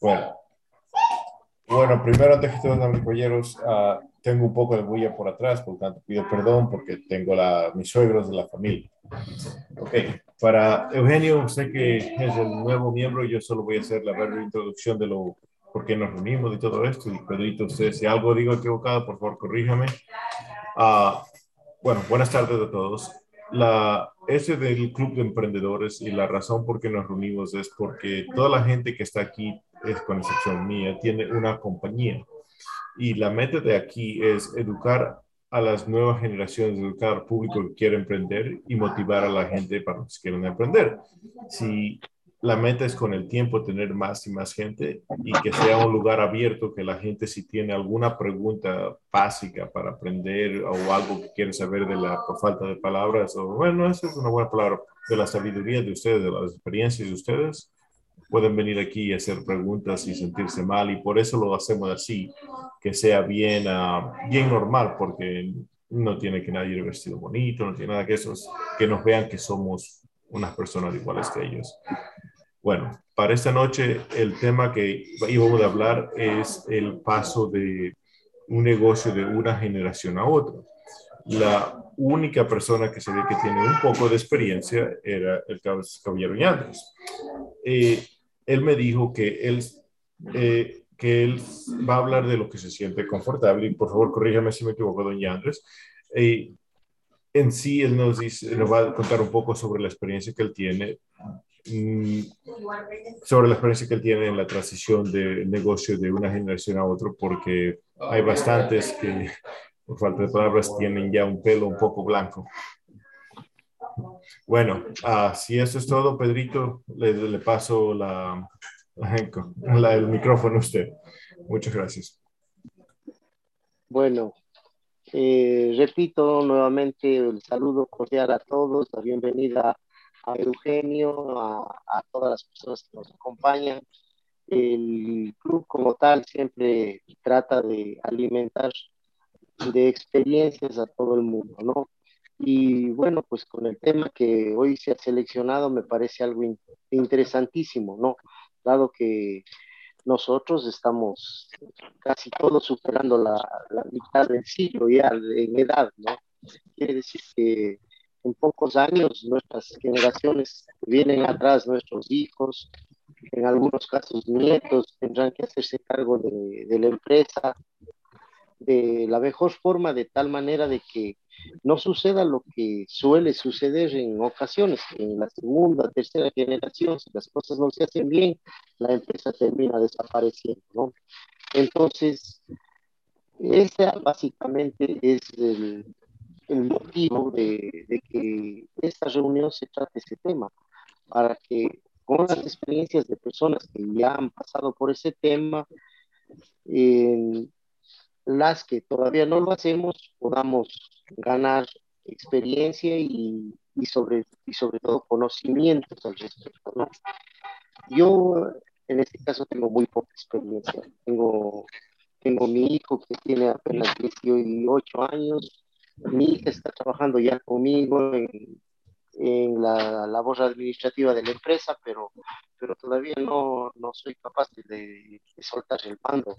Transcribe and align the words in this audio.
Bueno, 0.00 0.34
bueno, 1.68 2.02
primero 2.02 2.34
antes 2.34 2.52
que 2.52 2.68
todo, 2.68 2.78
caballeros, 2.78 3.56
uh, 3.56 4.00
tengo 4.22 4.46
un 4.46 4.54
poco 4.54 4.76
de 4.76 4.82
bulla 4.82 5.14
por 5.14 5.28
atrás, 5.28 5.62
por 5.62 5.74
lo 5.74 5.80
tanto 5.80 6.02
pido 6.06 6.28
perdón 6.28 6.70
porque 6.70 6.98
tengo 7.08 7.34
la, 7.34 7.70
mis 7.74 7.90
suegros 7.90 8.28
de 8.30 8.36
la 8.36 8.48
familia. 8.48 8.90
Ok, 9.78 9.94
para 10.40 10.88
Eugenio, 10.92 11.48
sé 11.48 11.70
que 11.70 11.98
es 11.98 12.36
el 12.36 12.50
nuevo 12.50 12.90
miembro, 12.92 13.24
yo 13.24 13.40
solo 13.40 13.62
voy 13.62 13.76
a 13.76 13.80
hacer 13.80 14.04
la 14.04 14.12
breve 14.12 14.42
introducción 14.42 14.98
de 14.98 15.06
lo 15.06 15.36
por 15.72 15.84
qué 15.84 15.96
nos 15.96 16.10
reunimos 16.10 16.54
y 16.54 16.58
todo 16.58 16.84
esto. 16.84 17.10
Y 17.10 17.18
Pedrito, 17.18 17.64
usted, 17.64 17.92
si 17.92 18.06
algo 18.06 18.34
digo 18.34 18.54
equivocado, 18.54 19.06
por 19.06 19.18
favor, 19.18 19.38
corríjame. 19.38 19.86
Uh, 20.76 21.18
bueno, 21.82 22.02
buenas 22.08 22.30
tardes 22.30 22.60
a 22.60 22.70
todos. 22.70 23.12
La, 23.52 24.12
ese 24.28 24.56
del 24.56 24.92
Club 24.92 25.14
de 25.14 25.22
Emprendedores 25.22 26.00
y 26.00 26.10
la 26.10 26.26
razón 26.26 26.64
por 26.64 26.80
qué 26.80 26.88
nos 26.88 27.06
reunimos 27.06 27.54
es 27.54 27.70
porque 27.76 28.26
toda 28.34 28.48
la 28.48 28.62
gente 28.62 28.94
que 28.94 29.02
está 29.02 29.20
aquí, 29.20 29.60
es 29.84 30.00
con 30.02 30.18
excepción 30.18 30.66
mía, 30.66 30.98
tiene 31.00 31.30
una 31.30 31.58
compañía. 31.58 32.24
Y 32.96 33.14
la 33.14 33.30
meta 33.30 33.60
de 33.60 33.76
aquí 33.76 34.22
es 34.22 34.54
educar 34.56 35.20
a 35.50 35.60
las 35.60 35.88
nuevas 35.88 36.20
generaciones, 36.20 36.78
educar 36.78 37.12
al 37.14 37.24
público 37.24 37.68
que 37.68 37.74
quiere 37.74 37.96
emprender 37.96 38.60
y 38.68 38.76
motivar 38.76 39.24
a 39.24 39.28
la 39.28 39.46
gente 39.46 39.80
para 39.80 40.00
que 40.00 40.06
quieran 40.22 40.44
emprender. 40.44 40.98
Si 41.48 42.00
la 42.42 42.56
meta 42.56 42.86
es 42.86 42.94
con 42.94 43.12
el 43.12 43.28
tiempo 43.28 43.62
tener 43.62 43.92
más 43.92 44.26
y 44.26 44.30
más 44.30 44.54
gente 44.54 45.02
y 45.24 45.32
que 45.42 45.52
sea 45.52 45.84
un 45.84 45.92
lugar 45.92 46.20
abierto, 46.20 46.72
que 46.72 46.82
la 46.82 46.96
gente 46.96 47.26
si 47.26 47.46
tiene 47.46 47.72
alguna 47.72 48.16
pregunta 48.16 48.96
básica 49.12 49.70
para 49.70 49.90
aprender 49.90 50.62
o 50.62 50.92
algo 50.92 51.20
que 51.20 51.32
quiere 51.34 51.52
saber 51.52 51.86
de 51.86 51.96
la 51.96 52.18
por 52.26 52.38
falta 52.38 52.66
de 52.66 52.76
palabras, 52.76 53.36
o 53.36 53.46
bueno, 53.46 53.90
esa 53.90 54.06
es 54.06 54.16
una 54.16 54.30
buena 54.30 54.50
palabra, 54.50 54.80
de 55.08 55.16
la 55.16 55.26
sabiduría 55.26 55.82
de 55.82 55.92
ustedes, 55.92 56.22
de 56.22 56.30
las 56.30 56.52
experiencias 56.52 57.08
de 57.08 57.14
ustedes, 57.14 57.70
pueden 58.30 58.54
venir 58.54 58.78
aquí 58.78 59.02
y 59.02 59.12
hacer 59.12 59.44
preguntas 59.44 60.06
y 60.06 60.14
sentirse 60.14 60.62
mal 60.62 60.90
y 60.90 61.02
por 61.02 61.18
eso 61.18 61.36
lo 61.36 61.54
hacemos 61.54 61.90
así, 61.90 62.32
que 62.80 62.94
sea 62.94 63.22
bien, 63.22 63.66
uh, 63.66 64.12
bien 64.30 64.48
normal, 64.48 64.94
porque 64.98 65.52
no 65.90 66.16
tiene 66.16 66.42
que 66.42 66.52
nadie 66.52 66.76
ir 66.76 66.84
vestido 66.84 67.18
bonito, 67.18 67.66
no 67.66 67.74
tiene 67.74 67.92
nada 67.92 68.06
que 68.06 68.14
eso, 68.14 68.32
que 68.78 68.86
nos 68.86 69.04
vean 69.04 69.28
que 69.28 69.38
somos 69.38 70.02
unas 70.28 70.54
personas 70.54 70.94
iguales 70.94 71.28
que 71.30 71.44
ellos. 71.44 71.76
Bueno, 72.62 72.98
para 73.16 73.34
esta 73.34 73.52
noche 73.52 74.00
el 74.16 74.38
tema 74.38 74.72
que 74.72 75.04
íbamos 75.28 75.60
a 75.60 75.66
hablar 75.66 76.10
es 76.16 76.64
el 76.68 77.00
paso 77.00 77.48
de 77.48 77.96
un 78.48 78.64
negocio 78.64 79.12
de 79.12 79.24
una 79.24 79.56
generación 79.56 80.18
a 80.18 80.24
otra. 80.24 80.60
La 81.26 81.82
única 81.96 82.46
persona 82.46 82.90
que 82.90 83.00
se 83.00 83.12
ve 83.12 83.22
que 83.28 83.36
tiene 83.36 83.60
un 83.60 83.80
poco 83.82 84.08
de 84.08 84.16
experiencia 84.16 84.90
era 85.02 85.42
el 85.48 85.60
caballero 85.60 86.34
Yandres. 86.34 86.94
Eh, 87.64 88.02
él 88.52 88.62
me 88.62 88.76
dijo 88.76 89.12
que 89.12 89.48
él, 89.48 89.62
eh, 90.34 90.82
que 90.96 91.24
él 91.24 91.40
va 91.88 91.94
a 91.94 91.98
hablar 91.98 92.26
de 92.26 92.36
lo 92.36 92.48
que 92.48 92.58
se 92.58 92.70
siente 92.70 93.06
confortable 93.06 93.66
y 93.66 93.74
por 93.74 93.88
favor 93.88 94.12
corríjame 94.12 94.52
si 94.52 94.64
me 94.64 94.72
equivoco, 94.72 95.04
don 95.04 95.18
Yandres. 95.18 95.62
Eh, 96.14 96.52
en 97.32 97.52
sí, 97.52 97.82
él 97.82 97.96
nos, 97.96 98.18
dice, 98.18 98.56
nos 98.56 98.70
va 98.70 98.88
a 98.88 98.94
contar 98.94 99.20
un 99.20 99.30
poco 99.30 99.54
sobre 99.54 99.80
la 99.80 99.88
experiencia 99.88 100.32
que 100.34 100.42
él 100.42 100.52
tiene 100.52 100.98
Mm, 101.68 102.22
sobre 103.24 103.48
la 103.48 103.54
experiencia 103.54 103.86
que 103.86 103.94
él 103.94 104.02
tiene 104.02 104.26
en 104.26 104.36
la 104.36 104.46
transición 104.46 105.10
de 105.10 105.44
negocio 105.44 105.98
de 105.98 106.10
una 106.10 106.30
generación 106.30 106.78
a 106.78 106.84
otra, 106.84 107.10
porque 107.18 107.80
hay 107.98 108.22
bastantes 108.22 108.92
que, 108.92 109.30
por 109.84 109.98
falta 109.98 110.22
de 110.22 110.28
palabras, 110.28 110.74
tienen 110.78 111.12
ya 111.12 111.24
un 111.24 111.42
pelo 111.42 111.68
un 111.68 111.76
poco 111.76 112.04
blanco. 112.04 112.46
Bueno, 114.46 114.84
si 115.34 115.58
eso 115.58 115.78
es 115.78 115.86
todo, 115.86 116.16
Pedrito, 116.16 116.82
le, 116.96 117.38
paso 117.38 117.94
la, 117.94 118.48
la, 118.96 119.94
el 119.94 120.08
micrófono 120.08 120.56
a 120.56 120.60
usted. 120.60 120.88
Muchas 121.48 121.74
gracias. 121.74 122.20
Bueno, 123.88 124.34
eh, 125.12 125.74
repito 125.76 126.42
nuevamente 126.44 127.16
el 127.16 127.42
saludo 127.42 127.86
cordial 127.86 128.30
a 128.30 128.38
todos, 128.38 128.88
la 128.92 129.00
bienvenida 129.00 129.76
a 130.24 130.34
Eugenio, 130.36 131.40
a, 131.40 132.02
todas 132.12 132.30
las 132.30 132.44
personas 132.44 132.82
que 132.84 132.96
nos 132.96 133.12
acompañan. 133.12 133.80
El 134.46 135.34
club 135.38 135.66
como 135.66 135.94
tal 135.94 136.24
siempre 136.24 137.02
trata 137.22 137.62
de 137.62 137.98
alimentar 138.02 138.70
de 139.72 139.88
experiencias 139.88 140.78
a 140.78 140.86
todo 140.86 141.14
el 141.14 141.22
mundo, 141.22 141.56
¿no? 141.62 141.90
Y 142.42 142.88
bueno, 142.90 143.22
pues 143.22 143.44
con 143.44 143.66
el 143.66 143.78
tema 143.78 144.10
que 144.14 144.54
hoy 144.56 144.76
se 144.78 144.92
ha 144.92 144.96
seleccionado 144.96 145.68
me 145.68 145.82
parece 145.82 146.24
algo 146.24 146.42
interesantísimo, 146.90 147.98
¿no? 148.00 148.16
Dado 148.64 148.90
que 148.90 149.44
nosotros 150.06 150.66
estamos 150.66 151.50
casi 151.98 152.30
todos 152.30 152.64
superando 152.64 153.18
la, 153.18 153.34
la 153.68 153.84
mitad 153.92 154.26
del 154.26 154.42
siglo 154.46 154.88
ya 154.88 155.10
en 155.36 155.58
edad, 155.58 155.90
¿no? 155.98 156.16
Quiere 156.74 156.94
decir 156.94 157.20
que 157.36 157.78
en 158.24 158.34
pocos 158.34 158.74
años 158.76 159.22
nuestras 159.28 159.76
generaciones 159.78 160.66
vienen 160.80 161.26
atrás, 161.26 161.66
nuestros 161.66 162.10
hijos, 162.10 162.70
en 163.32 163.44
algunos 163.44 163.86
casos 163.86 164.26
nietos, 164.26 164.96
tendrán 164.98 165.32
que 165.32 165.44
hacerse 165.44 165.78
cargo 165.80 166.16
de, 166.16 166.64
de 166.66 166.78
la 166.78 166.86
empresa 166.86 167.54
de 168.60 169.06
la 169.08 169.18
mejor 169.18 169.52
forma, 169.52 169.92
de 169.92 170.04
tal 170.04 170.28
manera 170.28 170.68
de 170.68 170.80
que 170.92 171.16
no 171.62 171.78
suceda 171.78 172.24
lo 172.24 172.44
que 172.54 172.84
suele 172.88 173.32
suceder 173.32 173.94
en 173.94 174.20
ocasiones, 174.20 174.80
en 174.98 175.18
la 175.18 175.28
segunda, 175.30 175.90
tercera 175.90 176.30
generación, 176.34 177.00
si 177.00 177.10
las 177.12 177.28
cosas 177.28 177.58
no 177.58 177.70
se 177.70 177.84
hacen 177.84 178.08
bien, 178.08 178.38
la 178.78 178.92
empresa 178.92 179.32
termina 179.32 179.78
desapareciendo, 179.78 180.62
¿no? 180.74 180.92
Entonces, 181.54 182.42
ese 183.38 183.90
básicamente 184.04 184.98
es 185.02 185.20
el, 185.38 185.94
el 186.48 186.64
motivo 186.64 187.30
de, 187.30 187.86
que 188.10 188.66
esta 188.82 189.08
reunión 189.08 189.50
se 189.50 189.66
trate 189.66 190.00
ese 190.00 190.16
tema, 190.16 190.48
para 191.08 191.36
que 191.36 191.80
con 192.04 192.26
las 192.26 192.38
experiencias 192.38 193.06
de 193.06 193.16
personas 193.16 193.66
que 193.72 193.82
ya 193.94 194.14
han 194.14 194.30
pasado 194.30 194.72
por 194.72 194.90
ese 194.90 195.12
tema, 195.12 195.66
las 198.24 198.64
que 198.64 198.80
todavía 198.82 199.26
no 199.26 199.40
lo 199.40 199.52
hacemos, 199.52 200.14
podamos 200.18 200.68
ganar 201.16 201.66
experiencia 202.04 202.98
y, 202.98 203.54
sobre, 203.84 204.26
y 204.46 204.52
sobre 204.52 204.80
todo 204.80 205.04
conocimientos 205.06 206.04
al 206.04 206.16
respecto. 206.16 206.88
Yo 207.88 208.52
en 208.88 209.00
este 209.00 209.18
caso 209.24 209.46
tengo 209.46 209.70
muy 209.70 209.86
poca 209.86 210.12
experiencia. 210.12 210.82
Tengo, 211.04 211.66
tengo 212.18 212.46
mi 212.46 212.66
hijo 212.74 213.00
que 213.00 213.14
tiene 213.22 213.48
apenas 213.48 213.94
18 213.98 215.02
años, 215.10 215.64
mi 215.96 216.24
hija 216.24 216.50
está 216.50 216.70
trabajando 216.72 217.18
ya 217.18 217.38
conmigo 217.40 218.14
en, 218.14 218.60
en 219.14 219.60
la 219.60 220.06
labor 220.06 220.42
administrativa 220.42 221.14
de 221.14 221.22
la 221.22 221.30
empresa, 221.30 221.78
pero, 221.84 222.12
pero 222.58 222.74
todavía 222.74 223.14
no, 223.18 223.70
no 223.74 223.90
soy 223.92 224.14
capaz 224.14 224.48
de, 224.66 225.20
soltar 225.38 225.80
el 225.84 225.98
mando, 226.02 226.38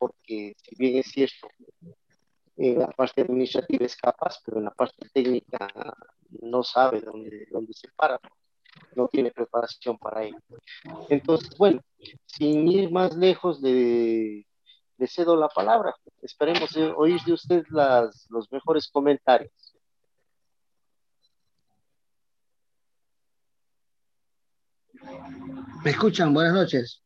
porque 0.00 0.56
si 0.62 0.76
bien 0.76 0.96
es 0.96 1.06
cierto, 1.12 1.48
en 2.56 2.78
la 2.78 2.88
parte 2.88 3.20
administrativa 3.20 3.84
es 3.84 3.96
capaz, 3.96 4.40
pero 4.44 4.58
en 4.58 4.64
la 4.64 4.70
parte 4.70 5.08
técnica 5.12 5.68
no 6.42 6.62
sabe 6.62 7.02
dónde, 7.02 7.46
dónde 7.50 7.74
se 7.74 7.88
para, 7.88 8.18
no 8.96 9.08
tiene 9.08 9.30
preparación 9.30 9.98
para 9.98 10.24
ello. 10.24 10.38
Entonces, 11.10 11.50
bueno, 11.58 11.82
sin 12.24 12.66
ir 12.66 12.90
más 12.90 13.14
lejos 13.14 13.60
de, 13.60 14.46
le 14.96 15.06
cedo 15.06 15.36
la 15.36 15.48
palabra. 15.48 15.94
Esperemos 16.22 16.74
oír 16.96 17.20
de 17.26 17.32
usted 17.34 17.64
las, 17.70 18.26
los 18.30 18.50
mejores 18.50 18.88
comentarios. 18.88 19.52
¿Me 25.84 25.90
escuchan? 25.90 26.32
Buenas 26.32 26.54
noches. 26.54 27.02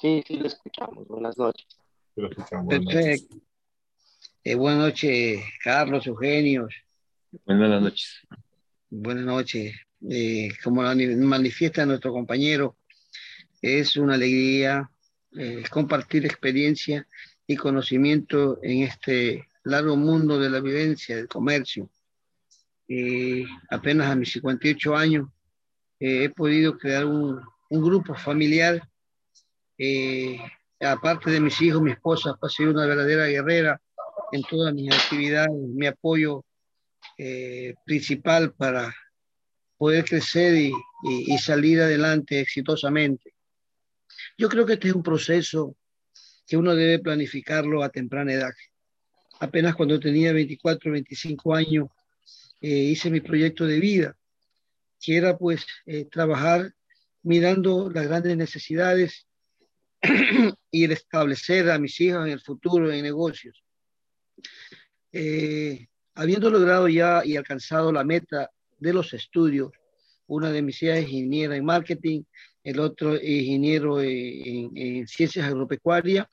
Sí, 0.00 0.22
sí, 0.26 0.36
le 0.36 0.48
escuchamos. 0.48 1.06
Buenas 1.08 1.36
noches. 1.38 1.66
Perfecto. 2.14 3.36
Eh, 4.42 4.54
buenas 4.54 4.80
noches, 4.80 5.40
Carlos, 5.62 6.06
Eugenio. 6.06 6.68
Buenas 7.44 7.82
noches. 7.82 8.20
Buenas 8.90 9.24
noches. 9.24 9.74
Eh, 10.08 10.50
como 10.62 10.82
manifiesta 10.82 11.86
nuestro 11.86 12.12
compañero, 12.12 12.76
es 13.62 13.96
una 13.96 14.14
alegría 14.14 14.90
eh, 15.32 15.62
compartir 15.70 16.26
experiencia 16.26 17.06
y 17.46 17.56
conocimiento 17.56 18.58
en 18.62 18.82
este 18.82 19.48
largo 19.64 19.96
mundo 19.96 20.38
de 20.38 20.50
la 20.50 20.60
vivencia, 20.60 21.16
del 21.16 21.28
comercio. 21.28 21.90
apenas 23.70 24.10
a 24.10 24.14
mis 24.14 24.32
58 24.32 24.94
años 24.94 25.28
eh, 26.00 26.24
he 26.24 26.28
podido 26.28 26.76
crear 26.76 27.06
un, 27.06 27.40
un 27.70 27.82
grupo 27.82 28.14
familiar. 28.14 28.86
Eh, 29.78 30.38
aparte 30.80 31.30
de 31.30 31.40
mis 31.40 31.60
hijos, 31.60 31.82
mi 31.82 31.92
esposa 31.92 32.36
ha 32.40 32.48
sido 32.48 32.70
una 32.70 32.86
verdadera 32.86 33.26
guerrera 33.26 33.80
en 34.32 34.42
todas 34.42 34.74
mis 34.74 34.92
actividades, 34.92 35.50
mi 35.52 35.86
apoyo 35.86 36.44
principal 37.84 38.52
para 38.54 38.92
poder 39.76 40.04
crecer 40.04 40.54
y, 40.54 41.38
salir 41.38 41.80
adelante 41.82 42.40
exitosamente. 42.40 43.34
Yo 44.38 44.48
creo 44.48 44.64
que 44.64 44.74
este 44.74 44.88
es 44.88 44.94
un 44.94 45.02
proceso 45.02 45.76
que 46.46 46.56
uno 46.56 46.74
debe 46.74 47.00
planificarlo 47.00 47.82
a 47.82 47.90
temprana 47.90 48.32
edad. 48.32 48.52
Apenas 49.40 49.74
cuando 49.74 50.00
tenía 50.00 50.32
24, 50.32 50.90
25 50.90 51.54
años, 51.54 51.88
eh, 52.62 52.68
hice 52.68 53.10
mi 53.10 53.20
proyecto 53.20 53.66
de 53.66 53.78
vida, 53.78 54.16
que 54.98 55.18
era 55.18 55.36
pues 55.36 55.66
eh, 55.84 56.06
trabajar 56.06 56.72
mirando 57.22 57.90
las 57.90 58.06
grandes 58.06 58.38
necesidades 58.38 59.26
y 60.70 60.84
establecer 60.84 61.70
a 61.70 61.78
mis 61.78 62.00
hijas 62.00 62.26
en 62.26 62.32
el 62.32 62.40
futuro 62.40 62.92
en 62.92 63.02
negocios. 63.02 63.62
Eh, 65.12 65.86
habiendo 66.14 66.50
logrado 66.50 66.88
ya 66.88 67.22
y 67.24 67.36
alcanzado 67.36 67.92
la 67.92 68.04
meta 68.04 68.50
de 68.78 68.92
los 68.92 69.12
estudios, 69.14 69.72
una 70.26 70.50
de 70.50 70.62
mis 70.62 70.82
hijas 70.82 70.98
es 70.98 71.08
ingeniera 71.08 71.56
en 71.56 71.64
marketing, 71.64 72.22
el 72.62 72.80
otro 72.80 73.14
ingeniero 73.14 74.00
en, 74.00 75.06
ciencias 75.06 75.46
agropecuarias 75.46 76.26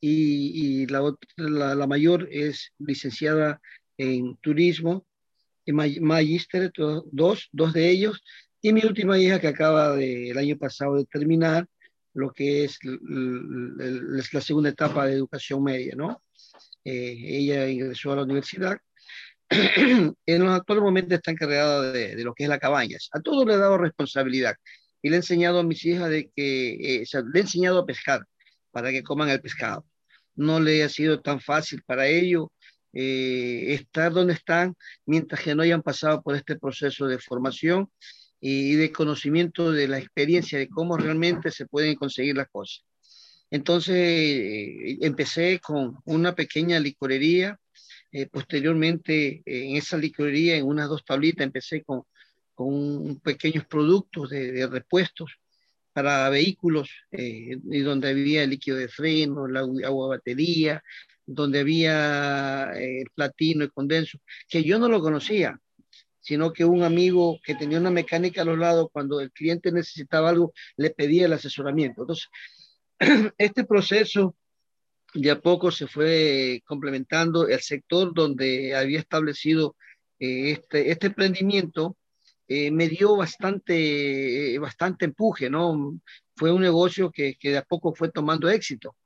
y, 0.00 0.86
la, 0.86 1.14
la, 1.36 1.86
mayor 1.86 2.28
es 2.30 2.72
licenciada 2.78 3.60
en 3.98 4.36
turismo, 4.36 5.06
en 5.66 6.02
magíster, 6.02 6.72
dos, 7.12 7.48
dos 7.52 7.72
de 7.72 7.90
ellos, 7.90 8.22
y 8.62 8.72
mi 8.72 8.82
última 8.84 9.18
hija 9.18 9.40
que 9.40 9.48
acaba 9.48 9.94
de, 9.94 10.30
el 10.30 10.38
año 10.38 10.56
pasado 10.56 10.96
de 10.96 11.04
terminar 11.04 11.68
lo 12.18 12.32
que 12.32 12.64
es 12.64 12.78
la 12.82 14.40
segunda 14.40 14.70
etapa 14.70 15.06
de 15.06 15.14
educación 15.14 15.62
media, 15.62 15.94
¿no? 15.96 16.20
Eh, 16.84 17.16
ella 17.16 17.68
ingresó 17.68 18.12
a 18.12 18.16
la 18.16 18.22
universidad. 18.24 18.76
en 19.48 20.44
los 20.44 20.50
actuales 20.50 20.82
momentos 20.82 21.14
está 21.14 21.30
encargada 21.30 21.92
de, 21.92 22.16
de, 22.16 22.24
lo 22.24 22.34
que 22.34 22.42
es 22.42 22.48
la 22.48 22.58
cabaña. 22.58 22.98
A 23.12 23.20
todos 23.20 23.46
le 23.46 23.54
he 23.54 23.56
dado 23.56 23.78
responsabilidad 23.78 24.56
y 25.00 25.10
le 25.10 25.16
he 25.16 25.18
enseñado 25.18 25.60
a 25.60 25.62
mis 25.62 25.84
hijas 25.84 26.10
de 26.10 26.30
que, 26.34 27.02
eh, 27.02 27.04
le 27.32 27.38
he 27.38 27.42
enseñado 27.42 27.78
a 27.78 27.86
pescar 27.86 28.24
para 28.72 28.90
que 28.90 29.04
coman 29.04 29.28
el 29.30 29.40
pescado. 29.40 29.86
No 30.34 30.58
le 30.60 30.82
ha 30.82 30.88
sido 30.88 31.20
tan 31.20 31.40
fácil 31.40 31.82
para 31.86 32.08
ellos 32.08 32.48
eh, 32.92 33.74
estar 33.74 34.12
donde 34.12 34.32
están 34.32 34.74
mientras 35.06 35.40
que 35.40 35.54
no 35.54 35.62
hayan 35.62 35.82
pasado 35.82 36.20
por 36.22 36.34
este 36.34 36.56
proceso 36.56 37.06
de 37.06 37.18
formación 37.20 37.90
y 38.40 38.74
de 38.74 38.92
conocimiento 38.92 39.72
de 39.72 39.88
la 39.88 39.98
experiencia 39.98 40.58
de 40.58 40.68
cómo 40.68 40.96
realmente 40.96 41.50
se 41.50 41.66
pueden 41.66 41.96
conseguir 41.96 42.36
las 42.36 42.48
cosas. 42.48 42.84
Entonces 43.50 43.96
eh, 43.96 44.98
empecé 45.00 45.60
con 45.60 45.98
una 46.04 46.34
pequeña 46.34 46.78
licorería, 46.80 47.58
posteriormente 48.32 49.42
en 49.44 49.76
esa 49.76 49.98
licorería, 49.98 50.56
en 50.56 50.64
unas 50.64 50.88
dos 50.88 51.04
tablitas, 51.04 51.44
empecé 51.44 51.82
con 51.82 52.04
con 52.58 53.20
pequeños 53.20 53.64
productos 53.66 54.30
de, 54.30 54.66
repuestos 54.66 55.30
para 55.92 56.28
vehículos, 56.28 56.90
eh, 57.12 57.56
y 57.70 57.80
donde 57.82 58.08
había 58.08 58.44
líquido 58.48 58.76
de 58.76 58.88
freno, 58.88 59.46
la 59.46 59.60
agua 59.60 60.08
batería, 60.08 60.82
donde 61.24 61.60
había 61.60 62.72
eh, 62.74 63.02
el 63.02 63.10
platino, 63.14 63.62
el 63.62 63.70
condenso, 63.70 64.18
que 64.48 64.64
yo 64.64 64.80
no 64.80 64.88
lo 64.88 65.00
conocía, 65.00 65.56
sino 66.28 66.52
que 66.52 66.66
un 66.66 66.82
amigo 66.82 67.40
que 67.42 67.54
tenía 67.54 67.80
una 67.80 67.90
mecánica 67.90 68.42
a 68.42 68.44
los 68.44 68.58
lados, 68.58 68.90
cuando 68.92 69.18
el 69.18 69.32
cliente 69.32 69.72
necesitaba 69.72 70.28
algo, 70.28 70.52
le 70.76 70.90
pedía 70.90 71.24
el 71.24 71.32
asesoramiento. 71.32 72.02
Entonces, 72.02 72.28
este 73.38 73.64
proceso 73.64 74.36
de 75.14 75.30
a 75.30 75.40
poco 75.40 75.70
se 75.70 75.86
fue 75.86 76.62
complementando 76.66 77.48
el 77.48 77.60
sector 77.60 78.12
donde 78.12 78.74
había 78.74 78.98
establecido 78.98 79.74
eh, 80.18 80.50
este, 80.50 80.90
este 80.90 81.06
emprendimiento 81.06 81.96
eh, 82.46 82.70
me 82.70 82.88
dio 82.88 83.16
bastante, 83.16 84.54
eh, 84.54 84.58
bastante 84.58 85.06
empuje, 85.06 85.48
¿no? 85.48 85.98
Fue 86.36 86.52
un 86.52 86.60
negocio 86.60 87.10
que, 87.10 87.36
que, 87.40 87.52
de 87.52 87.58
a 87.58 87.62
poco 87.62 87.94
fue 87.94 88.10
tomando 88.10 88.50
éxito 88.50 88.96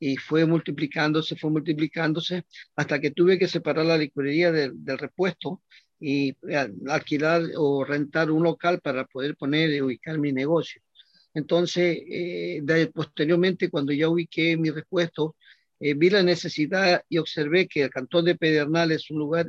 y 0.00 0.16
fue 0.16 0.44
multiplicándose, 0.44 1.36
fue 1.36 1.50
multiplicándose 1.50 2.46
hasta 2.74 3.00
que 3.00 3.12
tuve 3.12 3.38
que 3.38 3.46
separar 3.46 3.86
la 3.86 3.96
licorería 3.96 4.50
del, 4.50 4.72
del 4.84 4.98
repuesto 4.98 5.62
y 6.06 6.30
eh, 6.48 6.68
alquilar 6.88 7.42
o 7.56 7.84
rentar 7.84 8.30
un 8.30 8.42
local 8.42 8.80
para 8.80 9.04
poder 9.06 9.36
poner 9.36 9.70
y 9.70 9.80
ubicar 9.80 10.18
mi 10.18 10.32
negocio. 10.32 10.82
Entonces, 11.34 11.98
posteriormente, 12.92 13.68
cuando 13.68 13.92
ya 13.92 14.08
ubiqué 14.08 14.56
mi 14.56 14.70
repuesto, 14.70 15.34
vi 15.80 16.08
la 16.08 16.22
necesidad 16.22 17.02
y 17.08 17.18
observé 17.18 17.66
que 17.66 17.82
el 17.82 17.90
Cantón 17.90 18.26
de 18.26 18.36
Pedernales 18.36 19.02
es 19.02 19.10
un 19.10 19.18
lugar 19.18 19.46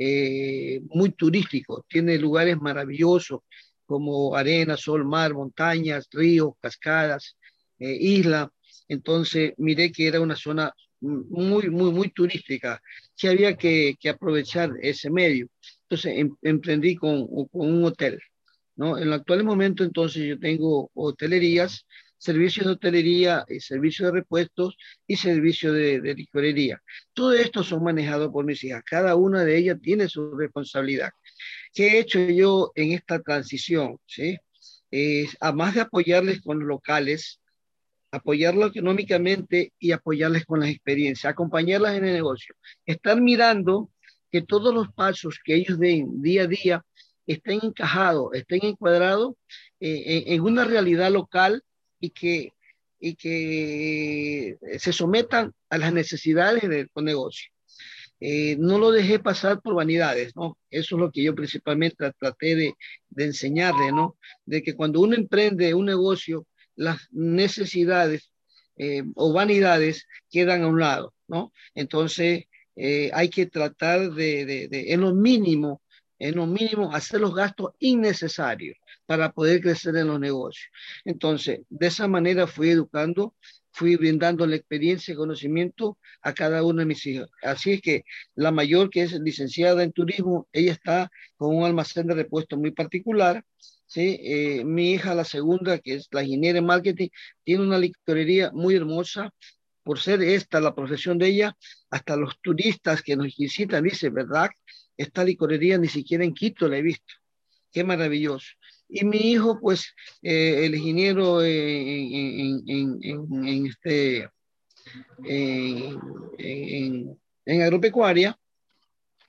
eh, 0.00 0.80
muy 0.90 1.10
turístico, 1.10 1.84
tiene 1.88 2.18
lugares 2.18 2.56
maravillosos 2.60 3.40
como 3.84 4.36
arena, 4.36 4.76
sol, 4.76 5.04
mar, 5.04 5.34
montañas, 5.34 6.08
ríos, 6.12 6.52
cascadas, 6.60 7.36
eh, 7.80 7.96
isla. 8.00 8.52
Entonces 8.86 9.54
miré 9.56 9.90
que 9.90 10.06
era 10.06 10.20
una 10.20 10.36
zona 10.36 10.72
muy, 11.00 11.68
muy, 11.68 11.90
muy 11.90 12.10
turística, 12.10 12.80
que 13.16 13.28
había 13.28 13.56
que, 13.56 13.96
que 13.98 14.08
aprovechar 14.08 14.70
ese 14.80 15.10
medio. 15.10 15.48
Entonces 15.88 16.18
em, 16.18 16.36
emprendí 16.42 16.96
con, 16.96 17.26
un 17.28 17.84
hotel. 17.84 18.20
¿no? 18.76 18.96
En 18.96 19.04
el 19.04 19.12
actual 19.12 19.44
momento, 19.44 19.84
entonces, 19.84 20.24
yo 20.24 20.38
tengo 20.38 20.90
hotelerías 20.94 21.84
servicios 22.18 22.66
de 22.66 22.72
hotelería, 22.72 23.44
y 23.48 23.60
servicios 23.60 24.08
de 24.08 24.20
repuestos 24.20 24.76
y 25.06 25.16
servicio 25.16 25.72
de, 25.72 26.00
de 26.00 26.14
licorería. 26.14 26.82
Todo 27.12 27.32
esto 27.32 27.62
son 27.62 27.84
manejados 27.84 28.30
por 28.30 28.44
mis 28.44 28.62
hijas. 28.64 28.82
Cada 28.84 29.14
una 29.14 29.44
de 29.44 29.56
ellas 29.56 29.78
tiene 29.80 30.08
su 30.08 30.36
responsabilidad. 30.36 31.10
¿Qué 31.72 31.88
he 31.88 32.00
hecho 32.00 32.18
yo 32.18 32.72
en 32.74 32.92
esta 32.92 33.20
transición? 33.20 33.98
¿sí? 34.06 34.36
Es, 34.90 35.36
además 35.40 35.74
de 35.74 35.82
apoyarles 35.82 36.40
con 36.42 36.66
locales, 36.66 37.40
apoyarlos 38.10 38.70
económicamente 38.74 39.72
y 39.78 39.92
apoyarles 39.92 40.44
con 40.44 40.60
las 40.60 40.70
experiencias, 40.70 41.30
acompañarlas 41.30 41.96
en 41.96 42.04
el 42.04 42.14
negocio, 42.14 42.54
estar 42.84 43.20
mirando 43.20 43.90
que 44.30 44.42
todos 44.42 44.74
los 44.74 44.92
pasos 44.92 45.38
que 45.44 45.54
ellos 45.54 45.78
den 45.78 46.22
día 46.22 46.42
a 46.42 46.46
día 46.46 46.84
estén 47.26 47.60
encajados, 47.62 48.30
estén 48.34 48.60
encuadrados 48.64 49.34
eh, 49.80 50.24
en, 50.26 50.40
una 50.40 50.64
realidad 50.64 51.10
local 51.10 51.62
y 52.00 52.10
que, 52.10 52.52
y 52.98 53.14
que 53.14 54.56
se 54.78 54.92
sometan 54.92 55.52
a 55.68 55.78
las 55.78 55.92
necesidades 55.92 56.68
del 56.68 56.88
negocio. 56.96 57.50
Eh, 58.20 58.56
no 58.58 58.78
lo 58.78 58.90
dejé 58.90 59.20
pasar 59.20 59.60
por 59.60 59.74
vanidades, 59.74 60.34
¿no? 60.34 60.58
Eso 60.70 60.96
es 60.96 61.00
lo 61.00 61.12
que 61.12 61.22
yo 61.22 61.34
principalmente 61.34 62.12
traté 62.18 62.56
de, 62.56 62.74
enseñarle, 63.16 63.92
¿no? 63.92 64.16
De 64.44 64.62
que 64.62 64.74
cuando 64.74 65.00
uno 65.00 65.14
emprende 65.14 65.74
un 65.74 65.86
negocio, 65.86 66.46
las 66.74 67.08
necesidades 67.12 68.30
eh, 68.76 69.04
o 69.14 69.32
vanidades 69.32 70.06
quedan 70.30 70.62
a 70.62 70.68
un 70.68 70.80
lado, 70.80 71.14
¿no? 71.28 71.52
Entonces, 71.74 72.44
eh, 72.78 73.10
hay 73.12 73.28
que 73.28 73.46
tratar 73.46 74.12
de, 74.12 74.46
de, 74.46 74.92
en 74.92 75.00
lo 75.00 75.14
mínimo, 75.14 75.82
en 76.18 76.36
lo 76.36 76.46
mínimo, 76.46 76.92
hacer 76.94 77.20
los 77.20 77.34
gastos 77.34 77.72
innecesarios 77.78 78.76
para 79.06 79.32
poder 79.32 79.60
crecer 79.60 79.96
en 79.96 80.08
los 80.08 80.20
negocios. 80.20 80.68
Entonces, 81.04 81.60
de 81.68 81.86
esa 81.86 82.08
manera 82.08 82.46
fui 82.46 82.70
educando, 82.70 83.34
fui 83.72 83.96
brindando 83.96 84.46
la 84.46 84.56
experiencia 84.56 85.12
y 85.12 85.16
conocimiento 85.16 85.98
a 86.22 86.32
cada 86.34 86.62
uno 86.62 86.80
de 86.80 86.86
mis 86.86 87.06
hijos. 87.06 87.28
Así 87.42 87.72
es 87.72 87.80
que 87.80 88.04
la 88.34 88.50
mayor, 88.50 88.90
que 88.90 89.02
es 89.02 89.12
licenciada 89.12 89.82
en 89.82 89.92
turismo, 89.92 90.48
ella 90.52 90.72
está 90.72 91.10
con 91.36 91.56
un 91.56 91.64
almacén 91.64 92.06
de 92.06 92.14
repuesto 92.14 92.56
muy 92.56 92.72
particular. 92.72 93.44
Eh, 93.96 94.64
mi 94.64 94.92
hija, 94.92 95.14
la 95.14 95.24
segunda, 95.24 95.78
que 95.78 95.94
es 95.94 96.08
la 96.10 96.22
ingeniera 96.22 96.58
en 96.58 96.66
marketing, 96.66 97.08
tiene 97.44 97.62
una 97.62 97.78
licorería 97.78 98.50
muy 98.52 98.74
hermosa. 98.74 99.32
Por 99.88 99.98
ser 100.00 100.20
esta 100.20 100.60
la 100.60 100.74
profesión 100.74 101.16
de 101.16 101.28
ella, 101.28 101.56
hasta 101.88 102.14
los 102.14 102.38
turistas 102.42 103.00
que 103.00 103.16
nos 103.16 103.34
visitan 103.34 103.82
dicen, 103.82 104.12
¿verdad? 104.12 104.50
Esta 104.98 105.24
licorería 105.24 105.78
ni 105.78 105.88
siquiera 105.88 106.24
en 106.24 106.34
Quito 106.34 106.68
la 106.68 106.76
he 106.76 106.82
visto. 106.82 107.14
Qué 107.72 107.84
maravilloso. 107.84 108.48
Y 108.86 109.06
mi 109.06 109.16
hijo, 109.16 109.58
pues, 109.58 109.94
eh, 110.20 110.66
el 110.66 110.74
ingeniero 110.74 111.42
en, 111.42 112.68
en, 112.68 112.98
en, 113.02 113.48
en 113.48 113.66
este, 113.66 114.28
en, 116.36 117.62
agropecuaria, 117.62 118.38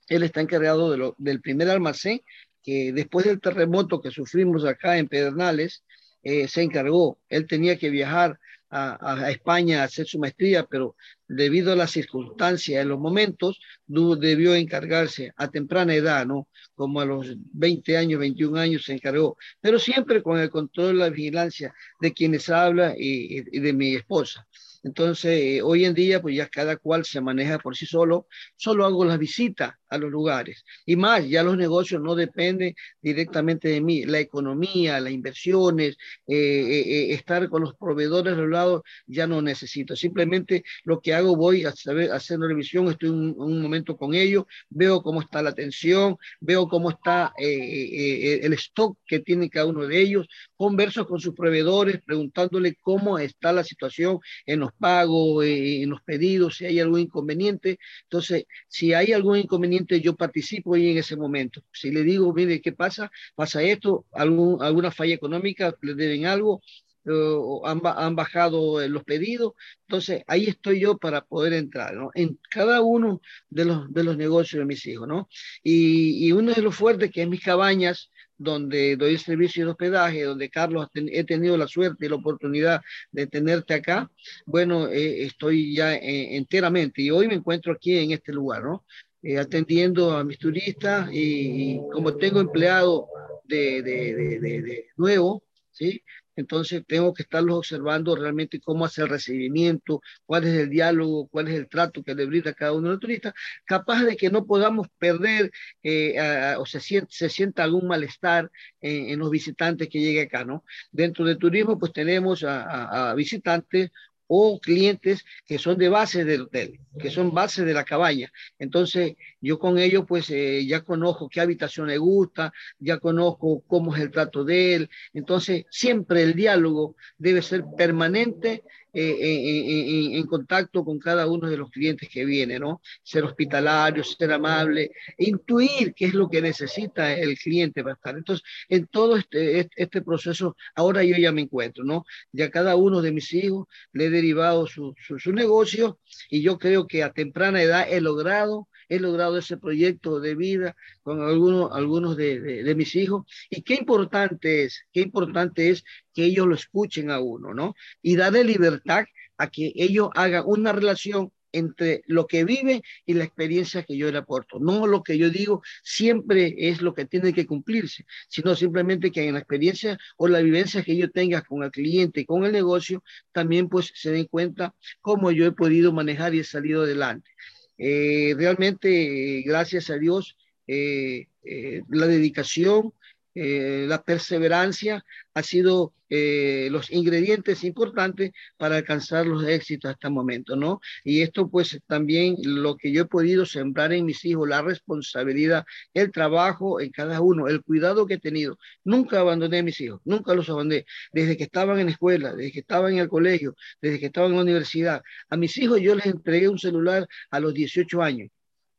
él 0.10 0.24
está 0.24 0.42
encargado 0.42 0.92
de 0.92 0.98
lo, 0.98 1.16
del 1.20 1.40
primer 1.40 1.70
almacén 1.70 2.20
que 2.62 2.92
después 2.92 3.26
del 3.26 3.40
terremoto 3.40 4.02
que 4.02 4.12
sufrimos 4.12 4.66
acá 4.66 4.98
en 4.98 5.08
Pedernales, 5.08 5.86
eh, 6.22 6.50
se 6.50 6.64
encargó. 6.64 7.18
Él 7.30 7.48
tenía 7.48 7.80
que 7.80 7.90
viajar 7.90 8.38
a, 8.70 9.30
España 9.32 9.82
a 9.82 9.86
hacer 9.86 10.06
su 10.08 10.20
maestría, 10.20 10.66
pero 10.66 10.96
debido 11.28 11.72
a 11.72 11.76
las 11.76 11.92
circunstancias, 11.92 12.82
en 12.82 12.90
los 12.90 13.00
momentos, 13.00 13.60
debió 13.88 14.56
encargarse 14.56 15.32
a 15.38 15.50
temprana 15.50 15.96
edad, 15.96 16.26
¿no? 16.26 16.48
Como 16.76 17.02
a 17.02 17.06
los 17.06 17.36
20 17.54 17.98
años, 17.98 18.20
21 18.20 18.60
años 18.60 18.86
se 18.86 18.94
encargó, 18.94 19.38
pero 19.60 19.80
siempre 19.80 20.22
con 20.22 20.40
el 20.40 20.50
control, 20.50 21.00
la 21.00 21.10
vigilancia 21.10 21.74
de 22.00 22.14
quienes 22.14 22.50
habla 22.50 22.94
y, 22.98 23.42
de 23.60 23.74
mi 23.74 23.96
esposa. 23.96 24.48
Entonces, 24.84 25.62
hoy 25.64 25.86
en 25.86 25.94
día, 25.94 26.22
pues 26.22 26.36
ya 26.36 26.48
cada 26.48 26.78
cual 26.78 27.06
se 27.06 27.22
maneja 27.22 27.60
por 27.60 27.76
sí 27.76 27.86
solo, 27.86 28.28
solo 28.56 28.86
hago 28.86 29.04
las 29.06 29.20
visitas 29.20 29.74
a 29.90 29.98
los 29.98 30.12
lugares. 30.12 30.64
Y 30.86 30.96
más, 30.96 31.28
ya 31.28 31.44
los 31.44 31.58
negocios 31.58 32.02
no 32.02 32.16
dependen 32.16 32.76
directamente 33.02 33.68
de 33.70 33.82
mí. 33.82 34.06
La 34.06 34.20
economía, 34.20 35.00
las 35.00 35.12
inversiones, 35.12 35.98
eh, 36.28 36.36
eh, 36.36 37.12
eh, 37.12 37.14
estar 37.14 37.50
con 37.50 37.64
los 37.64 37.76
proveedores 37.76 38.36
de 38.36 38.42
los 38.42 38.52
lados, 38.52 38.82
ya 39.08 39.28
no 39.28 39.42
necesito. 39.42 39.96
Simplemente 39.96 40.64
lo 40.84 41.02
que 41.02 41.14
hago, 41.14 41.36
voy 41.36 41.66
a 41.66 41.72
saber, 41.72 42.12
hacer 42.12 42.38
una 42.38 42.48
revisión, 42.48 42.88
estoy 42.88 43.10
un, 43.10 43.36
un 43.38 43.62
momento 43.62 43.98
con 43.98 44.14
ellos, 44.14 44.46
veo 44.70 45.02
cómo 45.02 45.22
está 45.22 45.42
la 45.42 45.50
atención, 45.50 46.18
veo 46.40 46.68
cómo 46.68 46.92
está 46.92 47.34
el 47.38 48.54
stock 48.54 48.98
que 49.06 49.20
tiene 49.20 49.50
cada 49.50 49.66
uno 49.66 49.88
de 49.88 50.00
ellos, 50.00 50.28
converso 50.56 51.06
con 51.08 51.20
sus 51.20 51.34
proveedores 51.34 52.02
preguntándole 52.06 52.76
cómo 52.82 53.18
está 53.18 53.52
la 53.52 53.64
situación 53.64 54.20
en 54.46 54.60
los 54.60 54.69
pagos, 54.74 55.46
en 55.46 55.90
los 55.90 56.02
pedidos, 56.02 56.58
si 56.58 56.66
hay 56.66 56.80
algún 56.80 57.02
inconveniente. 57.02 57.80
Entonces, 58.04 58.46
si 58.68 58.94
hay 58.94 59.14
algún 59.14 59.38
inconveniente, 59.38 60.02
yo 60.02 60.16
participo 60.16 60.76
ahí 60.76 60.90
en 60.92 60.98
ese 60.98 61.16
momento. 61.16 61.62
Si 61.72 61.92
le 61.92 62.04
digo, 62.04 62.34
mire, 62.34 62.62
¿qué 62.62 62.72
pasa? 62.72 63.12
Pasa 63.36 63.62
esto, 63.64 64.06
algún, 64.12 64.62
alguna 64.64 64.92
falla 64.92 65.16
económica, 65.16 65.76
le 65.82 65.96
deben 65.96 66.26
algo, 66.26 66.62
o 67.06 67.66
han, 67.66 68.16
bajado 68.16 68.88
los 68.88 69.04
pedidos. 69.04 69.54
Entonces, 69.88 70.24
ahí 70.28 70.46
estoy 70.46 70.80
yo 70.80 70.98
para 70.98 71.22
poder 71.26 71.54
entrar, 71.54 71.96
¿no? 71.96 72.12
En 72.14 72.40
cada 72.50 72.82
uno 72.82 73.22
de 73.50 73.66
los, 73.66 73.92
de 73.92 74.04
los 74.04 74.18
negocios 74.18 74.60
de 74.60 74.66
mis 74.66 74.86
hijos, 74.86 75.08
¿no? 75.08 75.30
Y, 75.64 76.28
y 76.28 76.32
uno 76.32 76.54
de 76.54 76.62
los 76.62 76.76
fuertes, 76.76 77.12
que 77.12 77.24
es 77.24 77.30
mis 77.30 77.44
cabañas, 77.44 78.12
donde 78.40 78.96
doy 78.96 79.18
servicio 79.18 79.66
de 79.66 79.72
hospedaje, 79.72 80.24
donde 80.24 80.50
Carlos 80.50 80.88
he 80.94 81.24
tenido 81.26 81.58
la 81.58 81.68
suerte 81.68 82.06
y 82.06 82.10
la 82.10 82.16
oportunidad 82.16 82.82
de 83.12 83.28
tenerte 83.28 83.76
acá, 83.76 84.10
bueno, 84.46 84.88
eh, 84.88 85.26
estoy 85.26 85.76
ya 85.76 85.94
eh, 85.96 86.36
enteramente 86.38 87.02
y 87.02 87.12
hoy 87.12 87.28
me 87.28 87.36
encuentro 87.36 87.74
aquí 87.74 87.98
en 87.98 88.12
este 88.12 88.32
lugar, 88.32 88.64
¿no? 88.64 88.86
Eh, 89.22 89.38
atendiendo 89.38 90.18
a 90.18 90.24
mis 90.24 90.40
turistas 90.40 91.10
y, 91.12 91.74
y 91.74 91.82
como 91.92 92.16
tengo 92.16 92.40
empleado 92.40 93.10
de, 93.44 93.84
de, 93.84 94.16
de, 94.40 94.62
de, 94.62 94.86
nuevo, 94.96 95.44
¿sí? 95.72 96.02
Entonces 96.40 96.84
tengo 96.88 97.14
que 97.14 97.24
estarlos 97.24 97.58
observando 97.58 98.16
realmente 98.16 98.62
cómo 98.62 98.86
hace 98.86 99.02
el 99.02 99.10
recibimiento, 99.10 100.02
cuál 100.26 100.46
es 100.46 100.54
el 100.54 100.70
diálogo, 100.70 101.28
cuál 101.28 101.50
es 101.50 101.56
el 101.56 101.68
trato 101.68 102.02
que 102.02 102.16
le 102.16 102.26
brinda 102.26 102.54
cada 102.54 102.72
uno 102.74 102.88
de 102.88 102.94
los 102.94 103.00
turistas, 103.02 103.34
capaz 103.66 104.04
de 104.04 104.16
que 104.16 104.30
no 104.30 104.46
podamos 104.46 104.88
perder 104.98 105.52
eh, 105.84 106.18
a, 106.18 106.60
o 106.60 106.66
se 106.66 106.80
se 106.80 107.30
sienta 107.30 107.64
algún 107.64 107.88
malestar 107.88 108.50
en, 108.80 109.10
en, 109.10 109.20
los 109.20 109.30
visitantes 109.30 109.90
que 109.90 110.00
llegue 110.00 110.22
acá, 110.22 110.46
¿no? 110.46 110.64
Dentro 110.92 111.26
del 111.26 111.38
turismo 111.38 111.78
pues 111.78 111.92
tenemos 111.92 112.44
a, 112.44 113.12
a 113.12 113.16
visitantes 113.16 113.92
o 114.32 114.60
clientes 114.62 115.26
que 115.46 115.58
son 115.58 115.78
de 115.78 115.90
base 115.90 116.24
del 116.24 116.42
hotel, 116.42 116.80
que 117.02 117.10
son 117.10 117.34
base 117.34 117.66
de 117.66 117.74
la 117.74 117.84
cabaña. 117.84 118.32
Entonces, 118.60 119.16
yo 119.42 119.60
con 119.60 119.78
ellos, 119.78 120.06
pues 120.08 120.30
eh, 120.30 120.66
ya 120.66 120.82
conozco 120.82 121.30
qué 121.30 121.42
habitación 121.42 121.88
le 121.88 121.98
gusta, 121.98 122.52
ya 122.80 122.98
conozco 122.98 123.64
cómo 123.68 123.96
es 123.96 124.02
el 124.02 124.12
trato 124.12 124.44
de 124.44 124.76
él. 124.76 124.90
Entonces, 125.14 125.66
siempre 125.70 126.24
el 126.24 126.34
diálogo 126.34 126.96
debe 127.18 127.42
ser 127.42 127.64
permanente 127.78 128.64
eh, 128.92 129.18
en, 129.22 130.16
en, 130.16 130.26
contacto 130.26 130.84
con 130.84 130.98
cada 130.98 131.28
uno 131.28 131.48
de 131.48 131.58
los 131.58 131.70
clientes 131.70 132.10
que 132.10 132.26
vienen, 132.26 132.62
¿no? 132.62 132.82
Ser 133.04 133.24
hospitalario, 133.24 134.04
ser 134.04 134.32
amable, 134.32 134.92
intuir 135.18 135.94
qué 135.94 136.06
es 136.06 136.16
lo 136.16 136.28
que 136.28 136.42
necesita 136.42 137.14
el 137.14 137.38
cliente 137.38 137.84
para 137.84 137.94
estar. 137.94 138.18
Entonces, 138.18 138.44
en 138.68 138.88
todo 138.88 139.16
este, 139.16 139.70
este 139.76 140.02
proceso, 140.02 140.56
ahora 140.76 141.04
yo 141.04 141.16
ya 141.18 141.32
me 141.32 141.42
encuentro, 141.42 141.84
¿no? 141.84 142.04
Ya 142.32 142.50
cada 142.50 142.76
uno 142.76 143.02
de 143.04 143.12
mis 143.12 143.32
hijos 143.34 143.68
le 143.94 144.06
he 144.06 144.10
derivado 144.10 144.66
su, 144.66 144.96
su 144.98 145.34
negocio 145.34 146.00
y 146.30 146.42
yo 146.42 146.58
creo 146.58 146.88
que 146.88 147.04
a 147.04 147.14
temprana 147.14 147.62
edad 147.62 147.86
he 147.88 148.02
logrado 148.02 148.68
he 148.90 149.00
logrado 149.00 149.38
ese 149.38 149.58
proyecto 149.58 150.20
de 150.20 150.36
vida 150.36 150.76
con 151.04 151.22
algunos, 151.22 152.18
de, 152.18 152.74
mis 152.76 152.96
hijos. 152.96 153.26
Y 153.50 153.62
qué 153.62 153.76
importante 153.76 154.64
es, 154.64 154.86
qué 154.92 155.02
importante 155.02 155.70
es 155.70 155.84
que 156.14 156.26
ellos 156.26 156.48
lo 156.48 156.56
escuchen 156.56 157.12
a 157.12 157.20
uno, 157.20 157.54
¿no? 157.54 157.76
Y 158.02 158.16
darle 158.16 158.44
libertad 158.44 159.06
a 159.38 159.50
que 159.50 159.72
ellos 159.76 160.10
hagan 160.16 160.44
una 160.46 160.74
relación 160.74 161.32
entre 161.52 162.04
lo 162.06 162.28
que 162.28 162.44
vive 162.44 162.84
y 163.06 163.14
la 163.14 163.24
experiencia 163.24 163.84
que 163.84 163.98
yo 163.98 164.12
le 164.12 164.18
aporto. 164.18 164.60
No 164.60 164.88
lo 164.88 165.04
que 165.04 165.18
yo 165.18 165.30
digo 165.30 165.62
siempre 165.84 166.54
es 166.58 166.82
lo 166.82 166.94
que 166.94 167.06
tiene 167.06 167.34
que 167.34 167.46
cumplirse, 167.46 168.06
sino 168.28 168.56
simplemente 168.56 169.12
que 169.12 169.28
en 169.28 169.34
la 169.34 169.40
experiencia 169.40 169.98
o 170.18 170.28
la 170.28 170.42
vivencia 170.42 170.84
que 170.84 170.98
yo 170.98 171.10
tenga 171.10 171.42
con 171.42 171.64
el 171.64 171.72
cliente 171.72 172.22
y 172.22 172.26
con 172.26 172.44
el 172.46 172.52
negocio, 172.52 173.04
también 173.32 173.70
pues 173.70 173.92
se 173.96 174.12
den 174.12 174.26
cuenta 174.26 174.76
cómo 175.02 175.32
yo 175.32 175.46
he 175.46 175.52
podido 175.52 175.92
manejar 175.92 176.36
y 176.36 176.40
he 176.40 176.44
salido 176.44 176.84
adelante. 176.84 177.32
Eh, 177.80 178.36
realmente, 178.38 179.42
gracias 179.46 179.90
a 179.90 179.98
Dios, 179.98 180.38
eh, 180.68 181.28
eh, 181.44 181.82
la 181.90 182.08
dedicación, 182.08 182.94
eh, 183.42 183.86
la 183.88 184.04
perseverancia 184.04 185.06
ha 185.34 185.44
sido 185.44 185.94
eh, 186.10 186.68
los 186.72 186.92
ingredientes 186.92 187.64
importantes 187.64 188.32
para 188.58 188.76
alcanzar 188.76 189.26
los 189.26 189.46
éxitos 189.48 189.92
hasta 189.92 190.10
el 190.10 190.14
momento, 190.14 190.58
¿no? 190.58 190.82
Y 191.06 191.22
esto 191.22 191.50
pues 191.50 191.80
también 191.88 192.36
lo 192.44 192.76
que 192.76 192.92
yo 192.92 193.04
he 193.04 193.06
podido 193.06 193.46
sembrar 193.46 193.94
en 193.94 194.06
mis 194.06 194.26
hijos, 194.26 194.50
la 194.50 194.62
responsabilidad, 194.62 195.64
el 195.94 196.12
trabajo 196.12 196.82
en 196.82 196.92
cada 196.92 197.22
uno, 197.22 197.48
el 197.48 197.64
cuidado 197.64 198.06
que 198.06 198.16
he 198.16 198.20
tenido. 198.20 198.58
Nunca 198.84 199.22
abandoné 199.22 199.60
a 199.60 199.64
mis 199.64 199.80
hijos, 199.80 200.02
nunca 200.04 200.34
los 200.34 200.50
abandoné. 200.50 200.86
Desde 201.14 201.38
que 201.38 201.44
estaban 201.44 201.80
en 201.80 201.86
la 201.86 201.92
escuela, 201.94 202.34
desde 202.36 202.52
que 202.52 202.60
estaban 202.60 202.92
en 202.94 203.00
el 203.00 203.08
colegio, 203.10 203.56
desde 203.82 204.00
que 204.02 204.08
estaban 204.08 204.32
en 204.32 204.38
la 204.38 204.44
universidad. 204.44 205.02
A 205.30 205.38
mis 205.38 205.58
hijos 205.58 205.80
yo 205.80 205.96
les 205.96 206.08
entregué 206.08 206.50
un 206.50 206.60
celular 206.60 207.08
a 207.32 207.40
los 207.40 207.54
18 207.54 208.02
años 208.02 208.30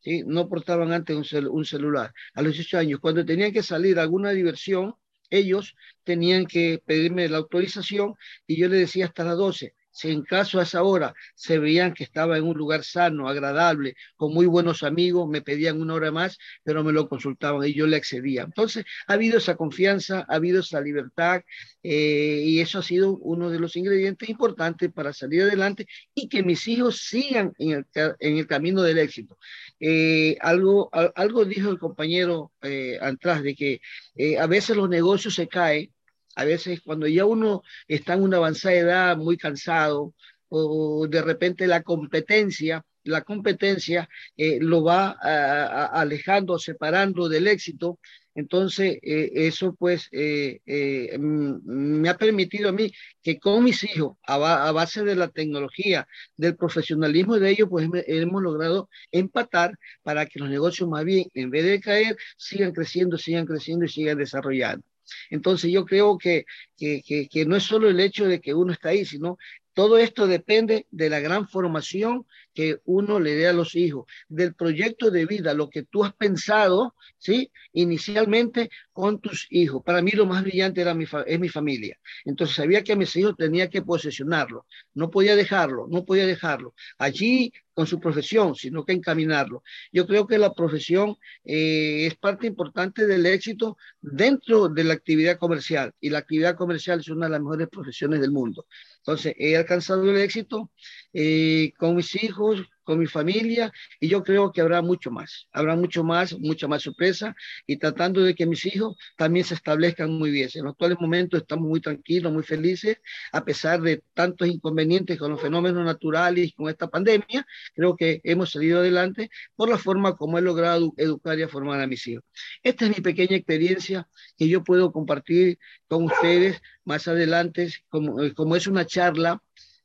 ¿sí? 0.01 0.23
no 0.27 0.49
portaban 0.49 0.93
antes 0.93 1.17
un, 1.17 1.25
cel 1.25 1.49
un, 1.49 1.65
celular. 1.65 2.13
A 2.35 2.43
los 2.43 2.55
18 2.55 2.79
años, 2.79 3.01
cuando 3.01 3.25
tenían 3.25 3.53
que 3.53 3.63
salir 3.63 3.99
a 3.99 4.03
alguna 4.03 4.31
diversión, 4.31 4.95
ellos 5.31 5.77
tenían 6.05 6.47
que 6.47 6.83
pedirme 6.85 7.29
la 7.29 7.39
autorización 7.39 8.15
y 8.47 8.57
yo 8.61 8.69
les 8.69 8.81
decía 8.81 9.07
hasta 9.07 9.25
las 9.25 9.37
12. 9.37 9.75
Si 9.93 10.11
en 10.11 10.23
caso 10.23 10.61
a 10.61 10.63
esa 10.63 10.83
hora 10.85 11.15
se 11.35 11.59
veían 11.59 11.95
que 11.95 12.05
estaba 12.05 12.39
en 12.39 12.45
un 12.45 12.57
lugar 12.57 12.85
sano, 12.85 13.29
agradable, 13.29 13.97
con 14.17 14.33
muy 14.33 14.47
buenos 14.47 14.83
amigos, 14.85 15.29
me 15.29 15.43
pedían 15.43 15.81
una 15.81 15.95
hora 15.95 16.13
más, 16.13 16.39
pero 16.63 16.85
me 16.85 16.93
lo 16.93 17.09
consultaban 17.09 17.67
y 17.67 17.75
yo 17.75 17.87
le 17.87 17.97
accedía. 17.97 18.43
Entonces, 18.43 18.85
ha 19.09 19.15
habido 19.15 19.39
esa 19.39 19.57
confianza, 19.57 20.25
ha 20.29 20.37
habido 20.37 20.61
esa 20.61 20.81
libertad 20.81 21.43
eh, 21.83 22.43
y 22.45 22.61
eso 22.61 22.79
ha 22.79 22.83
sido 22.83 23.17
uno 23.19 23.51
de 23.51 23.59
los 23.59 23.77
ingredientes 23.77 24.29
importantes 24.29 24.93
para 24.93 25.13
salir 25.13 25.43
adelante 25.43 25.87
y 26.15 26.29
que 26.29 26.45
mis 26.45 26.69
hijos 26.69 27.03
sigan 27.09 27.53
en 27.59 27.85
el 28.21 28.47
camino 28.47 28.83
del 28.83 28.99
éxito. 28.99 29.39
Eh, 29.81 30.37
algo, 30.41 30.91
algo 30.93 31.45
dijo 31.47 31.71
el 31.71 31.79
compañero 31.79 32.53
eh, 32.63 32.99
atrás 33.01 33.43
de 33.43 33.55
que 33.55 33.81
eh, 34.15 34.39
a 34.39 34.47
veces 34.47 34.77
los 34.77 34.89
negocios 34.89 35.35
se 35.35 35.49
caen 35.49 35.91
a 36.37 36.45
veces 36.45 36.81
cuando 36.81 37.07
ya 37.07 37.25
uno 37.25 37.63
está 37.89 38.15
en 38.15 38.23
una 38.23 38.39
avanzada 38.39 38.75
edad 38.75 39.17
muy 39.17 39.37
cansado 39.37 40.15
o 40.49 41.07
de 41.09 41.23
repente 41.23 41.67
la 41.67 41.83
competencia, 41.83 42.85
la 43.05 43.23
competencia 43.23 44.09
eh, 44.37 44.59
lo 44.61 44.83
va 44.83 45.17
a, 45.21 45.65
a, 45.65 45.87
alejando, 46.01 46.59
separando 46.59 47.29
del 47.29 47.47
éxito. 47.47 47.99
Entonces, 48.41 48.99
eh, 49.03 49.31
eso 49.35 49.75
pues 49.75 50.09
eh, 50.13 50.61
eh, 50.65 51.19
me 51.19 52.09
ha 52.09 52.17
permitido 52.17 52.71
a 52.71 52.73
mí 52.73 52.91
que 53.23 53.39
con 53.39 53.63
mis 53.65 53.85
hijos, 53.85 54.17
a, 54.27 54.37
a, 54.67 54.73
base 54.73 55.05
de 55.05 55.15
la 55.15 55.29
tecnología, 55.29 56.09
del 56.39 56.57
profesionalismo 56.57 57.39
de 57.39 57.51
ellos, 57.51 57.69
pues 57.69 57.87
hemos 58.07 58.43
logrado 58.43 58.89
empatar 59.13 59.79
para 60.03 60.25
que 60.25 60.41
los 60.41 60.49
negocios 60.49 60.89
más 60.89 61.05
bien, 61.05 61.27
en 61.35 61.51
vez 61.51 61.65
de 61.67 61.81
caer, 61.81 62.17
sigan 62.39 62.73
creciendo, 62.73 63.19
sigan 63.19 63.45
creciendo 63.45 63.85
y 63.85 63.89
sigan 63.91 64.17
desarrollando. 64.17 64.85
Entonces 65.29 65.71
yo 65.73 65.85
creo 65.85 66.17
que, 66.19 66.45
que, 66.79 67.03
que, 67.05 67.29
que, 67.29 67.45
no 67.45 67.57
es 67.57 67.65
solo 67.65 67.89
el 67.91 68.01
hecho 68.01 68.27
de 68.27 68.41
que 68.41 68.55
uno 68.55 68.73
está 68.73 68.91
ahí, 68.91 69.05
sino 69.05 69.39
todo 69.75 69.99
esto 69.99 70.27
depende 70.27 70.87
de 70.91 71.11
la 71.11 71.21
gran 71.21 71.49
formación 71.49 72.27
que 72.55 72.81
uno 72.85 73.21
le 73.21 73.35
dé 73.35 73.47
a 73.47 73.53
los 73.53 73.77
hijos, 73.77 74.07
del 74.29 74.55
proyecto 74.55 75.11
de 75.11 75.27
vida, 75.27 75.55
lo 75.55 75.71
que 75.71 75.85
tú 75.85 76.05
has 76.05 76.13
pensado, 76.15 76.95
¿sí? 77.19 77.51
Inicialmente 77.73 78.71
con 78.93 79.21
tus 79.21 79.47
hijos. 79.51 79.83
Para 79.85 80.03
mí 80.03 80.11
lo 80.11 80.27
más 80.27 80.43
brillante 80.43 80.81
era 80.81 80.95
mi 80.95 81.07
es 81.27 81.41
mi 81.41 81.49
familia. 81.49 81.99
Entonces 82.25 82.57
sabía 82.57 82.83
que 82.83 82.93
a 82.93 82.97
mis 82.97 83.15
hijos 83.17 83.37
tenía 83.37 83.71
que 83.71 83.83
posesionarlo, 83.83 84.67
no 84.95 85.11
podía 85.11 85.37
dejarlo, 85.37 85.87
no 85.89 86.05
podía 86.05 86.27
dejarlo. 86.27 86.75
Allí 86.99 87.53
con 87.73 87.87
su 87.87 87.99
profesión, 87.99 88.55
sino 88.55 88.85
que 88.85 88.93
encaminarlo. 88.93 89.63
Yo 89.93 90.07
creo 90.07 90.27
que 90.27 90.37
la 90.37 90.53
profesión 90.53 91.17
eh, 91.45 92.07
es 92.07 92.15
parte 92.17 92.47
importante 92.47 93.07
del 93.07 93.25
éxito 93.25 93.79
dentro 94.01 94.69
de 94.69 94.85
la 94.85 94.95
actividad 94.95 95.39
comercial 95.39 95.95
y 96.01 96.11
la 96.11 96.19
actividad 96.19 96.57
comercial 96.57 97.01
es 97.01 97.09
una 97.09 97.27
de 97.27 97.33
las 97.33 97.41
mejores 97.41 97.69
profesiones 97.69 98.21
del 98.21 98.33
mundo. 98.33 98.67
Entonces, 99.01 99.35
he 99.39 99.57
alcanzado 99.57 100.11
el 100.11 100.19
éxito 100.19 100.71
eh, 101.13 101.73
con 101.79 101.97
mis 101.97 102.23
hijos, 102.23 102.67
con 102.91 102.99
mi 102.99 103.07
familia 103.07 103.73
y 104.01 104.09
yo 104.09 104.25
creo 104.25 104.51
que 104.51 104.61
habrá 104.61 104.83
mucho 104.83 105.13
más, 105.13 105.47
habrá 105.53 105.77
mucho 105.77 106.03
más, 106.03 106.37
mucha 106.39 106.67
más 106.67 106.83
sorpresa 106.83 107.37
y 107.65 107.77
tratando 107.77 108.21
de 108.21 108.35
que 108.35 108.47
mis 108.47 108.67
hijos 108.67 108.97
también 109.17 109.45
se 109.45 109.55
establezcan 109.55 110.11
muy 110.11 110.33
bien. 110.33 110.49
En 110.55 110.65
los 110.65 110.73
actuales 110.73 110.99
momentos 111.01 111.41
estamos 111.41 111.69
muy 111.69 111.81
tranquilos, 111.81 112.33
muy 112.33 112.43
felices, 112.43 112.97
a 113.31 113.45
pesar 113.45 113.81
de 113.81 114.03
tantos 114.13 114.49
inconvenientes 114.49 115.19
con 115.19 115.31
los 115.31 115.41
fenómenos 115.41 115.85
naturales 115.85 116.49
y 116.49 116.53
con 116.53 116.69
esta 116.69 116.89
pandemia, 116.89 117.47
creo 117.77 117.95
que 117.95 118.21
hemos 118.25 118.51
salido 118.51 118.81
adelante 118.81 119.31
por 119.55 119.69
la 119.69 119.79
forma 119.79 120.17
como 120.17 120.39
he 120.39 120.43
logrado 120.43 120.93
educar 120.97 121.39
y 121.39 121.47
formar 121.47 121.81
a 121.81 121.87
mis 121.87 122.07
hijos. 122.09 122.25
Esta 122.63 122.87
es 122.87 122.97
mi 122.97 123.03
pequeña 123.03 123.37
experiencia 123.37 124.09
que 124.37 124.49
yo 124.49 124.65
puedo 124.65 124.91
compartir 124.91 125.59
con 125.87 126.05
ustedes 126.05 126.61
más 126.85 127.07
adelante, 127.07 127.73
como, 127.89 128.17
como 128.35 128.57
es 128.57 128.67
una 128.67 128.85
charla 128.85 129.41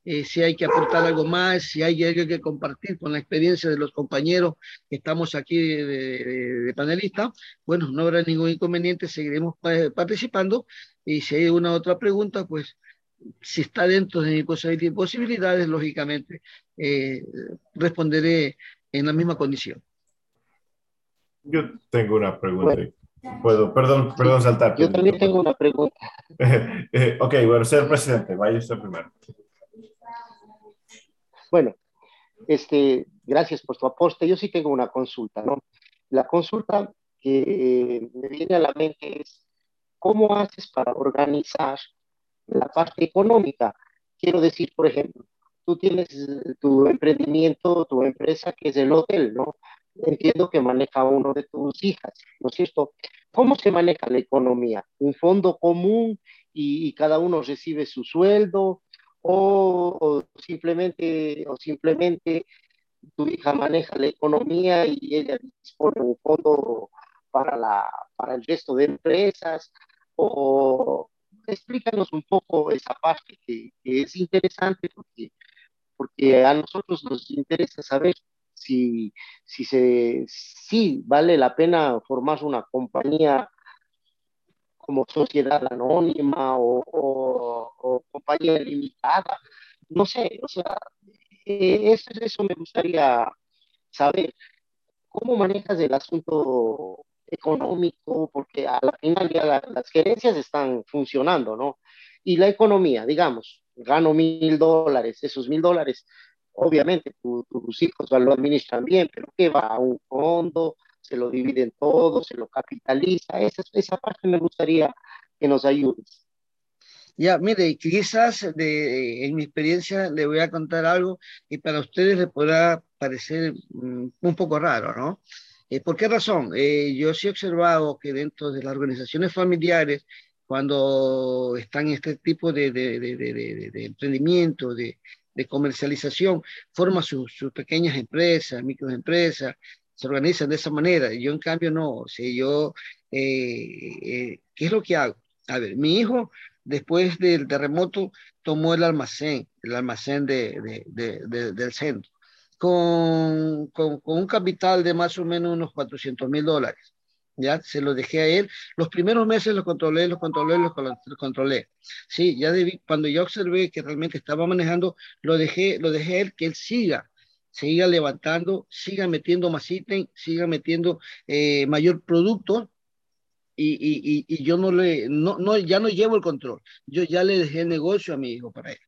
eh, 0.05 0.23
si 0.23 0.43
hay 0.43 0.55
que 0.55 0.65
aportar 0.65 1.03
algo 1.03 1.25
más, 1.25 1.63
si 1.63 1.81
hay 1.81 2.03
algo 2.03 2.27
que 2.27 2.39
compartir 2.39 2.99
con 2.99 3.11
la 3.11 3.17
experiencia 3.17 3.69
de 3.69 3.77
los 3.77 3.91
compañeros 3.91 4.53
que 4.87 4.97
estamos 4.97 5.33
aquí 5.33 5.57
de, 5.57 6.73
panelistas, 6.75 7.29
bueno, 7.65 7.89
no 7.91 8.03
habrá 8.03 8.21
ningún 8.21 8.49
inconveniente, 8.49 9.07
seguiremos 9.07 9.55
participando 9.95 10.67
y 11.03 11.21
si 11.21 11.35
hay 11.35 11.49
una 11.49 11.73
otra 11.73 11.97
pregunta, 11.97 12.45
pues 12.45 12.77
si 13.41 13.61
está 13.61 13.87
dentro 13.87 14.21
de 14.21 14.43
mis 14.43 14.93
posibilidades, 14.93 15.67
lógicamente 15.67 16.41
eh, 16.77 17.23
responderé 17.73 18.57
en 18.91 19.07
la 19.07 19.13
misma 19.13 19.35
condición. 19.35 19.81
Yo 21.43 21.61
tengo 21.89 22.15
una 22.15 22.39
pregunta. 22.39 22.75
Puedo, 23.41 23.73
perdón, 23.73 24.13
perdón 24.15 24.41
saltar. 24.41 24.75
Yo 24.77 24.91
también 24.91 25.17
tengo 25.17 25.39
una 25.39 25.53
pregunta. 25.53 25.95
Eh, 26.91 27.17
ok, 27.19 27.33
bueno, 27.45 27.65
ser 27.65 27.87
presidente, 27.87 28.35
vaya 28.35 28.57
usted 28.57 28.79
primero. 28.79 29.11
Bueno, 31.51 31.75
este, 32.47 33.07
gracias 33.23 33.61
por 33.61 33.77
tu 33.77 33.85
aporte. 33.85 34.27
Yo 34.27 34.37
sí 34.37 34.49
tengo 34.49 34.69
una 34.69 34.87
consulta, 34.87 35.41
¿no? 35.41 35.59
La 36.09 36.27
consulta 36.27 36.91
que 37.19 38.09
me 38.13 38.27
viene 38.27 38.55
a 38.55 38.59
la 38.59 38.73
mente 38.75 39.21
es, 39.21 39.45
¿cómo 39.97 40.35
haces 40.35 40.69
para 40.71 40.93
organizar 40.93 41.79
la 42.47 42.67
parte 42.67 43.03
económica? 43.03 43.75
Quiero 44.17 44.39
decir, 44.39 44.71
por 44.75 44.87
ejemplo, 44.87 45.25
tú 45.65 45.77
tienes 45.77 46.07
tu 46.59 46.85
emprendimiento, 46.85 47.85
tu 47.85 48.03
empresa, 48.03 48.53
que 48.53 48.69
es 48.69 48.77
el 48.77 48.91
hotel, 48.91 49.33
¿no? 49.33 49.55
Entiendo 49.95 50.49
que 50.49 50.61
maneja 50.61 51.03
uno 51.03 51.33
de 51.33 51.43
tus 51.43 51.83
hijas, 51.83 52.13
¿no 52.39 52.49
es 52.49 52.55
cierto? 52.55 52.93
¿Cómo 53.31 53.55
se 53.55 53.71
maneja 53.71 54.07
la 54.09 54.19
economía? 54.19 54.85
¿Un 54.99 55.13
fondo 55.13 55.57
común 55.57 56.19
y, 56.53 56.87
y 56.87 56.93
cada 56.93 57.17
uno 57.17 57.41
recibe 57.41 57.85
su 57.85 58.03
sueldo? 58.03 58.81
O, 59.27 60.23
simplemente, 60.37 61.45
o 61.47 61.57
simplemente 61.57 62.45
tu 63.15 63.27
hija 63.27 63.53
maneja 63.53 63.97
la 63.97 64.07
economía 64.07 64.85
y 64.85 65.15
ella 65.15 65.39
dispone 65.61 66.01
un 66.01 66.17
fondo 66.21 66.91
para, 67.31 67.57
la, 67.57 67.89
para 68.15 68.35
el 68.35 68.43
resto 68.43 68.75
de 68.75 68.85
empresas, 68.85 69.71
o 70.15 71.09
explícanos 71.47 72.13
un 72.13 72.21
poco 72.23 72.71
esa 72.71 72.93
parte 73.01 73.39
que, 73.45 73.71
es 73.83 74.15
interesante 74.15 74.89
porque, 74.93 75.31
porque 75.97 76.45
a 76.45 76.53
nosotros 76.53 77.03
nos 77.03 77.29
interesa 77.31 77.81
saber 77.81 78.15
si, 78.53 79.11
si, 79.43 79.65
se, 79.65 80.25
si 80.27 81.01
vale 81.05 81.37
la 81.37 81.55
pena 81.55 81.99
formar 82.07 82.43
una 82.43 82.63
compañía 82.63 83.49
como 84.85 85.05
sociedad 85.09 85.61
anónima 85.71 86.57
o, 86.59 88.03
compañía 88.11 88.59
limitada, 88.59 89.39
no 89.89 90.05
sé, 90.05 90.39
o 90.43 90.47
sea, 90.47 90.77
eh, 91.45 91.91
eso, 91.93 92.11
eso 92.21 92.43
me 92.43 92.55
gustaría 92.55 93.27
saber. 93.89 94.33
¿Cómo 95.09 95.35
manejas 95.37 95.79
el 95.79 95.93
asunto 95.93 97.05
económico? 97.27 98.29
Porque 98.31 98.67
a 98.67 98.79
la 98.81 98.91
final 98.99 99.29
ya 99.29 99.45
las 99.45 99.89
gerencias 99.89 100.37
están 100.37 100.83
funcionando, 100.85 101.55
¿no? 101.55 101.79
Y 102.23 102.37
la 102.37 102.47
economía, 102.47 103.05
digamos, 103.05 103.63
gano 103.75 104.13
mil 104.13 104.57
dólares, 104.59 105.23
esos 105.23 105.49
mil 105.49 105.61
dólares, 105.61 106.05
obviamente 106.53 107.15
tus 107.21 107.81
hijos 107.81 108.09
lo 108.11 108.33
administran 108.33 108.85
bien, 108.85 109.09
pero 109.13 109.33
¿qué 109.37 109.49
va 109.49 109.67
a 109.67 109.79
un 109.79 109.99
fondo? 110.07 110.77
Se 111.07 111.17
lo 111.17 111.29
dividen 111.29 111.73
todo, 111.77 112.23
se 112.23 112.35
lo 112.35 112.47
capitaliza. 112.47 113.39
Esa, 113.39 113.63
esa 113.73 113.97
parte 113.97 114.27
me 114.27 114.39
gustaría 114.39 114.93
que 115.39 115.47
nos 115.47 115.65
ayudes. 115.65 116.25
Ya, 117.17 117.37
mire, 117.37 117.77
quizás 117.77 118.53
de, 118.55 119.25
en 119.25 119.35
mi 119.35 119.43
experiencia 119.43 120.09
le 120.09 120.25
voy 120.25 120.39
a 120.39 120.51
contar 120.51 120.85
algo 120.85 121.19
y 121.47 121.59
para 121.59 121.79
ustedes 121.79 122.17
le 122.17 122.27
podrá 122.27 122.83
parecer 122.97 123.53
mm, 123.69 124.07
un 124.19 124.35
poco 124.35 124.59
raro, 124.59 124.93
¿no? 124.95 125.21
Eh, 125.69 125.79
¿Por 125.81 125.95
qué 125.95 126.07
razón? 126.07 126.51
Eh, 126.55 126.93
yo 126.95 127.13
sí 127.13 127.27
he 127.27 127.29
observado 127.31 127.97
que 127.97 128.13
dentro 128.13 128.51
de 128.51 128.63
las 128.63 128.73
organizaciones 128.73 129.33
familiares, 129.33 130.05
cuando 130.45 131.55
están 131.57 131.87
este 131.87 132.17
tipo 132.17 132.51
de, 132.53 132.71
de, 132.71 132.99
de, 132.99 133.15
de 133.71 133.85
emprendimiento, 133.85 134.75
de, 134.75 134.99
comercialización, 135.49 136.41
forman 136.71 137.03
sus 137.03 137.33
pequeñas 137.53 137.97
empresas, 137.97 138.63
microempresas, 138.63 139.55
se 139.95 140.07
organizan 140.07 140.49
de 140.49 140.55
esa 140.55 140.69
manera. 140.69 141.13
Yo, 141.13 141.31
en 141.31 141.39
cambio, 141.39 141.71
no. 141.71 142.03
si 142.07 142.35
yo, 142.35 142.73
eh, 143.11 143.97
eh, 144.01 144.39
¿qué 144.53 144.65
es 144.65 144.71
lo 144.71 144.81
que 144.83 144.95
hago? 144.95 145.15
A 145.47 145.59
ver, 145.59 145.77
mi 145.77 145.99
hijo, 145.99 146.31
después 146.63 147.17
del 147.19 147.47
terremoto, 147.47 148.11
tomó 148.43 148.73
el 148.73 148.83
almacén, 148.83 149.47
el 149.63 149.75
almacén 149.75 150.25
de, 150.25 150.83
de, 150.87 151.53
del 151.53 151.73
centro, 151.73 152.11
con, 152.57 153.67
con, 153.67 153.99
con, 154.01 154.19
un 154.19 154.27
capital 154.27 154.83
de 154.83 154.93
más 154.93 155.17
o 155.17 155.25
menos 155.25 155.53
unos 155.53 155.73
400 155.73 156.29
mil 156.29 156.45
dólares. 156.45 156.93
Ya 157.37 157.61
se 157.61 157.81
lo 157.81 157.93
dejé 157.93 158.19
a 158.21 158.27
él. 158.27 158.49
Los 158.77 158.87
primeros 158.89 159.27
meses 159.27 159.53
los 159.53 159.65
controlé, 159.65 160.07
los 160.07 160.19
controlé, 160.19 160.57
los 160.57 160.73
controlé. 161.17 161.69
Sí, 162.07 162.39
ya 162.39 162.51
debí, 162.51 162.81
cuando 162.87 163.09
yo 163.09 163.23
observé 163.23 163.71
que 163.71 163.81
realmente 163.81 164.17
estaba 164.17 164.47
manejando, 164.47 164.95
lo 165.21 165.37
dejé, 165.37 165.77
lo 165.79 165.91
dejé 165.91 166.17
a 166.17 166.21
él 166.21 166.33
que 166.33 166.45
él 166.45 166.55
siga 166.55 167.09
siga 167.55 167.87
levantando, 167.87 168.67
siga 168.69 169.07
metiendo 169.07 169.49
más 169.49 169.69
ítem, 169.71 170.07
siga 170.13 170.45
metiendo 170.47 170.99
eh, 171.27 171.65
mayor 171.67 172.01
producto. 172.03 172.69
Y, 173.57 173.75
y, 173.75 174.25
y, 174.27 174.43
yo 174.43 174.57
no 174.57 174.69
le, 174.69 175.07
no, 175.07 175.37
no, 175.39 175.57
ya 175.57 175.79
no 175.79 175.87
llevo 175.87 176.17
el 176.17 176.21
control, 176.21 176.61
yo 176.85 177.03
ya 177.03 177.23
le 177.23 177.39
dejé 177.39 177.61
el 177.61 177.69
negocio 177.69 178.13
a 178.13 178.17
mi 178.17 178.33
hijo 178.33 178.51
para 178.51 178.73
él. 178.73 178.79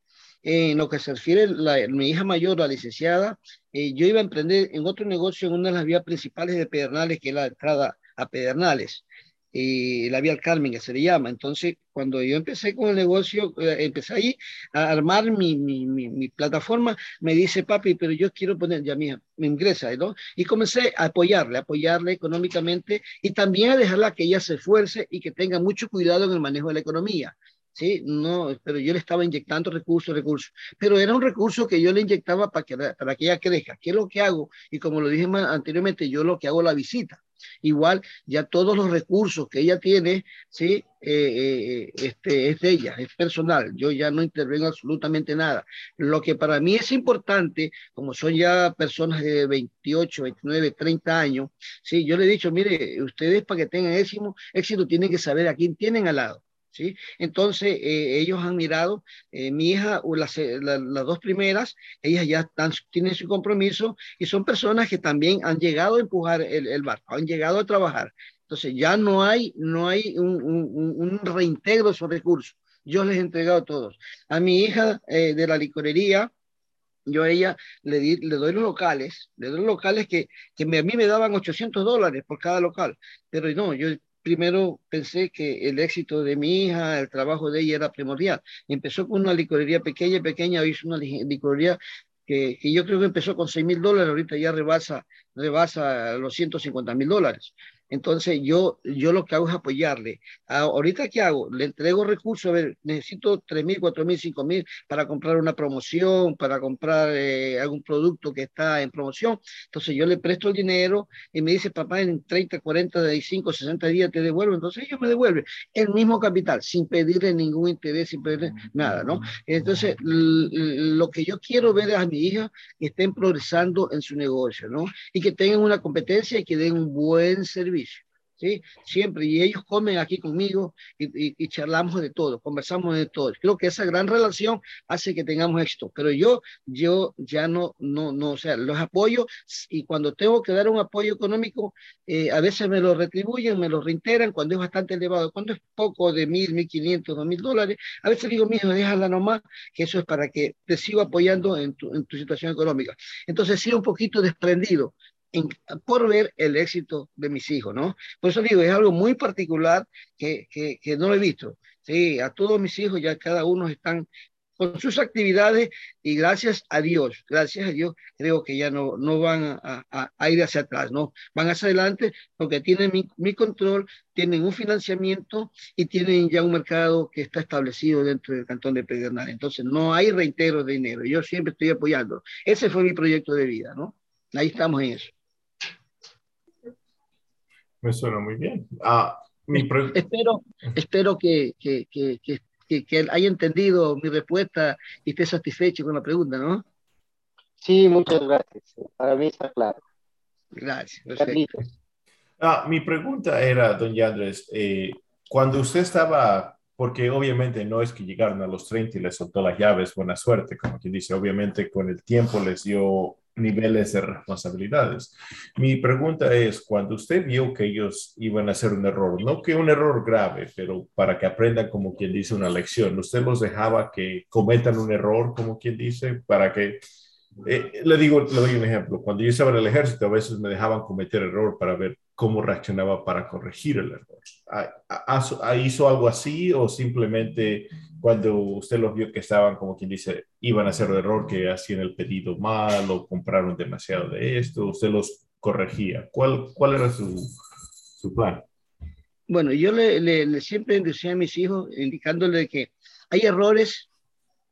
En 0.43 0.77
lo 0.77 0.89
que 0.89 0.99
se 0.99 1.13
refiere 1.13 1.43
a 1.43 1.87
mi 1.87 2.09
hija 2.09 2.25
mayor, 2.25 2.59
la 2.59 2.67
licenciada, 2.67 3.39
eh, 3.71 3.93
yo 3.93 4.05
iba 4.05 4.19
a 4.19 4.23
emprender 4.23 4.69
en 4.73 4.85
otro 4.85 5.05
negocio 5.05 5.47
en 5.47 5.53
una 5.53 5.69
de 5.69 5.75
las 5.75 5.85
vías 5.85 6.03
principales 6.03 6.57
de 6.57 6.65
Pedernales, 6.65 7.19
que 7.21 7.29
es 7.29 7.35
la 7.35 7.45
entrada 7.45 7.97
a 8.17 8.27
Pedernales 8.27 9.05
y 9.51 10.09
la 10.09 10.21
Vía 10.21 10.37
Carmen, 10.37 10.71
que 10.71 10.79
se 10.79 10.93
le 10.93 11.01
llama. 11.01 11.29
Entonces, 11.29 11.75
cuando 11.91 12.21
yo 12.21 12.37
empecé 12.37 12.75
con 12.75 12.89
el 12.89 12.95
negocio, 12.95 13.53
eh, 13.59 13.77
empecé 13.85 14.13
ahí 14.13 14.37
a 14.73 14.91
armar 14.91 15.31
mi, 15.31 15.57
mi, 15.57 15.85
mi, 15.87 16.29
plataforma, 16.29 16.95
me 17.21 17.33
dice, 17.33 17.63
papi, 17.63 17.95
pero 17.95 18.11
yo 18.11 18.31
quiero 18.31 18.57
poner, 18.57 18.83
ya 18.83 18.95
mía, 18.95 19.19
me 19.37 19.47
ingresa, 19.47 19.95
¿no? 19.95 20.15
Y 20.35 20.45
comencé 20.45 20.93
a 20.95 21.05
apoyarle, 21.05 21.57
apoyarle 21.59 22.11
económicamente 22.13 23.01
y 23.21 23.31
también 23.31 23.71
a 23.71 23.77
dejarla 23.77 24.13
que 24.13 24.23
ella 24.25 24.39
se 24.39 24.55
esfuerce 24.55 25.07
y 25.09 25.19
que 25.19 25.31
tenga 25.31 25.59
mucho 25.59 25.89
cuidado 25.89 26.25
en 26.25 26.31
el 26.31 26.39
manejo 26.39 26.67
de 26.69 26.75
la 26.75 26.79
economía. 26.81 27.35
¿sí? 27.73 28.01
No, 28.05 28.57
pero 28.63 28.79
yo 28.79 28.93
le 28.93 28.99
estaba 28.99 29.23
inyectando 29.23 29.69
recursos, 29.71 30.15
recursos, 30.15 30.51
pero 30.77 30.99
era 30.99 31.15
un 31.15 31.21
recurso 31.21 31.67
que 31.67 31.79
yo 31.81 31.93
le 31.93 32.01
inyectaba 32.01 32.49
para 32.49 32.63
que, 32.65 32.77
para 32.77 33.15
que 33.15 33.25
ella 33.25 33.39
crezca. 33.39 33.77
¿Qué 33.79 33.91
es 33.91 33.95
lo 33.95 34.07
que 34.07 34.21
hago? 34.21 34.49
Y 34.71 34.79
como 34.79 34.99
lo 35.01 35.09
dije 35.09 35.25
anteriormente, 35.25 36.09
yo 36.09 36.23
lo 36.23 36.39
que 36.39 36.47
hago 36.47 36.61
la 36.63 36.73
visita. 36.73 37.23
Igual, 37.61 38.01
ya 38.25 38.43
todos 38.43 38.75
los 38.75 38.89
recursos 38.89 39.47
que 39.49 39.59
ella 39.59 39.79
tiene, 39.79 40.25
¿sí? 40.49 40.83
Eh, 41.01 41.89
eh, 41.91 41.91
este, 41.95 42.49
es 42.49 42.59
de 42.59 42.69
ella, 42.71 42.95
es 42.97 43.09
personal. 43.15 43.71
Yo 43.75 43.91
ya 43.91 44.09
no 44.11 44.23
intervengo 44.23 44.67
absolutamente 44.67 45.35
nada. 45.35 45.65
Lo 45.97 46.21
que 46.21 46.35
para 46.35 46.59
mí 46.59 46.75
es 46.75 46.91
importante, 46.91 47.71
como 47.93 48.13
son 48.13 48.33
ya 48.35 48.73
personas 48.77 49.21
de 49.21 49.47
28, 49.47 50.23
29, 50.23 50.71
30 50.71 51.19
años, 51.19 51.49
¿sí? 51.83 52.05
yo 52.05 52.17
le 52.17 52.25
he 52.25 52.27
dicho, 52.27 52.51
mire, 52.51 53.01
ustedes 53.03 53.45
para 53.45 53.59
que 53.59 53.67
tengan 53.67 53.93
éxito 53.93 54.87
tienen 54.87 55.09
que 55.09 55.17
saber 55.17 55.47
a 55.47 55.55
quién 55.55 55.75
tienen 55.75 56.07
al 56.07 56.15
lado. 56.17 56.43
¿Sí? 56.71 56.95
Entonces, 57.19 57.77
eh, 57.81 58.19
ellos 58.19 58.39
han 58.43 58.55
mirado, 58.55 59.03
eh, 59.31 59.51
mi 59.51 59.71
hija, 59.71 60.01
las, 60.15 60.37
eh, 60.37 60.59
las 60.61 61.05
dos 61.05 61.19
primeras, 61.19 61.75
ellas 62.01 62.27
ya 62.27 62.39
están, 62.41 62.71
tienen 62.89 63.15
su 63.15 63.27
compromiso 63.27 63.97
y 64.19 64.25
son 64.25 64.45
personas 64.45 64.89
que 64.89 64.97
también 64.97 65.39
han 65.43 65.57
llegado 65.57 65.95
a 65.95 65.99
empujar 65.99 66.41
el, 66.41 66.67
el 66.67 66.81
barco, 66.83 67.15
han 67.15 67.25
llegado 67.25 67.59
a 67.59 67.65
trabajar. 67.65 68.13
Entonces, 68.41 68.73
ya 68.75 68.95
no 68.97 69.23
hay, 69.23 69.53
no 69.57 69.89
hay 69.89 70.17
un, 70.17 70.41
un, 70.41 70.95
un 70.97 71.19
reintegro 71.23 71.85
de 71.89 71.91
esos 71.91 72.09
recursos. 72.09 72.55
Yo 72.85 73.03
les 73.03 73.17
he 73.17 73.19
entregado 73.19 73.57
a 73.57 73.65
todos. 73.65 73.99
A 74.29 74.39
mi 74.39 74.61
hija 74.63 75.01
de 75.07 75.45
la 75.45 75.57
licorería, 75.57 76.31
yo 77.07 77.23
a 77.23 77.29
ella 77.29 77.57
le, 77.83 77.99
di, 77.99 78.17
le 78.17 78.35
doy 78.35 78.53
los 78.53 78.63
locales, 78.63 79.31
le 79.37 79.47
doy 79.47 79.57
los 79.59 79.67
locales 79.67 80.07
que, 80.07 80.29
que 80.55 80.65
me, 80.65 80.77
a 80.79 80.83
mí 80.83 80.93
me 80.95 81.07
daban 81.07 81.33
800 81.33 81.83
dólares 81.83 82.23
por 82.27 82.37
cada 82.39 82.61
local, 82.61 82.97
pero 83.29 83.49
no, 83.53 83.73
yo 83.73 83.89
primero 84.27 84.81
pensé 84.89 85.29
que 85.29 85.69
el 85.69 85.79
éxito 85.79 86.21
de 86.21 86.35
mi 86.35 86.65
hija, 86.65 86.99
el 86.99 87.09
trabajo 87.09 87.49
de 87.49 87.61
ella 87.61 87.75
era 87.77 87.91
primordial. 87.93 88.41
Empezó 88.67 89.07
con 89.07 89.21
una 89.21 89.33
licorería 89.33 89.79
pequeña, 89.79 90.21
pequeña, 90.21 90.65
hizo 90.65 90.85
una 90.89 90.97
licorería 90.97 91.77
que, 92.25 92.57
que, 92.59 92.73
yo 92.73 92.85
creo 92.85 92.99
que 92.99 93.05
empezó 93.05 93.37
con 93.37 93.47
6 93.47 93.65
mil 93.65 93.81
dólares, 93.81 94.09
ahorita 94.09 94.35
ya 94.35 94.51
rebasa, 94.51 95.05
rebasa 95.33 96.17
los 96.17 96.33
150 96.33 96.93
mil 96.93 97.07
dólares. 97.07 97.53
Entonces 97.89 98.39
yo, 98.43 98.79
yo 98.83 99.13
lo 99.13 99.25
que 99.25 99.35
hago 99.35 99.47
es 99.47 99.55
apoyarle. 99.55 100.19
ahorita, 100.47 101.07
¿qué 101.07 101.21
hago? 101.21 101.49
Le 101.51 101.65
entrego 101.65 102.03
recursos, 102.03 102.49
a 102.49 102.53
ver, 102.53 102.77
necesito 102.83 103.43
3 103.45 103.63
mil, 103.63 103.79
4 103.79 104.05
mil, 104.05 104.17
5 104.17 104.43
mil 104.43 104.65
para 104.87 105.07
comprar 105.07 105.37
una 105.37 105.53
promoción, 105.53 106.35
para 106.35 106.59
comprar 106.59 107.09
eh, 107.15 107.59
algún 107.59 107.83
producto 107.83 108.33
que 108.33 108.43
está 108.43 108.81
en 108.81 108.91
promoción. 108.91 109.39
Entonces 109.65 109.95
yo 109.95 110.05
le 110.05 110.17
presto 110.17 110.49
el 110.49 110.55
dinero 110.55 111.07
y 111.31 111.41
me 111.41 111.51
dice, 111.51 111.71
papá, 111.71 112.01
en 112.01 112.23
30, 112.23 112.59
40, 112.59 112.99
45, 112.99 113.53
60 113.53 113.87
días 113.87 114.11
te 114.11 114.21
devuelvo. 114.21 114.55
Entonces 114.55 114.83
ellos 114.85 114.99
me 114.99 115.07
devuelven 115.07 115.45
el 115.73 115.89
mismo 115.89 116.19
capital, 116.19 116.61
sin 116.61 116.87
pedirle 116.87 117.33
ningún 117.33 117.69
interés, 117.69 118.09
sin 118.09 118.21
pedirle 118.21 118.53
nada, 118.73 119.03
¿no? 119.03 119.21
Entonces 119.45 119.95
lo 119.99 121.09
que 121.09 121.23
yo 121.23 121.39
quiero 121.39 121.73
ver 121.73 121.89
es 121.89 121.95
a 121.95 122.05
mi 122.05 122.19
hija 122.19 122.51
que 122.79 122.87
estén 122.87 123.13
progresando 123.13 123.89
en 123.91 124.01
su 124.01 124.15
negocio, 124.15 124.67
¿no? 124.69 124.85
Y 125.13 125.21
que 125.21 125.31
tengan 125.31 125.59
una 125.61 125.81
competencia 125.81 126.39
y 126.39 126.43
que 126.43 126.57
den 126.57 126.73
un 126.73 126.93
buen 126.93 127.45
servicio 127.45 127.76
¿sí? 128.37 128.61
Siempre, 128.85 129.25
y 129.25 129.41
ellos 129.41 129.63
comen 129.65 129.97
aquí 129.97 130.19
conmigo 130.19 130.75
y, 130.97 131.47
charlamos 131.49 132.01
de 132.01 132.09
todo, 132.11 132.39
conversamos 132.39 132.95
de 132.95 133.07
todo. 133.07 133.33
Creo 133.39 133.57
que 133.57 133.67
esa 133.67 133.85
gran 133.85 134.07
relación 134.07 134.61
hace 134.87 135.13
que 135.15 135.23
tengamos 135.23 135.61
éxito, 135.61 135.91
pero 135.93 136.11
yo, 136.11 136.41
yo 136.65 137.13
ya 137.17 137.47
no, 137.47 137.75
no, 137.79 138.11
no, 138.11 138.31
o 138.31 138.37
sea, 138.37 138.57
los 138.57 138.77
apoyo 138.77 139.25
y 139.69 139.85
cuando 139.85 140.13
tengo 140.13 140.41
que 140.41 140.53
dar 140.53 140.69
un 140.69 140.79
apoyo 140.79 141.13
económico, 141.13 141.73
eh, 142.05 142.31
a 142.31 142.41
veces 142.41 142.69
me 142.69 142.79
lo 142.79 142.93
retribuyen, 142.95 143.59
me 143.59 143.69
lo 143.69 143.81
reintegran 143.81 144.31
cuando 144.31 144.55
es 144.55 144.59
bastante 144.59 144.93
elevado, 144.95 145.31
cuando 145.31 145.53
es 145.53 145.59
poco 145.75 146.13
de 146.13 146.27
mil, 146.27 146.53
mil 146.53 146.67
quinientos, 146.67 147.15
dos 147.15 147.25
mil 147.25 147.41
dólares, 147.41 147.77
a 148.03 148.09
veces 148.09 148.29
digo, 148.29 148.45
mijo, 148.47 148.67
déjala 148.69 149.09
nomás, 149.09 149.41
que 149.73 149.83
eso 149.83 149.99
es 149.99 150.05
para 150.05 150.29
que 150.29 150.55
te 150.65 150.77
siga 150.77 151.03
apoyando 151.03 151.57
en 151.57 151.73
tu, 151.73 151.93
en 151.93 152.05
tu 152.05 152.17
situación 152.17 152.51
económica. 152.51 152.95
Entonces, 153.25 153.59
sí, 153.59 153.73
un 153.73 153.81
poquito 153.81 154.21
desprendido 154.21 154.93
por 155.85 156.07
ver 156.07 156.33
el 156.37 156.55
éxito 156.57 157.09
de 157.15 157.29
mis 157.29 157.49
hijos, 157.51 157.73
¿no? 157.73 157.95
Por 158.19 158.31
eso 158.31 158.41
digo, 158.41 158.61
es 158.61 158.71
algo 158.71 158.91
muy 158.91 159.15
particular 159.15 159.87
que, 160.17 160.47
que, 160.49 160.79
que, 160.81 160.97
no 160.97 161.09
lo 161.09 161.15
he 161.15 161.19
visto. 161.19 161.57
Sí, 161.81 162.19
a 162.19 162.29
todos 162.31 162.59
mis 162.59 162.77
hijos 162.79 163.01
ya 163.01 163.17
cada 163.17 163.45
uno 163.45 163.67
están 163.67 164.07
con 164.57 164.79
sus 164.79 164.97
actividades 164.99 165.69
y 166.01 166.15
gracias 166.15 166.63
a 166.69 166.81
Dios, 166.81 167.23
gracias 167.29 167.69
a 167.69 167.71
Dios, 167.71 167.95
creo 168.17 168.43
que 168.43 168.57
ya 168.57 168.71
no, 168.71 168.97
no 168.97 169.19
van 169.19 169.59
a, 169.63 169.85
a, 170.17 170.29
ir 170.29 170.41
hacia 170.43 170.61
atrás, 170.61 170.91
¿no? 170.91 171.13
Van 171.35 171.49
hacia 171.49 171.67
adelante 171.67 172.13
porque 172.35 172.59
tienen 172.59 172.91
mi, 172.91 173.07
mi, 173.17 173.33
control, 173.35 173.87
tienen 174.13 174.43
un 174.43 174.51
financiamiento 174.51 175.51
y 175.75 175.85
tienen 175.85 176.29
ya 176.29 176.43
un 176.43 176.51
mercado 176.51 177.09
que 177.11 177.21
está 177.21 177.41
establecido 177.41 178.03
dentro 178.03 178.35
del 178.35 178.45
cantón 178.45 178.73
de 178.73 178.83
Pedernal. 178.83 179.29
Entonces, 179.29 179.63
no 179.63 179.93
hay 179.93 180.11
reitero 180.11 180.63
de 180.63 180.73
dinero. 180.73 181.05
Yo 181.05 181.21
siempre 181.23 181.51
estoy 181.51 181.69
apoyando. 181.69 182.23
Ese 182.43 182.69
fue 182.69 182.83
mi 182.83 182.93
proyecto 182.93 183.33
de 183.33 183.45
vida, 183.45 183.73
¿no? 183.75 183.95
Ahí 184.33 184.47
estamos 184.47 184.81
en 184.81 184.91
eso. 184.93 185.16
Me 187.81 187.93
suena 187.93 188.19
muy 188.19 188.35
bien. 188.35 188.67
Ah, 188.83 189.21
mi 189.47 189.61
espero 189.95 190.43
espero 190.75 191.17
que, 191.17 191.53
que, 191.57 191.87
que, 191.89 192.19
que, 192.67 193.07
haya 193.09 193.27
entendido 193.27 193.95
mi 193.95 194.09
respuesta 194.09 194.77
y 195.05 195.11
esté 195.11 195.25
satisfecho 195.25 195.85
con 195.85 195.95
la 195.95 196.03
pregunta, 196.03 196.37
¿no? 196.37 196.65
Sí, 197.55 197.87
muchas 197.87 198.19
gracias. 198.19 198.75
Para 198.97 199.15
mí 199.15 199.27
está 199.27 199.51
claro. 199.51 199.79
Gracias. 200.49 201.03
Ah, 202.39 202.65
mi 202.67 202.81
pregunta 202.81 203.41
era, 203.41 203.73
don 203.73 203.93
Yandres, 203.93 204.49
eh, 204.53 204.91
cuando 205.29 205.59
usted 205.59 205.79
estaba, 205.79 206.57
porque 206.75 207.09
obviamente 207.09 207.65
no 207.65 207.81
es 207.81 207.91
que 207.91 208.05
llegaron 208.05 208.41
a 208.41 208.47
los 208.47 208.67
30 208.67 208.97
y 208.97 209.01
les 209.01 209.15
soltó 209.15 209.41
las 209.41 209.57
llaves, 209.57 209.95
buena 209.95 210.15
suerte, 210.15 210.55
como 210.55 210.77
quien 210.77 210.93
dice, 210.93 211.13
obviamente 211.13 211.69
con 211.71 211.89
el 211.89 212.03
tiempo 212.03 212.39
les 212.39 212.63
dio 212.63 213.17
niveles 213.37 213.93
de 213.93 214.01
responsabilidades. 214.01 215.15
Mi 215.57 215.77
pregunta 215.77 216.33
es, 216.33 216.61
cuando 216.61 216.95
usted 216.95 217.25
vio 217.25 217.53
que 217.53 217.65
ellos 217.65 218.13
iban 218.17 218.49
a 218.49 218.51
hacer 218.51 218.73
un 218.73 218.85
error, 218.85 219.21
no 219.23 219.41
que 219.41 219.55
un 219.55 219.69
error 219.69 220.03
grave, 220.05 220.47
pero 220.55 220.87
para 220.95 221.17
que 221.17 221.25
aprendan 221.25 221.69
como 221.69 221.95
quien 221.95 222.13
dice 222.13 222.35
una 222.35 222.49
lección, 222.49 222.97
¿usted 222.99 223.21
los 223.23 223.39
dejaba 223.39 223.91
que 223.91 224.25
cometan 224.29 224.77
un 224.77 224.91
error, 224.91 225.33
como 225.35 225.57
quien 225.57 225.77
dice, 225.77 226.21
para 226.25 226.53
que... 226.53 226.79
Eh, 227.45 227.81
le 227.83 227.97
digo, 227.97 228.21
le 228.21 228.33
doy 228.33 228.55
un 228.55 228.63
ejemplo. 228.65 229.01
Cuando 229.01 229.23
yo 229.23 229.29
estaba 229.29 229.51
en 229.51 229.57
el 229.57 229.67
ejército, 229.67 230.07
a 230.07 230.09
veces 230.09 230.39
me 230.39 230.49
dejaban 230.49 230.81
cometer 230.81 231.21
error 231.21 231.57
para 231.59 231.75
ver 231.75 231.97
cómo 232.17 232.41
reaccionaba 232.41 233.05
para 233.05 233.29
corregir 233.29 233.77
el 233.77 233.91
error. 233.91 234.19
¿Hizo 235.63 235.87
algo 235.87 236.07
así 236.07 236.51
o 236.51 236.67
simplemente 236.67 237.67
cuando 238.01 238.35
usted 238.35 238.79
los 238.79 238.95
vio 238.95 239.11
que 239.11 239.19
estaban, 239.19 239.55
como 239.55 239.77
quien 239.77 239.91
dice, 239.91 240.25
iban 240.41 240.65
a 240.65 240.71
hacer 240.71 240.89
el 240.89 240.95
error, 240.95 241.27
que 241.27 241.47
hacían 241.47 241.81
el 241.81 241.93
pedido 241.93 242.35
mal 242.35 242.89
o 242.89 243.07
compraron 243.07 243.55
demasiado 243.55 244.09
de 244.09 244.39
esto, 244.39 244.65
usted 244.65 244.89
los 244.89 245.27
corregía. 245.39 246.09
¿Cuál, 246.11 246.47
cuál 246.55 246.73
era 246.73 246.91
su, 246.91 247.15
su 248.01 248.15
plan? 248.15 248.43
Bueno, 249.27 249.53
yo 249.53 249.71
le, 249.71 249.99
le, 249.99 250.41
siempre 250.41 250.79
decía 250.79 251.11
a 251.11 251.15
mis 251.15 251.37
hijos, 251.37 251.69
indicándole 251.77 252.47
que 252.47 252.71
hay 253.11 253.21
errores 253.21 253.91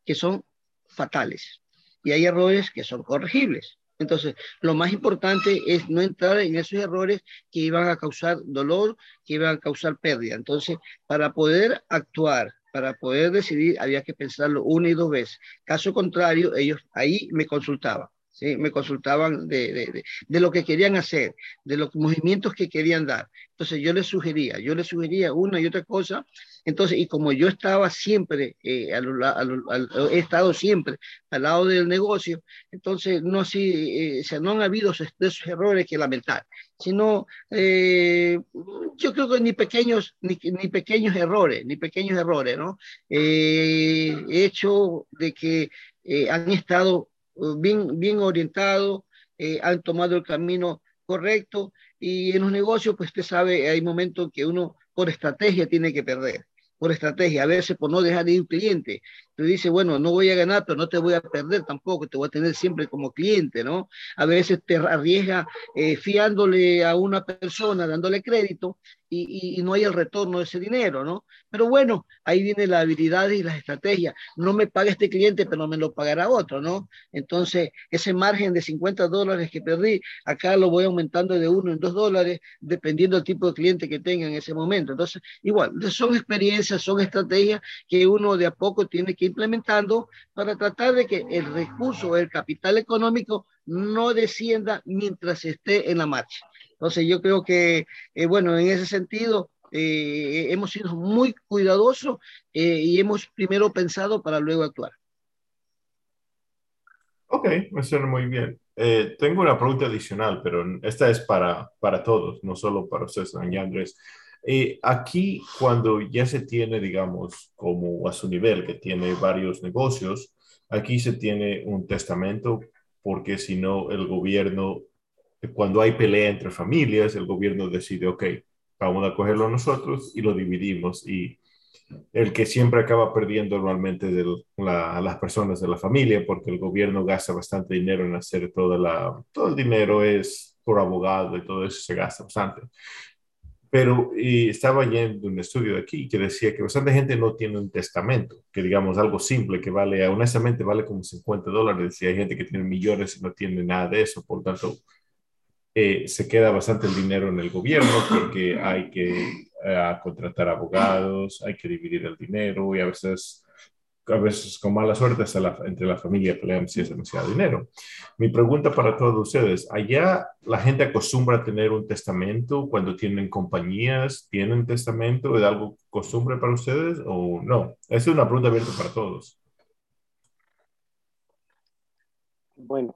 que 0.06 0.13
son 0.13 0.45
fatales 0.88 1.62
y 2.04 2.12
hay 2.12 2.25
errores 2.25 2.69
que 2.69 2.84
son 2.84 3.01
corregibles. 3.01 3.80
Entonces, 3.99 4.36
lo 4.62 4.73
más 4.73 4.91
importante 4.91 5.62
es 5.67 5.89
no 5.89 6.01
entrar 6.01 6.39
en 6.39 6.55
esos 6.55 6.79
errores 6.79 7.21
que 7.51 7.62
iban 7.62 7.88
a 7.88 7.97
causar 7.97 8.38
dolor, 8.43 8.97
que 9.25 9.36
iban 9.36 9.55
a 9.55 9.60
causar 9.60 9.97
pérdida. 9.97 10.36
Entonces, 10.36 10.77
para 11.08 11.34
poder 11.34 11.84
actuar 11.89 12.53
para 12.75 12.93
poder 12.93 13.31
decidir 13.31 13.79
había 13.79 14.01
que 14.01 14.13
pensarlo 14.13 14.62
una 14.63 14.89
y 14.89 14.93
dos 14.95 15.10
veces. 15.10 15.39
Caso 15.63 15.93
contrario, 15.93 16.53
ellos 16.58 16.81
ahí 16.91 17.29
me 17.31 17.45
consultaban. 17.45 18.10
¿sí? 18.31 18.58
me 18.58 18.69
consultaban 18.69 19.47
de, 19.47 19.71
de, 19.71 20.03
de, 20.27 20.39
lo 20.41 20.51
que 20.51 20.65
querían 20.65 20.97
hacer, 20.97 21.36
de 21.63 21.77
los 21.77 21.95
movimientos 21.95 22.53
que 22.53 22.67
querían 22.67 23.05
dar. 23.05 23.29
Entonces 23.51 23.79
yo 23.81 23.93
les 23.93 24.08
sugería, 24.08 24.60
yo 24.60 24.75
les 24.75 24.88
sugería 24.88 25.31
una 25.31 25.62
y 25.62 25.65
otra 25.65 25.84
cosa. 25.84 26.25
Entonces, 26.65 26.97
y 26.97 27.08
como 27.08 27.32
yo 27.32 27.47
estaba 27.47 27.89
siempre, 27.89 28.58
eh, 28.63 28.89
he 30.12 30.19
estado 30.19 30.54
siempre 30.54 30.97
al 31.30 31.43
lado 31.43 31.65
del 31.65 31.88
negocio, 31.88 32.41
entonces 32.71 33.21
no 33.21 33.41
así, 33.41 34.19
eh, 34.19 34.39
no 34.41 34.51
han 34.51 34.62
habido 34.63 34.91
esos, 34.91 35.13
errores 35.45 35.86
que 35.86 35.97
lamentar, 35.97 36.45
sino 36.80 37.28
eh, 37.51 38.39
yo 38.97 39.13
creo 39.13 39.30
que 39.30 39.39
ni 39.39 39.54
pequeños, 39.54 40.15
ni, 40.21 40.38
ni, 40.41 40.67
pequeños 40.69 41.15
errores, 41.15 41.65
ni 41.65 41.75
pequeños 41.78 42.17
errores, 42.17 42.58
¿no? 42.58 42.78
Eh, 43.10 44.25
hecho 44.30 45.08
de 45.12 45.34
que 45.34 45.69
eh, 46.04 46.30
han 46.30 46.51
estado 46.51 47.10
bien, 47.58 47.99
bien 47.99 48.19
orientados, 48.19 49.01
eh, 49.38 49.60
han 49.62 49.82
tomado 49.82 50.15
el 50.15 50.23
camino 50.23 50.82
correcto 51.06 51.73
y 51.99 52.32
en 52.36 52.41
los 52.41 52.51
negocios, 52.51 52.95
pues 52.97 53.10
usted 53.10 53.23
sabe, 53.23 53.69
hay 53.69 53.82
momentos 53.82 54.30
que 54.34 54.45
uno 54.45 54.78
por 54.93 55.10
estrategia 55.10 55.67
tiene 55.67 55.93
que 55.93 56.04
perder, 56.04 56.45
por 56.78 56.92
estrategia, 56.92 57.44
a 57.44 57.46
veces 57.46 57.78
por 57.78 57.92
no 57.92 58.02
dejar 58.02 58.26
de 58.26 58.34
ir 58.34 58.42
un 58.42 58.48
cliente, 58.48 59.02
te 59.36 59.43
dice, 59.43 59.69
bueno, 59.69 60.00
no 60.00 60.12
voy 60.12 60.30
a 60.30 60.36
ganar, 60.36 60.63
pero 60.65 60.78
no 60.78 60.88
te 60.88 60.98
voy 60.98 61.13
a 61.13 61.21
perder 61.21 61.63
tampoco, 61.63 62.08
te 62.08 62.17
voy 62.17 62.28
a 62.28 62.30
tener 62.30 62.56
siempre 62.56 62.88
como 62.88 63.12
cliente, 63.12 63.63
¿no? 63.63 63.89
A 64.15 64.26
veces 64.26 64.60
te 64.65 64.78
arriesga 64.78 65.48
eh, 65.76 65.98
fiándole 65.98 66.86
a 66.86 66.95
una 66.95 67.26
persona, 67.26 67.88
dándole 67.88 68.21
crédito 68.24 68.78
y, 69.10 69.60
y, 69.60 69.63
no 69.63 69.74
hay 69.74 69.84
el 69.84 69.93
retorno 69.93 70.39
de 70.39 70.45
ese 70.45 70.60
dinero, 70.60 71.04
¿no? 71.04 71.26
Pero 71.50 71.69
bueno, 71.69 72.06
ahí 72.24 72.41
viene 72.41 72.67
la 72.67 72.80
habilidad 72.80 73.30
y 73.30 73.43
las 73.43 73.58
estrategias. 73.58 74.15
No 74.36 74.54
me 74.54 74.67
paga 74.67 74.91
este 74.91 75.10
cliente, 75.10 75.45
pero 75.45 75.67
me 75.67 75.78
lo 75.78 75.93
pagará 75.93 76.30
otro, 76.30 76.62
¿no? 76.62 76.89
Entonces, 77.12 77.69
ese 77.91 78.13
margen 78.13 78.54
de 78.54 78.62
50 78.62 79.08
dólares 79.08 79.52
que 79.52 79.62
perdí, 79.62 80.02
acá 80.26 80.58
lo 80.58 80.69
voy 80.69 80.86
aumentando 80.86 81.36
de 81.38 81.48
uno 81.48 81.71
en 81.71 81.80
dos 81.80 81.93
dólares, 81.93 82.39
dependiendo 82.60 83.15
del 83.15 83.24
tipo 83.24 83.48
de 83.48 83.54
cliente 83.54 83.89
que 83.89 84.00
tenga 84.00 84.28
en 84.28 84.34
ese 84.34 84.54
momento. 84.54 84.93
Entonces, 84.93 85.21
igual, 85.43 85.71
son 85.91 86.15
experiencias, 86.15 86.82
son 86.82 87.00
estrategias 87.00 87.62
que 87.88 88.08
uno 88.08 88.38
de 88.38 88.48
a 88.48 88.52
poco 88.52 88.88
tiene 88.88 89.15
que 89.15 89.25
implementando 89.26 90.10
para 90.34 90.56
tratar 90.56 90.94
de 90.94 91.06
que 91.06 91.26
el 91.30 91.54
recurso, 91.54 92.16
el 92.18 92.30
capital 92.30 92.78
económico 92.78 93.46
no 93.66 94.14
descienda 94.14 94.82
mientras 94.86 95.46
esté 95.46 95.92
en 95.92 95.98
la 95.98 96.06
marcha. 96.06 96.46
Entonces 96.72 97.08
yo 97.08 97.22
creo 97.22 97.44
que, 97.44 97.88
eh, 98.14 98.26
bueno, 98.26 98.58
en 98.58 98.68
ese 98.68 98.86
sentido 98.86 99.50
eh, 99.72 100.48
hemos 100.52 100.72
sido 100.72 100.96
muy 100.96 101.34
cuidadosos 101.48 102.18
eh, 102.54 102.80
y 102.82 103.00
hemos 103.00 103.28
primero 103.28 103.72
pensado 103.72 104.22
para 104.22 104.40
luego 104.40 104.64
actuar. 104.64 104.92
Ok, 107.28 107.48
me 107.72 107.84
suena 107.84 108.06
muy 108.06 108.28
bien. 108.28 108.60
tengo 109.20 109.42
una 109.42 109.58
pregunta 109.58 109.88
adicional, 109.88 110.42
pero 110.44 110.64
esta 110.84 111.10
es 111.10 111.22
para, 111.22 111.70
para 111.80 112.04
todos, 112.04 112.44
no 112.44 112.56
solo 112.56 112.88
para 112.88 113.06
ustedes, 113.06 113.34
Andrés. 113.36 113.98
Eh, 114.47 114.79
aquí, 114.84 115.41
cuando 115.60 116.01
ya 116.01 116.25
se 116.25 116.41
tiene, 116.41 116.79
digamos, 116.79 117.51
como 117.55 118.08
a 118.08 118.13
su 118.13 118.29
nivel, 118.29 118.65
que 118.65 118.75
tiene 118.75 119.13
varios 119.15 119.63
negocios, 119.63 120.34
aquí 120.69 120.99
se 120.99 121.13
tiene 121.13 121.63
un 121.65 121.88
testamento, 121.88 122.60
porque 123.01 123.38
si 123.38 123.55
no, 123.55 123.91
el 123.91 124.08
gobierno, 124.08 124.81
cuando 125.53 125.81
hay 125.81 125.93
pelea 125.93 126.29
entre 126.29 126.51
familias, 126.51 127.15
el 127.15 127.25
gobierno 127.25 127.69
decide, 127.69 128.08
ok, 128.08 128.23
vamos 128.79 129.10
a 129.10 129.15
cogerlo 129.15 129.49
nosotros 129.49 130.12
y 130.15 130.21
lo 130.21 130.34
dividimos. 130.34 131.08
Y 131.08 131.39
el 132.13 132.34
que 132.34 132.45
siempre 132.45 132.81
acaba 132.81 133.13
perdiendo 133.13 133.58
normalmente 133.58 134.08
de 134.12 134.25
la, 134.58 135.01
las 135.01 135.17
personas 135.17 135.62
de 135.62 135.67
la 135.67 135.77
familia, 135.77 136.23
porque 136.25 136.51
el 136.51 136.60
gobierno 136.60 137.05
gasta 137.05 137.34
bastante 137.34 137.75
dinero 137.75 138.05
en 138.05 138.15
hacer 138.15 138.51
toda 138.53 138.77
la, 138.77 139.23
todo 139.31 139.49
el 139.49 139.55
dinero 139.55 140.03
es 140.03 140.58
por 140.63 140.79
abogado 140.79 141.38
y 141.38 141.45
todo 141.45 141.65
eso 141.65 141.81
se 141.81 141.95
gasta 141.95 142.23
bastante. 142.23 142.62
Pero 143.69 144.12
estaba 144.15 144.86
yendo 144.89 145.28
un 145.28 145.39
estudio 145.39 145.75
de 145.75 145.82
aquí 145.82 146.08
que 146.08 146.17
decía 146.17 146.56
que 146.56 146.62
bastante 146.62 146.93
gente 146.93 147.15
no 147.15 147.36
tiene 147.36 147.58
un 147.58 147.69
testamento, 147.69 148.38
que 148.51 148.62
digamos 148.62 148.97
algo 148.97 149.19
simple 149.19 149.60
que 149.60 149.69
vale, 149.69 150.08
honestamente 150.08 150.63
vale 150.63 150.86
como 150.86 151.04
50 151.04 151.51
dólares, 151.51 152.01
y 152.01 152.08
hay 152.08 152.15
gente 152.15 152.38
que 152.38 152.45
tiene 152.45 152.63
millones 152.63 153.17
y 153.17 153.21
no 153.21 153.34
tiene 153.34 153.63
nada 153.63 153.89
de 153.89 154.01
eso, 154.01 154.23
por 154.23 154.43
tanto, 154.43 154.78
eh, 155.73 156.08
se 156.08 156.28
queda 156.28 156.51
bastante 156.51 156.88
el 156.88 156.95
dinero 156.95 157.28
en 157.28 157.39
el 157.39 157.49
gobierno 157.49 157.91
porque 158.10 158.58
hay 158.58 158.89
que 158.89 159.47
eh, 159.65 159.97
contratar 160.01 160.47
abogados, 160.47 161.43
hay 161.45 161.56
que 161.58 161.67
dividir 161.67 162.06
el 162.06 162.15
dinero 162.15 162.73
y 162.75 162.80
a 162.80 162.86
veces 162.86 163.44
a 164.08 164.18
veces 164.18 164.60
con 164.60 164.74
mala 164.74 164.96
suerte 164.96 165.24
entre 165.65 165.88
la 165.88 165.98
familia 165.98 166.39
pelean 166.39 166.68
si 166.68 166.82
es 166.82 166.89
demasiado 166.89 167.30
dinero. 167.30 167.70
Mi 168.18 168.30
pregunta 168.30 168.72
para 168.72 168.96
todos 168.98 169.28
ustedes, 169.28 169.68
¿allá 169.72 170.28
la 170.44 170.60
gente 170.60 170.84
acostumbra 170.84 171.38
a 171.38 171.44
tener 171.44 171.72
un 171.72 171.88
testamento 171.88 172.70
cuando 172.70 172.96
tienen 172.96 173.30
compañías? 173.30 174.28
¿Tienen 174.30 174.65
testamento? 174.65 175.38
¿Es 175.38 175.44
algo 175.44 175.78
costumbre 175.89 176.38
para 176.38 176.54
ustedes 176.54 177.00
o 177.06 177.41
no? 177.41 177.76
Es 177.89 178.08
una 178.08 178.26
pregunta 178.26 178.50
abierta 178.50 178.72
para 178.78 178.89
todos. 178.94 179.39
Bueno, 182.56 182.96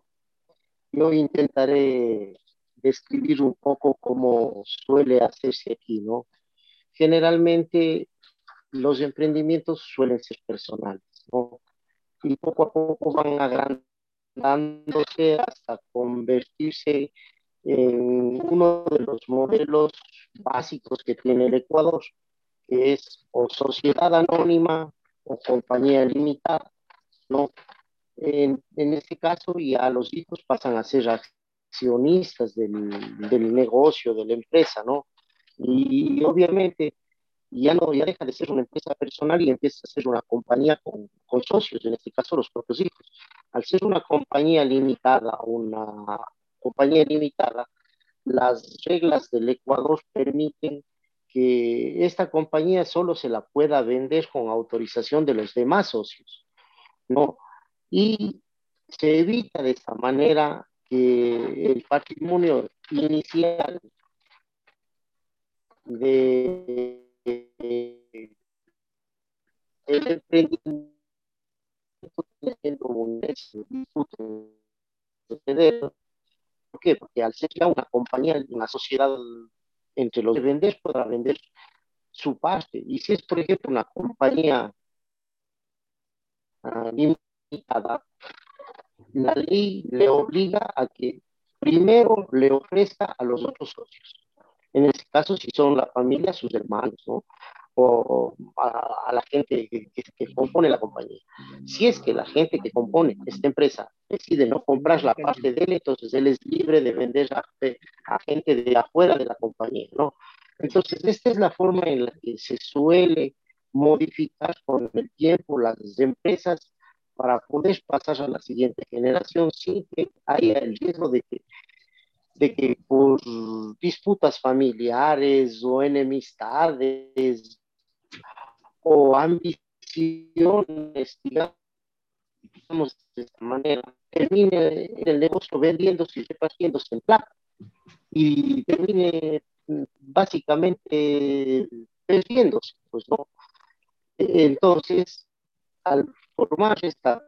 yo 0.91 1.11
intentaré 1.11 2.35
describir 2.75 3.41
un 3.41 3.55
poco 3.55 3.95
cómo 3.99 4.63
suele 4.65 5.19
hacerse 5.19 5.73
aquí, 5.73 6.01
¿no? 6.01 6.27
Generalmente 6.93 8.09
los 8.71 9.01
emprendimientos 9.01 9.81
suelen 9.81 10.21
ser 10.21 10.37
personales, 10.45 11.01
¿no? 11.31 11.61
Y 12.23 12.35
poco 12.35 12.63
a 12.63 12.73
poco 12.73 13.13
van 13.13 13.39
agrandándose 14.35 15.39
hasta 15.39 15.79
convertirse 15.91 17.11
en 17.63 18.39
uno 18.41 18.85
de 18.89 18.99
los 18.99 19.21
modelos 19.27 19.91
básicos 20.33 21.03
que 21.03 21.15
tiene 21.15 21.47
el 21.47 21.53
Ecuador, 21.53 22.01
que 22.67 22.93
es 22.93 23.27
o 23.31 23.47
sociedad 23.49 24.13
anónima 24.13 24.91
o 25.23 25.39
compañía 25.39 26.05
limitada, 26.05 26.71
¿no? 27.29 27.51
En, 28.17 28.61
en 28.75 28.93
este 28.93 29.17
caso 29.17 29.53
ya 29.57 29.89
los 29.89 30.13
hijos 30.13 30.43
pasan 30.45 30.75
a 30.77 30.83
ser 30.83 31.07
accionistas 31.09 32.55
del, 32.55 32.89
del 33.29 33.53
negocio, 33.53 34.13
de 34.13 34.25
la 34.25 34.33
empresa, 34.33 34.83
¿no? 34.85 35.07
Y, 35.57 36.23
ya 37.51 37.73
no 37.73 37.93
ya 37.93 38.05
deja 38.05 38.25
de 38.25 38.31
ser 38.31 38.51
una 38.51 38.61
empresa 38.61 38.93
personal 38.95 39.41
y 39.41 39.49
empieza 39.49 39.81
a 39.83 39.87
ser 39.87 40.07
una 40.07 40.21
compañía 40.21 40.79
con, 40.83 41.09
con, 41.25 41.43
socios, 41.43 41.83
en 41.85 41.93
este 41.93 42.11
caso 42.11 42.35
los 42.35 42.49
propios 42.49 42.81
hijos. 42.81 43.11
Al 43.51 43.63
ser 43.65 43.83
una 43.83 44.01
compañía 44.01 44.63
limitada, 44.63 45.39
una 45.43 46.19
compañía 46.59 47.03
limitada, 47.05 47.67
las 48.25 48.77
reglas 48.85 49.31
del 49.31 49.49
Ecuador 49.49 50.01
permiten 50.13 50.83
que 51.27 52.05
esta 52.05 52.29
compañía 52.29 52.85
solo 52.85 53.15
se 53.15 53.29
la 53.29 53.41
pueda 53.41 53.81
vender 53.81 54.27
con 54.29 54.49
autorización 54.49 55.25
de 55.25 55.35
los 55.35 55.53
demás 55.53 55.89
socios, 55.89 56.45
¿no? 57.07 57.37
Y 57.89 58.41
se 58.87 59.19
evita 59.19 59.61
de 59.61 59.71
esta 59.71 59.93
manera 59.93 60.67
que 60.85 61.71
el 61.71 61.85
patrimonio 61.87 62.69
inicial 62.91 63.79
de 65.85 67.08
el 67.25 68.29
emprendimiento 69.85 70.99
siendo 72.61 72.87
un 72.87 73.21
disfrute 73.21 74.17
¿Por 76.71 76.79
qué? 76.79 76.95
Porque 76.95 77.23
al 77.23 77.33
ser 77.33 77.49
ya 77.53 77.67
una 77.67 77.85
compañía, 77.89 78.43
una 78.49 78.67
sociedad 78.67 79.09
entre 79.95 80.23
los 80.23 80.35
que 80.35 80.79
podrá 80.81 81.05
vender 81.05 81.37
su 82.11 82.37
parte. 82.37 82.81
Y 82.85 82.99
si 82.99 83.13
es, 83.13 83.23
por 83.23 83.39
ejemplo, 83.39 83.71
una 83.71 83.83
compañía 83.85 84.71
uh, 86.63 86.91
limitada, 86.91 88.05
la 89.13 89.33
ley 89.33 89.83
le 89.89 90.09
obliga 90.09 90.71
a 90.75 90.87
que 90.87 91.21
primero 91.59 92.27
le 92.31 92.51
ofrezca 92.51 93.05
a 93.17 93.23
los 93.23 93.43
otros 93.43 93.71
socios. 93.71 94.28
En 94.73 94.85
este 94.85 95.03
caso, 95.11 95.35
si 95.37 95.49
son 95.53 95.77
la 95.77 95.87
familia, 95.87 96.33
sus 96.33 96.53
hermanos, 96.53 96.95
¿no? 97.07 97.23
O 97.81 98.35
a, 98.57 99.13
la 99.13 99.21
gente 99.21 99.69
que, 99.69 99.89
que, 99.93 100.33
compone 100.33 100.69
la 100.69 100.79
compañía. 100.79 101.19
Si 101.65 101.87
es 101.87 102.01
que 102.01 102.13
la 102.13 102.25
gente 102.25 102.59
que 102.59 102.71
compone 102.71 103.17
esta 103.25 103.47
empresa 103.47 103.89
decide 104.09 104.47
no 104.47 104.63
comprar 104.63 105.01
la 105.03 105.15
parte 105.15 105.53
de 105.53 105.63
él, 105.63 105.73
entonces 105.73 106.13
él 106.13 106.27
es 106.27 106.39
libre 106.43 106.81
de 106.81 106.91
vender 106.91 107.33
a, 107.33 107.43
a 108.05 108.19
gente 108.19 108.55
de 108.55 108.75
afuera 108.75 109.17
de 109.17 109.25
la 109.25 109.35
compañía, 109.35 109.87
¿no? 109.93 110.15
Entonces, 110.57 111.01
esta 111.05 111.29
es 111.29 111.37
la 111.37 111.51
forma 111.51 111.83
en 111.85 112.05
la 112.05 112.11
que 112.21 112.37
se 112.37 112.57
suele 112.57 113.35
modificar 113.71 114.55
con 114.65 114.89
el 114.93 115.09
tiempo 115.11 115.57
las 115.59 115.77
empresas 115.99 116.73
para 117.15 117.39
poder 117.39 117.81
pasar 117.85 118.21
a 118.21 118.27
la 118.27 118.39
siguiente 118.39 118.83
generación 118.89 119.51
sin 119.51 119.85
que 119.95 120.09
haya 120.25 120.59
el 120.59 120.75
riesgo 120.77 121.09
de 121.09 121.21
que 121.29 121.41
de 122.39 122.55
que 122.55 122.79
por 122.87 123.19
disputas 123.81 124.39
familiares 124.39 125.61
o 125.61 125.83
enemistades 125.83 127.59
o 128.81 129.13
ambiciones, 129.15 131.19
digamos 131.21 132.97
de 133.13 133.23
esta 133.23 133.43
manera, 133.43 133.93
termine 134.09 134.85
el 135.05 135.19
negocio 135.19 135.59
vendiéndose 135.59 136.21
y 136.21 136.23
repartiéndose 136.23 136.95
en 136.95 137.01
plata 137.01 137.35
y 138.09 138.63
termine 138.63 139.43
mm, 139.67 139.83
básicamente 139.99 141.67
perdiéndose, 142.05 142.75
pues 142.89 143.03
no. 143.09 143.27
Entonces, 144.17 145.27
al 145.83 146.07
formar 146.35 146.77
esta 146.83 147.21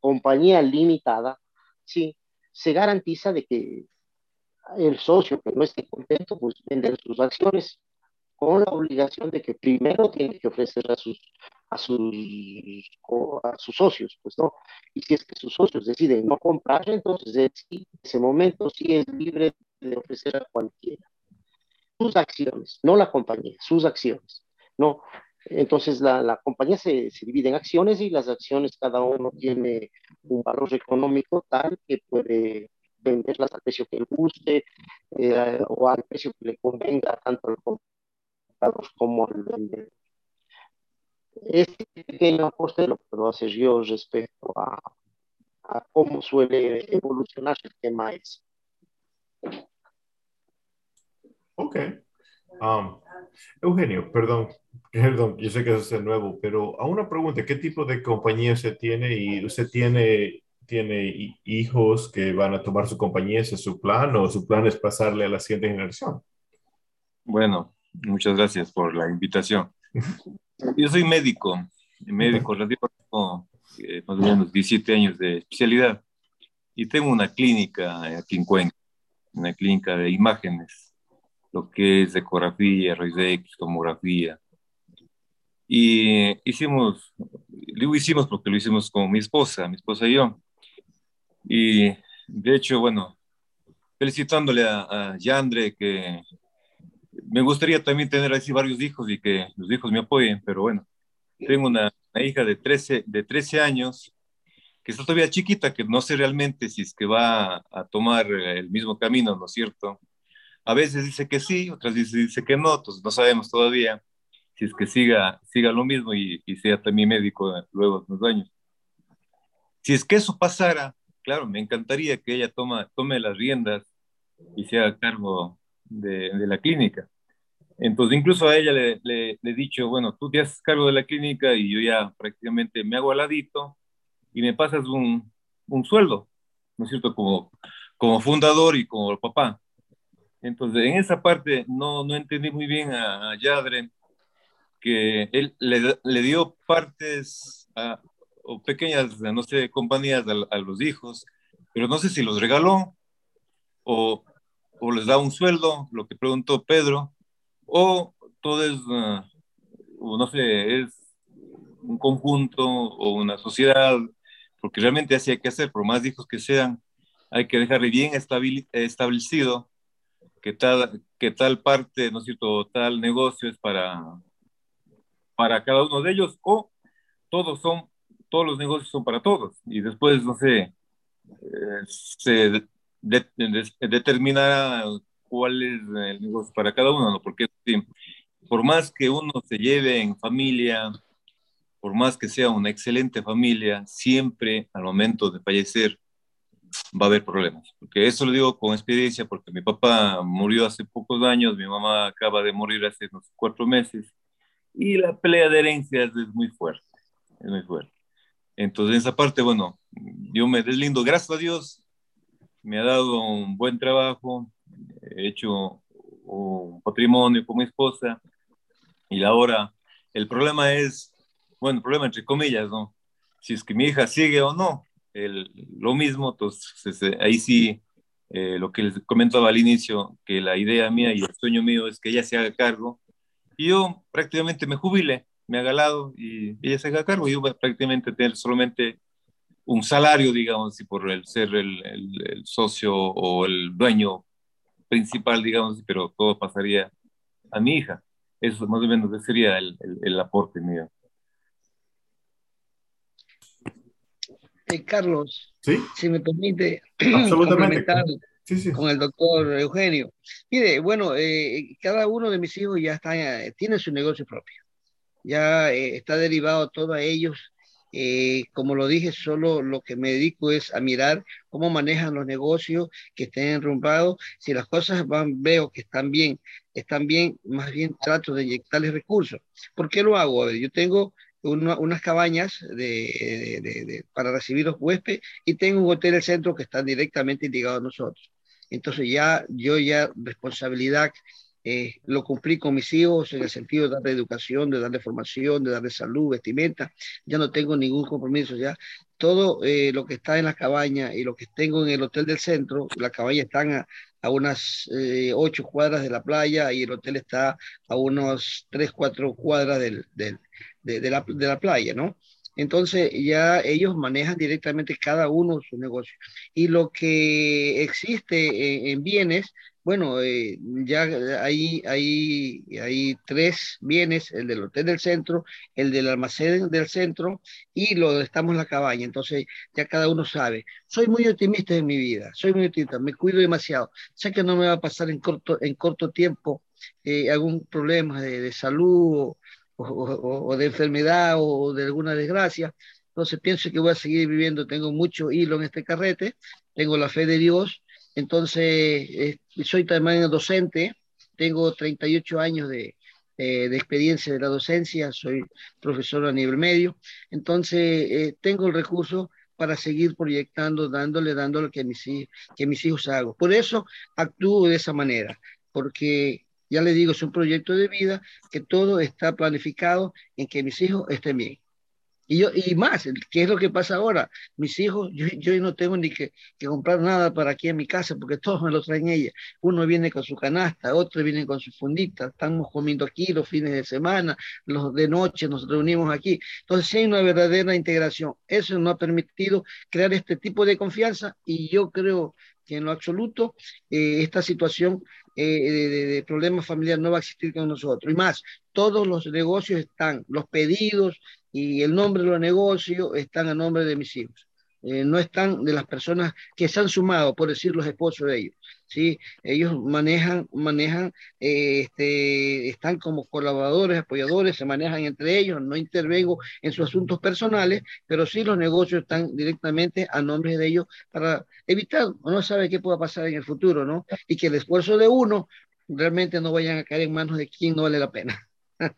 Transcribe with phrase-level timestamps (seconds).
[0.00, 1.38] compañía limitada,
[1.84, 2.16] sí,
[2.50, 3.84] se garantiza de que
[4.76, 7.78] el socio que no esté contento, pues vender sus acciones
[8.36, 11.20] con la obligación de que primero tiene que ofrecer a sus,
[11.70, 12.90] a sus,
[13.42, 14.52] a sus socios, pues no.
[14.92, 17.36] Y si es que sus socios deciden no comprar, entonces
[17.70, 21.04] en ese momento sí es libre de ofrecer a cualquiera
[21.98, 24.44] sus acciones, no la compañía, sus acciones,
[24.76, 25.02] ¿no?
[25.46, 29.90] Entonces la, la compañía se, se, divide en acciones y las acciones cada uno tiene
[30.22, 32.70] un valor económico tal que puede
[33.04, 34.64] venderlas al precio que le guste
[35.18, 39.92] eh, o al precio que le convenga tanto al comprador como al vendedor.
[41.42, 44.80] Este pequeño aporte lo puedo hacer yo respecto a,
[45.64, 48.40] a cómo suele evolucionar el tema ese.
[51.56, 51.76] Ok.
[52.60, 53.00] Um,
[53.60, 54.48] Eugenio, perdón,
[54.92, 58.76] perdón, yo sé que es nuevo, pero a una pregunta, ¿qué tipo de compañía usted
[58.78, 59.14] tiene?
[59.16, 64.14] Y usted tiene tiene hijos que van a tomar su compañía, ese es su plan
[64.16, 66.20] o su plan es pasarle a la siguiente generación?
[67.24, 69.70] Bueno, muchas gracias por la invitación.
[70.76, 71.62] Yo soy médico,
[72.00, 73.48] médico radiólogo,
[73.78, 76.02] eh, más o menos 17 años de especialidad
[76.74, 78.76] y tengo una clínica aquí en Cuenca,
[79.32, 80.94] una clínica de imágenes,
[81.52, 84.38] lo que es ecografía, rayos X, tomografía.
[85.68, 87.14] Y hicimos,
[87.48, 90.40] lo hicimos porque lo hicimos con mi esposa, mi esposa y yo.
[91.44, 91.88] Y
[92.26, 93.18] de hecho, bueno,
[93.98, 96.22] felicitándole a, Yandre, que
[97.30, 100.86] me gustaría también tener así varios hijos y que los hijos me apoyen, pero bueno,
[101.38, 104.12] tengo una, hija de 13, de 13 años
[104.84, 108.70] que está todavía chiquita, que no sé realmente si es que va a tomar el
[108.70, 110.00] mismo camino, ¿no es cierto?
[110.64, 114.02] A veces dice que sí, otras veces dice que no, entonces no sabemos todavía
[114.54, 118.52] si es que siga, siga lo mismo y, sea también médico luego de unos años.
[119.82, 123.82] Si es que eso pasara, claro, me encantaría que ella toma, tome las riendas
[124.56, 127.08] y se haga cargo de, la clínica.
[127.78, 131.04] Entonces, incluso a ella le, le, he dicho, bueno, tú te haces cargo de la
[131.04, 133.76] clínica y yo ya prácticamente me hago aladito
[134.32, 135.32] y me pasas un,
[135.68, 136.28] un sueldo,
[136.76, 137.14] ¿no es cierto?
[137.14, 137.50] Como,
[137.96, 139.60] como fundador y como papá.
[140.42, 143.90] Entonces, en esa parte no, no entendí muy bien a, a Yadre,
[144.80, 148.00] que él le, le dio partes a,
[148.44, 151.24] o pequeñas, no sé, compañías a, a, los hijos,
[151.72, 152.94] pero no sé si los regaló
[153.82, 154.24] o,
[154.80, 157.12] o les da un sueldo, lo que preguntó Pedro,
[157.66, 160.90] o todo es, uh, no sé, es
[161.82, 163.98] un conjunto o una sociedad,
[164.60, 166.82] porque realmente así hay que hacer, por más hijos que sean,
[167.30, 168.12] hay que dejarle bien
[168.72, 169.68] establecido
[170.40, 174.02] que tal, que tal parte, ¿no es cierto?, tal negocio es para,
[175.34, 176.70] para cada uno de ellos, o
[177.30, 177.88] todos son,
[178.34, 180.74] todos los negocios son para todos, y después, no sé,
[181.40, 182.66] eh, se
[183.78, 184.82] determinará
[185.28, 187.22] cuál es el negocio para cada uno, ¿no?
[187.22, 187.46] Porque
[188.48, 190.90] por más que uno se lleve en familia,
[191.78, 195.96] por más que sea una excelente familia, siempre al momento de fallecer
[197.00, 197.72] va a haber problemas.
[197.78, 202.08] Porque eso lo digo con experiencia, porque mi papá murió hace pocos años, mi mamá
[202.08, 204.12] acaba de morir hace unos cuatro meses,
[204.74, 206.82] y la pelea de herencias es muy fuerte,
[207.38, 207.93] es muy fuerte.
[208.56, 209.78] Entonces, en esa parte, bueno,
[210.32, 211.82] yo me deslindo, gracias a Dios,
[212.62, 214.50] me ha dado un buen trabajo,
[215.02, 215.82] he hecho
[216.24, 218.20] un patrimonio con mi esposa
[219.10, 219.74] y ahora
[220.12, 221.12] el problema es,
[221.60, 222.94] bueno, el problema entre comillas, ¿no?
[223.40, 227.82] Si es que mi hija sigue o no, el, lo mismo, entonces eh, ahí sí,
[228.30, 231.86] eh, lo que les comentaba al inicio, que la idea mía y el sueño mío
[231.86, 233.00] es que ella se haga cargo
[233.56, 237.50] y yo prácticamente me jubile, me haga lado y ella se haga cargo yo voy
[237.50, 238.98] a prácticamente tener solamente
[239.66, 244.24] un salario, digamos, y por el ser el, el, el socio o el dueño
[244.88, 246.92] principal, digamos, pero todo pasaría
[247.50, 248.02] a mi hija.
[248.40, 250.90] Eso más o menos sería el, el, el aporte mío.
[254.66, 255.78] Eh, Carlos, ¿Sí?
[255.96, 257.86] si me permite Absolutamente.
[258.46, 258.72] Sí, sí.
[258.72, 260.12] con el doctor Eugenio.
[260.50, 264.63] Mire, bueno, eh, cada uno de mis hijos ya está, eh, tiene su negocio propio.
[265.24, 267.52] Ya eh, está derivado todo a ellos
[267.96, 272.26] eh, como lo dije, solo lo que me dedico es a mirar cómo manejan los
[272.26, 274.16] negocios que estén enrumbados.
[274.40, 276.40] Si las cosas van, veo que están bien,
[276.74, 279.40] están bien, más bien trato de inyectarles recursos.
[279.76, 280.44] ¿Por qué lo hago?
[280.46, 282.58] Ver, yo tengo una, unas cabañas
[284.12, 287.84] para recibir los huéspedes y tengo un hotel del centro que están directamente ligados a
[287.84, 288.32] nosotros.
[288.70, 291.12] Entonces ya yo ya responsabilidad
[291.64, 295.64] eh, lo cumplí con mis hijos en el sentido de darle educación, de darle formación,
[295.64, 296.92] de darle salud, vestimenta.
[297.24, 298.54] Ya no tengo ningún compromiso.
[298.56, 298.76] Ya
[299.16, 302.26] todo eh, lo que está en la cabaña y lo que tengo en el hotel
[302.26, 306.92] del centro, la cabaña están a, unas eh, ocho cuadras de la playa y el
[306.92, 307.56] hotel está
[307.88, 310.38] a unos tres, cuatro cuadras del, de,
[311.10, 312.16] la, de la playa, ¿no?
[312.56, 316.14] Entonces ya ellos manejan directamente cada uno su negocio.
[316.54, 319.52] Y lo que existe en bienes
[319.84, 321.02] bueno, eh, ya
[321.44, 325.44] hay, hay, hay tres bienes, el del hotel del centro,
[325.74, 327.42] el del almacén del centro
[327.74, 329.04] y lo de estamos en la cabaña.
[329.04, 329.44] Entonces
[329.74, 330.64] ya cada uno sabe.
[330.86, 333.90] Soy muy optimista en mi vida, soy muy optimista, me cuido demasiado.
[334.14, 336.62] Sé que no me va a pasar en corto, en corto tiempo
[337.04, 339.38] eh, algún problema de, de salud o,
[339.76, 342.74] o, o, de enfermedad o de alguna desgracia.
[343.08, 346.34] Entonces pienso que voy a seguir viviendo, tengo mucho hilo en este carrete,
[346.74, 347.82] tengo la fe de Dios
[348.14, 348.62] entonces,
[349.10, 350.92] eh, soy también docente,
[351.36, 352.96] tengo 38 años de,
[353.36, 355.44] eh, de, experiencia de la docencia, soy
[355.80, 356.96] profesor a nivel medio,
[357.30, 362.04] entonces eh, tengo el recurso para seguir proyectando, dándole, dándole que mis,
[362.56, 363.34] que mis hijos hagan.
[363.34, 365.38] Por eso actúo de esa manera,
[365.72, 370.62] porque ya le digo, es un proyecto de vida que todo está planificado en que
[370.62, 371.63] mis hijos estén bien.
[372.26, 374.30] Y, yo, y más, ¿qué es lo que pasa ahora?
[374.56, 377.86] Mis hijos, yo, yo no tengo ni que, que, comprar nada para aquí en mi
[377.86, 379.30] casa porque todos me lo traen ella.
[379.60, 383.72] Uno viene con su canasta, otro viene con su fundita, estamos comiendo aquí los fines
[383.72, 386.38] de semana, los de noche nos reunimos aquí.
[386.60, 388.34] Entonces, sí hay una verdadera integración.
[388.46, 392.90] Eso nos ha permitido crear este tipo de confianza y yo creo que en lo
[392.92, 393.54] absoluto
[393.90, 395.02] eh, esta situación
[395.36, 395.70] eh,
[396.08, 398.12] de, problema familiar no va a existir con nosotros.
[398.12, 401.20] Y más, todos los negocios están, los pedidos
[401.54, 404.48] y el nombre de los negocios están a nombre de mis hijos.
[404.82, 408.38] Eh, no están de las personas que se han sumado, por decir los esposos de
[408.38, 408.56] ellos.
[408.86, 409.20] ¿sí?
[409.44, 416.38] Ellos manejan, manejan eh, este, están como colaboradores, apoyadores, se manejan entre ellos, no intervengo
[416.60, 421.46] en sus asuntos personales, pero sí los negocios están directamente a nombre de ellos para
[421.68, 424.04] evitar, uno sabe qué pueda pasar en el futuro, ¿no?
[424.26, 425.48] Y que el esfuerzo de uno
[425.86, 428.48] realmente no vayan a caer en manos de quien no vale la pena.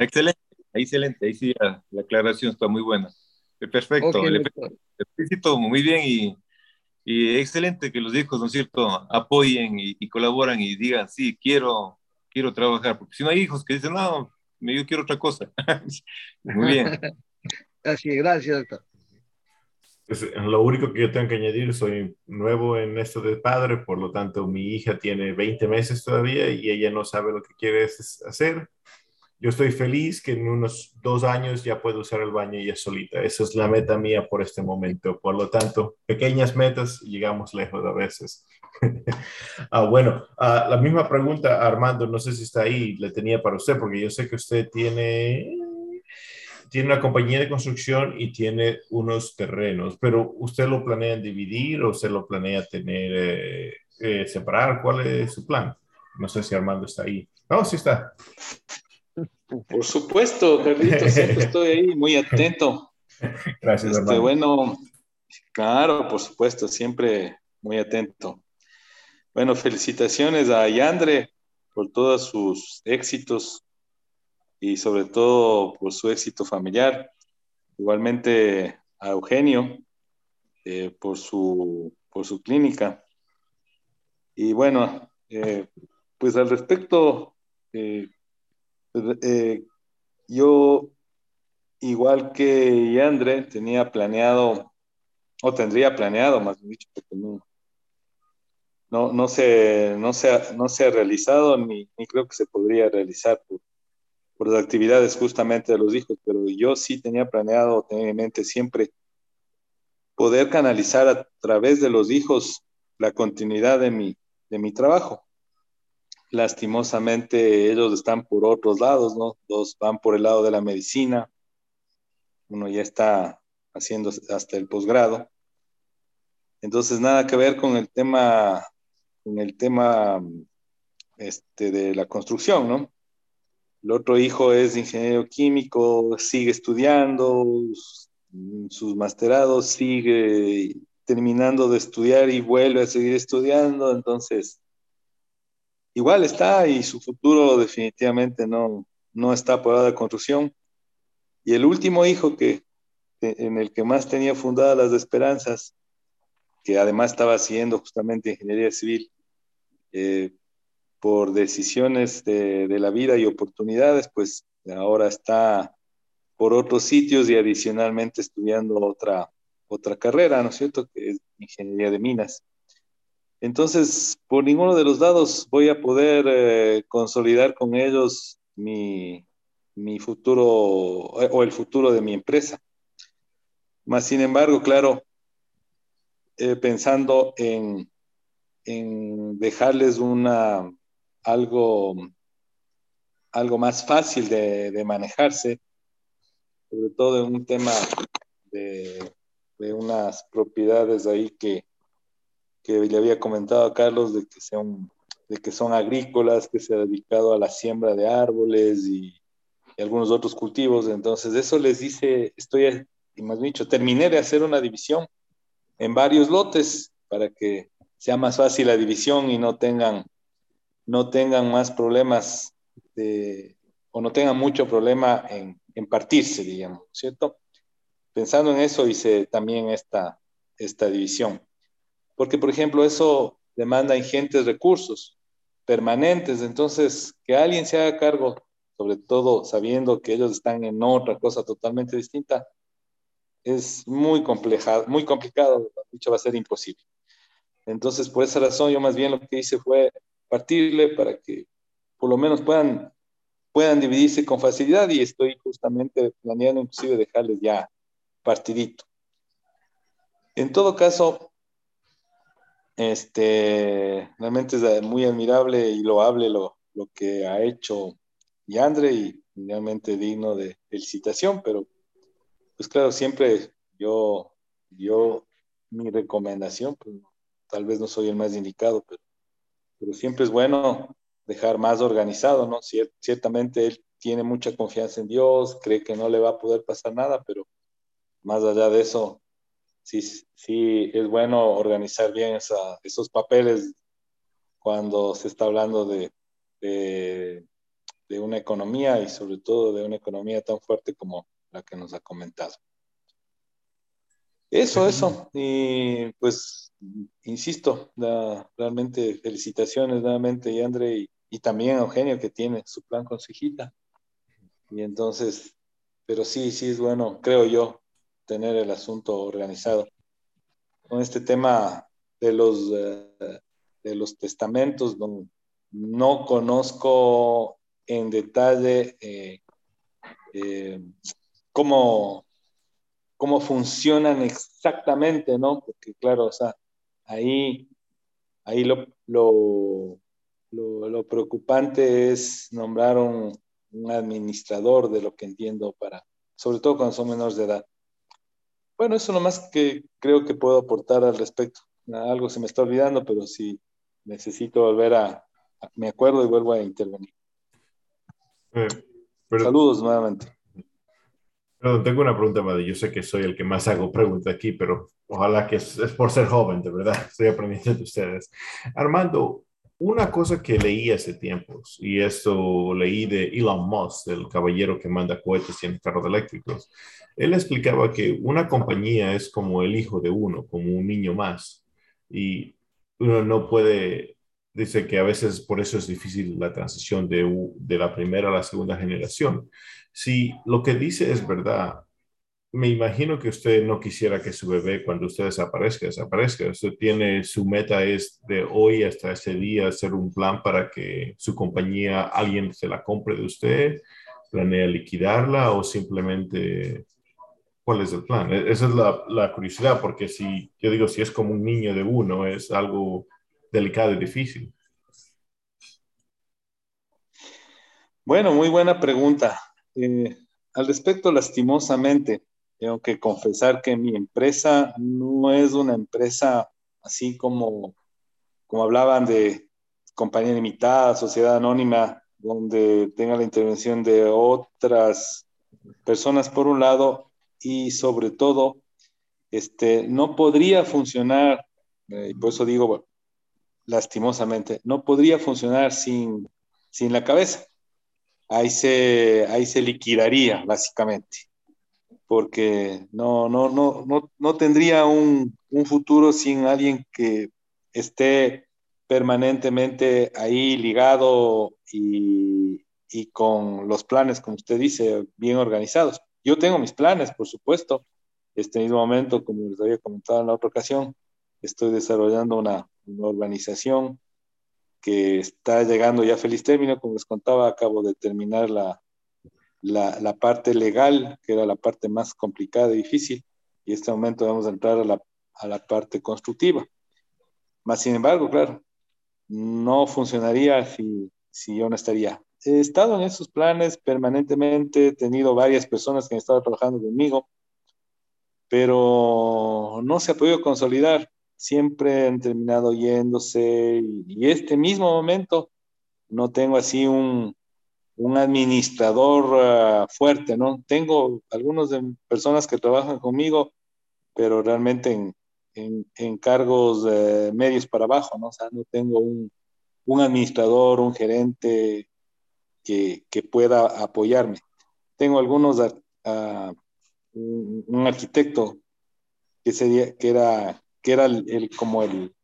[0.00, 0.40] excelente,
[0.74, 3.08] excelente, ahí sí la, aclaración está muy buena.
[3.58, 4.22] Perfecto,
[5.14, 6.36] felicito muy bien y,
[7.04, 11.38] y, excelente que los hijos, ¿no es cierto?, apoyen y, y, colaboran y digan, sí,
[11.40, 11.98] quiero,
[12.28, 15.50] quiero trabajar, porque si no hay hijos que dicen, no, yo quiero otra cosa.
[16.42, 16.98] muy bien.
[17.84, 18.84] Así gracias, doctor.
[20.06, 23.98] Pues, lo único que yo tengo que añadir, soy nuevo en esto de padre, por
[23.98, 27.84] lo tanto mi hija tiene 20 meses todavía y ella no sabe lo que quiere
[27.84, 28.68] hacer
[29.42, 33.20] yo estoy feliz que en unos dos años ya puedo usar el baño ella solita.
[33.20, 35.18] Esa es la meta mía por este momento.
[35.18, 38.46] Por lo tanto, pequeñas metas, llegamos lejos a veces.
[39.72, 43.56] ah, bueno, ah, la misma pregunta, Armando, no sé si está ahí, le tenía para
[43.56, 45.58] usted, porque yo sé que usted tiene,
[46.70, 51.90] tiene una compañía de construcción y tiene unos terrenos, pero ¿usted lo planea dividir o
[51.90, 54.80] usted lo planea tener, eh, eh, separar?
[54.80, 55.74] ¿Cuál es su plan?
[56.20, 57.28] No sé si Armando está ahí.
[57.50, 58.12] No, sí está.
[59.68, 62.90] Por supuesto, Carlitos, siempre estoy ahí muy atento.
[63.60, 64.78] Gracias, este, Bueno,
[65.52, 68.42] claro, por supuesto, siempre muy atento.
[69.34, 71.30] Bueno, felicitaciones a Yandre
[71.74, 73.64] por todos sus éxitos
[74.58, 77.10] y sobre todo por su éxito familiar.
[77.76, 79.78] Igualmente a Eugenio
[80.64, 83.04] eh, por, su, por su clínica.
[84.34, 85.66] Y bueno, eh,
[86.16, 87.34] pues al respecto,
[87.72, 88.08] eh,
[88.94, 89.64] eh,
[90.28, 90.90] yo,
[91.80, 94.72] igual que Yandre, tenía planeado,
[95.42, 97.40] o tendría planeado, más bien dicho, porque no,
[98.90, 102.88] no, no, se, no, se, no se ha realizado ni, ni creo que se podría
[102.90, 103.60] realizar por,
[104.36, 108.44] por, las actividades justamente de los hijos, pero yo sí tenía planeado, tenía en mente
[108.44, 108.90] siempre
[110.14, 112.62] poder canalizar a través de los hijos
[112.98, 114.16] la continuidad de mi,
[114.50, 115.24] de mi trabajo
[116.32, 119.36] lastimosamente ellos están por otros lados, ¿no?
[119.48, 121.30] Dos van por el lado de la medicina,
[122.48, 123.40] uno ya está
[123.74, 125.28] haciendo hasta el posgrado.
[126.62, 128.64] Entonces, nada que ver con el tema,
[129.22, 130.22] con el tema
[131.18, 132.92] este, de la construcción, ¿no?
[133.82, 137.44] El otro hijo es ingeniero químico, sigue estudiando,
[138.70, 144.61] sus masterados, sigue terminando de estudiar y vuelve a seguir estudiando, entonces
[145.94, 150.52] igual está y su futuro definitivamente no, no está por la construcción.
[151.44, 152.62] Y el último hijo que,
[153.20, 155.74] en el que más tenía fundadas las esperanzas,
[156.64, 159.10] que además estaba haciendo justamente ingeniería civil,
[159.92, 160.32] eh,
[161.00, 165.74] por decisiones de, de, la vida y oportunidades, pues ahora está
[166.36, 169.28] por otros sitios y adicionalmente estudiando otra,
[169.66, 170.88] otra carrera, ¿no es cierto?
[170.94, 172.44] Que es ingeniería de minas.
[173.42, 179.26] Entonces, por ninguno de los lados voy a poder eh, consolidar con ellos mi,
[179.98, 182.62] futuro o el futuro de mi empresa.
[183.84, 185.02] Más sin embargo, claro,
[186.36, 187.90] eh, pensando en,
[189.40, 190.72] dejarles una,
[191.24, 191.96] algo,
[193.32, 195.60] algo más fácil de, manejarse,
[196.70, 197.72] sobre todo en un tema
[198.52, 199.12] de,
[199.58, 201.64] de unas propiedades ahí que,
[202.62, 204.90] que le había comentado a Carlos de que, son,
[205.28, 209.14] de que son agrícolas, que se ha dedicado a la siembra de árboles y,
[209.78, 210.86] algunos otros cultivos.
[210.86, 212.86] Entonces, eso les dice, estoy,
[213.16, 215.08] y más dicho, terminé de hacer una división
[215.78, 220.04] en varios lotes para que sea más fácil la división y no tengan,
[220.86, 222.54] no tengan más problemas
[222.94, 223.56] de,
[223.90, 227.38] o no tengan mucho problema en, en partirse, digamos, ¿cierto?
[228.12, 230.20] Pensando en eso hice también esta,
[230.58, 231.40] esta división
[232.14, 235.18] porque por ejemplo eso demanda ingentes recursos
[235.64, 238.36] permanentes, entonces que alguien se haga cargo,
[238.76, 242.46] sobre todo sabiendo que ellos están en otra cosa totalmente distinta,
[243.44, 246.82] es muy compleja, muy complicado, dicho va a ser imposible.
[247.66, 249.92] Entonces, por esa razón, yo más bien lo que hice fue
[250.28, 251.46] partirle para que
[251.96, 252.92] por lo menos puedan,
[253.52, 257.70] puedan dividirse con facilidad y estoy justamente planeando inclusive dejarles ya
[258.22, 258.84] partidito.
[260.34, 261.31] En todo caso,
[262.76, 267.98] Este, realmente es muy admirable y loable lo, lo que ha hecho
[268.46, 271.66] Yandre y realmente digno de felicitación, pero
[272.56, 274.32] pues claro, siempre yo,
[274.70, 275.26] yo,
[275.70, 276.96] mi recomendación, pues
[277.48, 279.02] tal vez no soy el más indicado, pero,
[279.78, 280.94] pero siempre es bueno
[281.26, 282.60] dejar más organizado, ¿no?
[283.00, 286.94] ciertamente él tiene mucha confianza en Dios, cree que no le va a poder pasar
[286.94, 287.46] nada, pero
[288.22, 289.21] más allá de eso,
[289.82, 290.02] sí,
[290.34, 293.74] sí es bueno organizar bien esos papeles
[294.58, 296.10] cuando se está hablando de,
[296.60, 297.46] de,
[298.08, 301.92] de, una economía y sobre todo de una economía tan fuerte como la que nos
[301.94, 302.54] ha comentado.
[304.50, 305.30] Eso, eso.
[305.32, 306.72] Y pues,
[307.24, 307.92] insisto,
[308.56, 313.18] realmente felicitaciones nuevamente, y André, y, y también a Eugenio que tiene su plan con
[313.18, 313.74] su hijita.
[314.70, 315.54] Y entonces,
[316.06, 317.81] pero sí, sí es bueno, creo yo,
[318.32, 319.86] tener el asunto organizado.
[320.88, 321.86] Con este tema
[322.18, 323.40] de los, eh,
[323.84, 325.28] de los testamentos, no,
[325.70, 329.42] no, conozco en detalle eh,
[330.32, 330.80] eh,
[331.52, 332.24] cómo,
[333.18, 335.60] cómo funcionan exactamente, ¿no?
[335.60, 336.56] Porque claro, o sea,
[337.04, 337.68] ahí,
[338.44, 339.98] ahí lo, lo,
[340.50, 343.38] lo preocupante es nombrar un,
[343.72, 346.02] un administrador de lo que entiendo para,
[346.34, 347.66] sobre todo cuando son menores de edad.
[348.82, 351.60] Bueno, eso nomás que creo que puedo aportar al respecto.
[351.92, 353.60] Algo se me está olvidando, pero sí
[354.04, 355.24] necesito volver a,
[355.76, 357.14] me acuerdo y vuelvo a intervenir.
[358.54, 358.66] Eh,
[359.30, 360.36] Saludos nuevamente.
[361.84, 362.66] tengo una pregunta, Madre.
[362.66, 365.92] Yo sé que soy el que más hago preguntas aquí, pero ojalá que es, es
[365.92, 367.06] por ser joven, de verdad.
[367.08, 368.32] Estoy aprendiendo de ustedes.
[368.74, 369.44] Armando,
[369.84, 374.88] una cosa que leí hace tiempos, y esto leí de Elon Musk, el caballero que
[374.88, 376.70] manda cohetes y en carros eléctricos,
[377.16, 381.66] él explicaba que una compañía es como el hijo de uno, como un niño más,
[382.08, 382.54] y
[383.00, 384.16] uno no puede,
[384.54, 388.32] dice que a veces por eso es difícil la transición de, de la primera a
[388.32, 389.50] la segunda generación.
[389.92, 391.80] Si lo que dice es verdad,
[392.52, 396.50] me imagino que usted no quisiera que su bebé cuando usted desaparezca, desaparezca.
[396.50, 401.14] Usted tiene, su meta es de hoy hasta ese día hacer un plan para que
[401.16, 403.80] su compañía, alguien se la compre de usted,
[404.30, 406.84] planea liquidarla o simplemente,
[407.64, 408.30] ¿cuál es el plan?
[408.30, 411.82] E, esa es la, curiosidad, porque si, yo digo, si es como un niño de
[411.82, 413.06] uno, es algo
[413.50, 414.52] delicado y difícil.
[418.04, 419.40] Bueno, muy buena pregunta.
[419.74, 420.18] Eh,
[420.52, 422.22] al respecto, lastimosamente,
[422.62, 426.48] tengo que confesar que mi empresa no es una empresa
[426.80, 427.74] así como,
[428.46, 429.48] como hablaban de
[429.94, 435.26] compañía limitada, sociedad anónima, donde tenga la intervención de otras
[435.82, 437.10] personas por un lado
[437.40, 438.58] y sobre todo,
[439.32, 441.44] este, no podría funcionar,
[441.88, 442.86] eh, y por eso digo
[443.64, 446.30] lastimosamente, no podría funcionar sin,
[446.70, 447.44] sin la cabeza.
[448.28, 451.31] Ahí se, ahí se liquidaría, básicamente
[452.12, 457.30] porque no, no, no, no, no tendría un, un, futuro sin alguien que
[457.72, 458.48] esté
[458.86, 466.02] permanentemente ahí ligado y, y, con los planes, como usted dice, bien organizados.
[466.22, 467.86] Yo tengo mis planes, por supuesto.
[468.34, 470.94] Este mismo momento, como les había comentado en la otra ocasión,
[471.40, 473.98] estoy desarrollando una, una organización
[474.82, 476.78] que está llegando ya a feliz término.
[476.78, 478.81] Como les contaba, acabo de terminar la,
[479.62, 483.24] la, la, parte legal, que era la parte más complicada y difícil,
[483.64, 485.00] y en este momento vamos a entrar a la,
[485.34, 486.66] a la parte constructiva.
[487.64, 488.62] Más sin embargo, claro,
[489.28, 492.20] no funcionaría si, si yo no estaría.
[492.44, 497.28] He estado en esos planes permanentemente, he tenido varias personas que han estado trabajando conmigo,
[498.48, 501.08] pero no se ha podido consolidar.
[501.36, 505.50] Siempre han terminado yéndose y, y este mismo momento
[506.08, 507.34] no tengo así un,
[508.02, 510.62] un administrador ah, fuerte, ¿no?
[510.66, 511.70] Tengo algunas
[512.08, 513.52] personas que trabajan conmigo,
[514.14, 516.84] pero realmente en, en, cargos
[517.34, 518.28] medios para abajo, ¿no?
[518.28, 519.30] O sea, no tengo un,
[519.86, 521.88] un administrador, un gerente
[522.64, 524.38] que, que, pueda apoyarme.
[524.96, 526.54] Tengo algunos, uh,
[527.14, 528.58] un, un, arquitecto
[529.44, 532.14] que sería, que era, que era el, como el,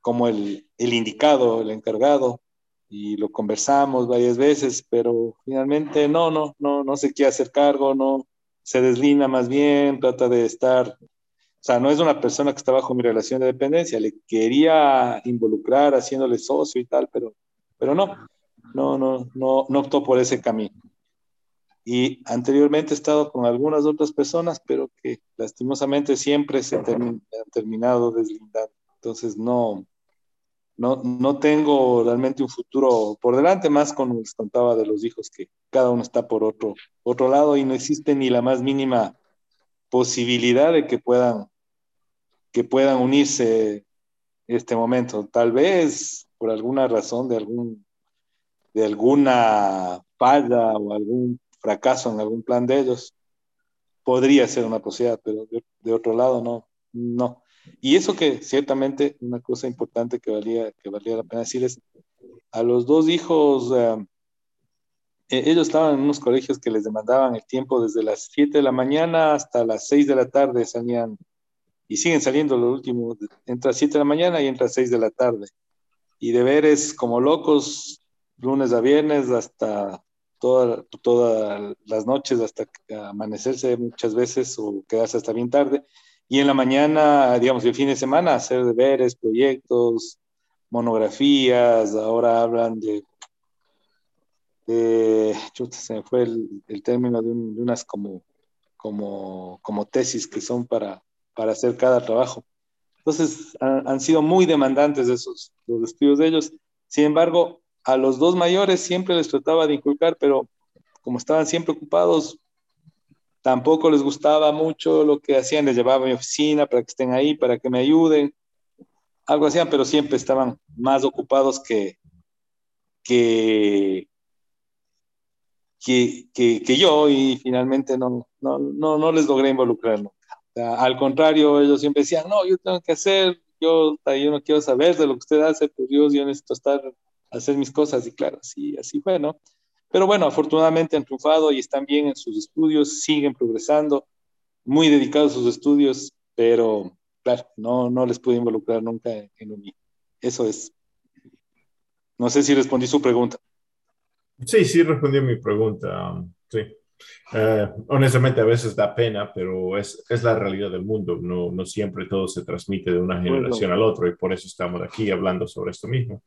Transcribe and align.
como 0.00 0.28
el, 0.28 0.68
el 0.78 0.92
indicado, 0.92 1.62
el 1.62 1.70
encargado, 1.70 2.40
y 2.92 3.16
lo 3.16 3.30
conversamos 3.30 4.06
varias 4.06 4.36
veces, 4.36 4.86
pero 4.86 5.34
finalmente 5.46 6.08
no, 6.08 6.30
no, 6.30 6.54
no, 6.58 6.84
no 6.84 6.96
se 6.98 7.14
quiere 7.14 7.30
hacer 7.30 7.50
cargo, 7.50 7.94
no, 7.94 8.26
se 8.62 8.82
deslina 8.82 9.28
más 9.28 9.48
bien, 9.48 9.98
trata 9.98 10.28
de 10.28 10.44
estar, 10.44 10.98
o 11.00 11.06
sea, 11.58 11.80
no 11.80 11.90
es 11.90 12.00
una 12.00 12.20
persona 12.20 12.52
que 12.52 12.58
está 12.58 12.70
bajo 12.70 12.94
mi 12.94 13.02
relación 13.02 13.40
de 13.40 13.46
dependencia, 13.46 13.98
le 13.98 14.12
quería 14.28 15.22
involucrar 15.24 15.94
haciéndole 15.94 16.36
socio 16.36 16.82
y 16.82 16.84
tal, 16.84 17.08
pero, 17.10 17.32
pero 17.78 17.94
no, 17.94 18.14
no, 18.74 18.98
no, 18.98 19.26
no, 19.34 19.64
no 19.70 19.78
optó 19.78 20.02
por 20.02 20.18
ese 20.18 20.42
camino. 20.42 20.78
Y 21.86 22.20
anteriormente 22.26 22.92
he 22.92 22.94
estado 22.94 23.32
con 23.32 23.46
algunas 23.46 23.86
otras 23.86 24.12
personas, 24.12 24.60
pero 24.66 24.90
que 25.02 25.18
lastimosamente 25.38 26.16
siempre 26.16 26.62
se 26.62 26.76
han 26.76 27.22
terminado 27.50 28.10
deslindando. 28.12 28.70
Entonces 28.96 29.36
no, 29.36 29.84
no, 30.76 31.02
no 31.04 31.38
tengo 31.38 32.02
realmente 32.04 32.42
un 32.42 32.48
futuro 32.48 33.16
por 33.20 33.36
delante, 33.36 33.70
más 33.70 33.92
con 33.92 34.18
les 34.18 34.34
contaba 34.34 34.74
de 34.76 34.86
los 34.86 35.04
hijos 35.04 35.30
que 35.30 35.48
cada 35.70 35.90
uno 35.90 36.02
está 36.02 36.26
por 36.28 36.44
otro, 36.44 36.74
otro 37.02 37.28
lado 37.28 37.56
y 37.56 37.64
no 37.64 37.74
existe 37.74 38.14
ni 38.14 38.30
la 38.30 38.42
más 38.42 38.62
mínima 38.62 39.16
posibilidad 39.90 40.72
de 40.72 40.86
que 40.86 40.98
puedan, 40.98 41.46
que 42.52 42.64
puedan 42.64 43.00
unirse 43.00 43.84
este 44.46 44.76
momento. 44.76 45.26
Tal 45.26 45.52
vez 45.52 46.28
por 46.38 46.50
alguna 46.50 46.88
razón 46.88 47.28
de 47.28 47.36
algún 47.36 47.84
de 48.74 48.84
alguna 48.84 50.02
falla 50.16 50.72
o 50.72 50.94
algún 50.94 51.40
fracaso 51.60 52.12
en 52.12 52.20
algún 52.20 52.42
plan 52.42 52.66
de 52.66 52.80
ellos, 52.80 53.14
podría 54.02 54.48
ser 54.48 54.64
una 54.64 54.80
posibilidad, 54.80 55.20
pero 55.22 55.46
de, 55.80 55.92
otro 55.92 56.14
lado 56.14 56.42
no, 56.42 56.68
no. 56.92 57.41
Y 57.80 57.96
eso 57.96 58.14
que 58.14 58.42
ciertamente 58.42 59.16
una 59.20 59.40
cosa 59.40 59.66
importante 59.66 60.20
que 60.20 60.30
valía, 60.30 60.72
que 60.72 60.90
valía 60.90 61.16
la 61.16 61.24
pena 61.24 61.40
decir 61.40 61.64
es, 61.64 61.80
a 62.50 62.62
los 62.62 62.86
dos 62.86 63.08
hijos, 63.08 63.72
eh, 63.74 64.06
e, 65.28 65.50
ellos 65.50 65.68
estaban 65.68 65.94
en 65.94 66.00
unos 66.00 66.20
colegios 66.20 66.58
que 66.58 66.70
les 66.70 66.84
demandaban 66.84 67.34
el 67.34 67.44
tiempo 67.46 67.82
desde 67.82 68.02
las 68.02 68.28
7 68.32 68.58
de 68.58 68.62
la 68.62 68.72
mañana 68.72 69.34
hasta 69.34 69.64
las 69.64 69.88
6 69.88 70.06
de 70.06 70.16
la 70.16 70.28
tarde, 70.28 70.64
salían 70.64 71.16
y 71.88 71.96
siguen 71.96 72.20
saliendo 72.20 72.56
los 72.56 72.74
últimos, 72.74 73.18
entre 73.46 73.72
7 73.72 73.94
de 73.94 73.98
la 73.98 74.04
mañana 74.04 74.40
y 74.40 74.46
entre 74.46 74.68
6 74.68 74.90
de 74.90 74.98
la 74.98 75.10
tarde. 75.10 75.46
Y 76.18 76.32
deberes 76.32 76.94
como 76.94 77.20
locos, 77.20 78.00
lunes 78.38 78.72
a 78.72 78.80
viernes 78.80 79.30
hasta 79.30 80.02
todas 80.38 80.84
toda 81.02 81.74
las 81.86 82.06
noches, 82.06 82.40
hasta 82.40 82.66
amanecerse 83.08 83.76
muchas 83.76 84.14
veces 84.14 84.58
o 84.58 84.84
quedarse 84.88 85.16
hasta 85.16 85.32
bien 85.32 85.50
tarde. 85.50 85.84
Y 86.32 86.40
en 86.40 86.46
la 86.46 86.54
mañana, 86.54 87.38
digamos, 87.38 87.62
el 87.66 87.74
fin 87.74 87.88
de 87.88 87.94
semana, 87.94 88.34
hacer 88.34 88.64
deberes, 88.64 89.14
proyectos, 89.14 90.18
monografías, 90.70 91.94
ahora 91.94 92.40
hablan 92.40 92.80
de, 92.80 93.04
de 94.66 95.36
se 95.72 95.92
me 95.92 96.02
fue 96.02 96.22
el, 96.22 96.48
el 96.68 96.82
término 96.82 97.20
de, 97.20 97.28
unas 97.28 97.84
como, 97.84 98.22
como, 98.78 99.58
como 99.60 99.84
tesis 99.84 100.26
que 100.26 100.40
son 100.40 100.66
para, 100.66 101.02
para 101.34 101.52
hacer 101.52 101.76
cada 101.76 102.02
trabajo. 102.02 102.42
Entonces, 102.96 103.54
han, 103.60 104.00
sido 104.00 104.22
muy 104.22 104.46
demandantes 104.46 105.10
esos, 105.10 105.52
los 105.66 105.82
estudios 105.82 106.16
de 106.16 106.28
ellos. 106.28 106.50
Sin 106.88 107.04
embargo, 107.04 107.60
a 107.84 107.98
los 107.98 108.18
dos 108.18 108.36
mayores 108.36 108.80
siempre 108.80 109.14
les 109.14 109.28
trataba 109.28 109.66
de 109.66 109.74
inculcar, 109.74 110.16
pero 110.18 110.48
como 111.02 111.18
estaban 111.18 111.46
siempre 111.46 111.74
ocupados, 111.74 112.38
tampoco 113.42 113.90
les 113.90 114.02
gustaba 114.02 114.52
mucho 114.52 115.04
lo 115.04 115.20
que 115.20 115.36
hacían, 115.36 115.66
les 115.66 115.76
llevaba 115.76 116.04
a 116.04 116.08
mi 116.08 116.14
oficina 116.14 116.66
para 116.66 116.82
que 116.82 116.90
estén 116.90 117.12
ahí, 117.12 117.36
para 117.36 117.58
que 117.58 117.70
me 117.70 117.80
ayuden, 117.80 118.34
algo 119.26 119.46
hacían, 119.46 119.68
pero 119.68 119.84
siempre 119.84 120.16
estaban 120.16 120.58
más 120.76 121.04
ocupados 121.04 121.60
que, 121.60 121.98
que, 123.02 124.08
que, 125.78 126.76
yo 126.76 127.08
y 127.08 127.38
finalmente 127.42 127.98
no, 127.98 128.28
no, 128.40 128.58
no, 128.58 128.98
no 128.98 129.12
les 129.12 129.26
logré 129.26 129.50
involucrar 129.50 130.00
al 130.56 130.98
contrario, 130.98 131.60
ellos 131.60 131.80
siempre 131.80 132.02
decían, 132.02 132.28
no, 132.28 132.44
yo 132.46 132.58
tengo 132.58 132.80
que 132.80 132.92
hacer, 132.92 133.40
yo, 133.60 133.96
yo 134.06 134.30
no 134.30 134.42
quiero 134.42 134.60
saber 134.60 134.96
de 134.96 135.06
lo 135.06 135.14
que 135.14 135.20
usted 135.20 135.40
hace, 135.40 135.68
pues 135.68 135.88
Dios, 135.88 136.12
yo 136.12 136.24
necesito 136.24 136.52
estar, 136.52 136.80
hacer 137.30 137.56
mis 137.56 137.70
cosas, 137.70 138.06
y 138.06 138.12
claro, 138.12 138.38
así, 138.40 138.76
así 138.76 139.00
fue, 139.00 139.18
¿no? 139.18 139.40
Pero 139.92 140.06
bueno, 140.06 140.26
afortunadamente 140.26 140.96
han 140.96 141.04
triunfado 141.04 141.52
y 141.52 141.58
están 141.58 141.84
bien 141.84 142.08
en 142.08 142.16
sus 142.16 142.36
estudios, 142.36 143.02
siguen 143.02 143.34
progresando, 143.34 144.06
muy 144.64 144.88
dedicados 144.88 145.32
a 145.32 145.34
sus 145.34 145.48
estudios, 145.48 146.12
pero 146.34 146.96
claro, 147.22 147.46
no, 147.56 147.90
no 147.90 148.06
les 148.06 148.18
pude 148.18 148.36
involucrar 148.36 148.82
nunca 148.82 149.10
en, 149.10 149.52
un 149.52 149.62
Eso 150.20 150.48
es. 150.48 150.72
No 152.16 152.30
sé 152.30 152.42
si 152.42 152.54
respondí 152.54 152.86
su 152.86 153.02
pregunta. 153.02 153.36
Sí, 154.46 154.64
sí 154.64 154.82
respondí 154.82 155.18
a 155.18 155.22
mi 155.22 155.36
pregunta. 155.36 156.24
Sí. 156.48 156.60
Eh, 157.34 157.68
honestamente, 157.88 158.40
a 158.40 158.44
veces 158.44 158.74
da 158.74 158.94
pena, 158.94 159.30
pero 159.34 159.76
es, 159.76 160.04
es 160.08 160.22
la 160.22 160.38
realidad 160.38 160.70
del 160.70 160.84
mundo. 160.84 161.18
No, 161.20 161.50
no, 161.52 161.66
siempre 161.66 162.06
todo 162.06 162.28
se 162.28 162.44
transmite 162.44 162.92
de 162.92 163.00
una 163.00 163.20
generación 163.20 163.72
al 163.72 163.82
otro 163.82 164.08
y 164.08 164.16
por 164.16 164.32
eso 164.32 164.46
estamos 164.46 164.80
aquí 164.80 165.10
hablando 165.10 165.46
sobre 165.46 165.72
esto 165.72 165.86
mismo. 165.88 166.22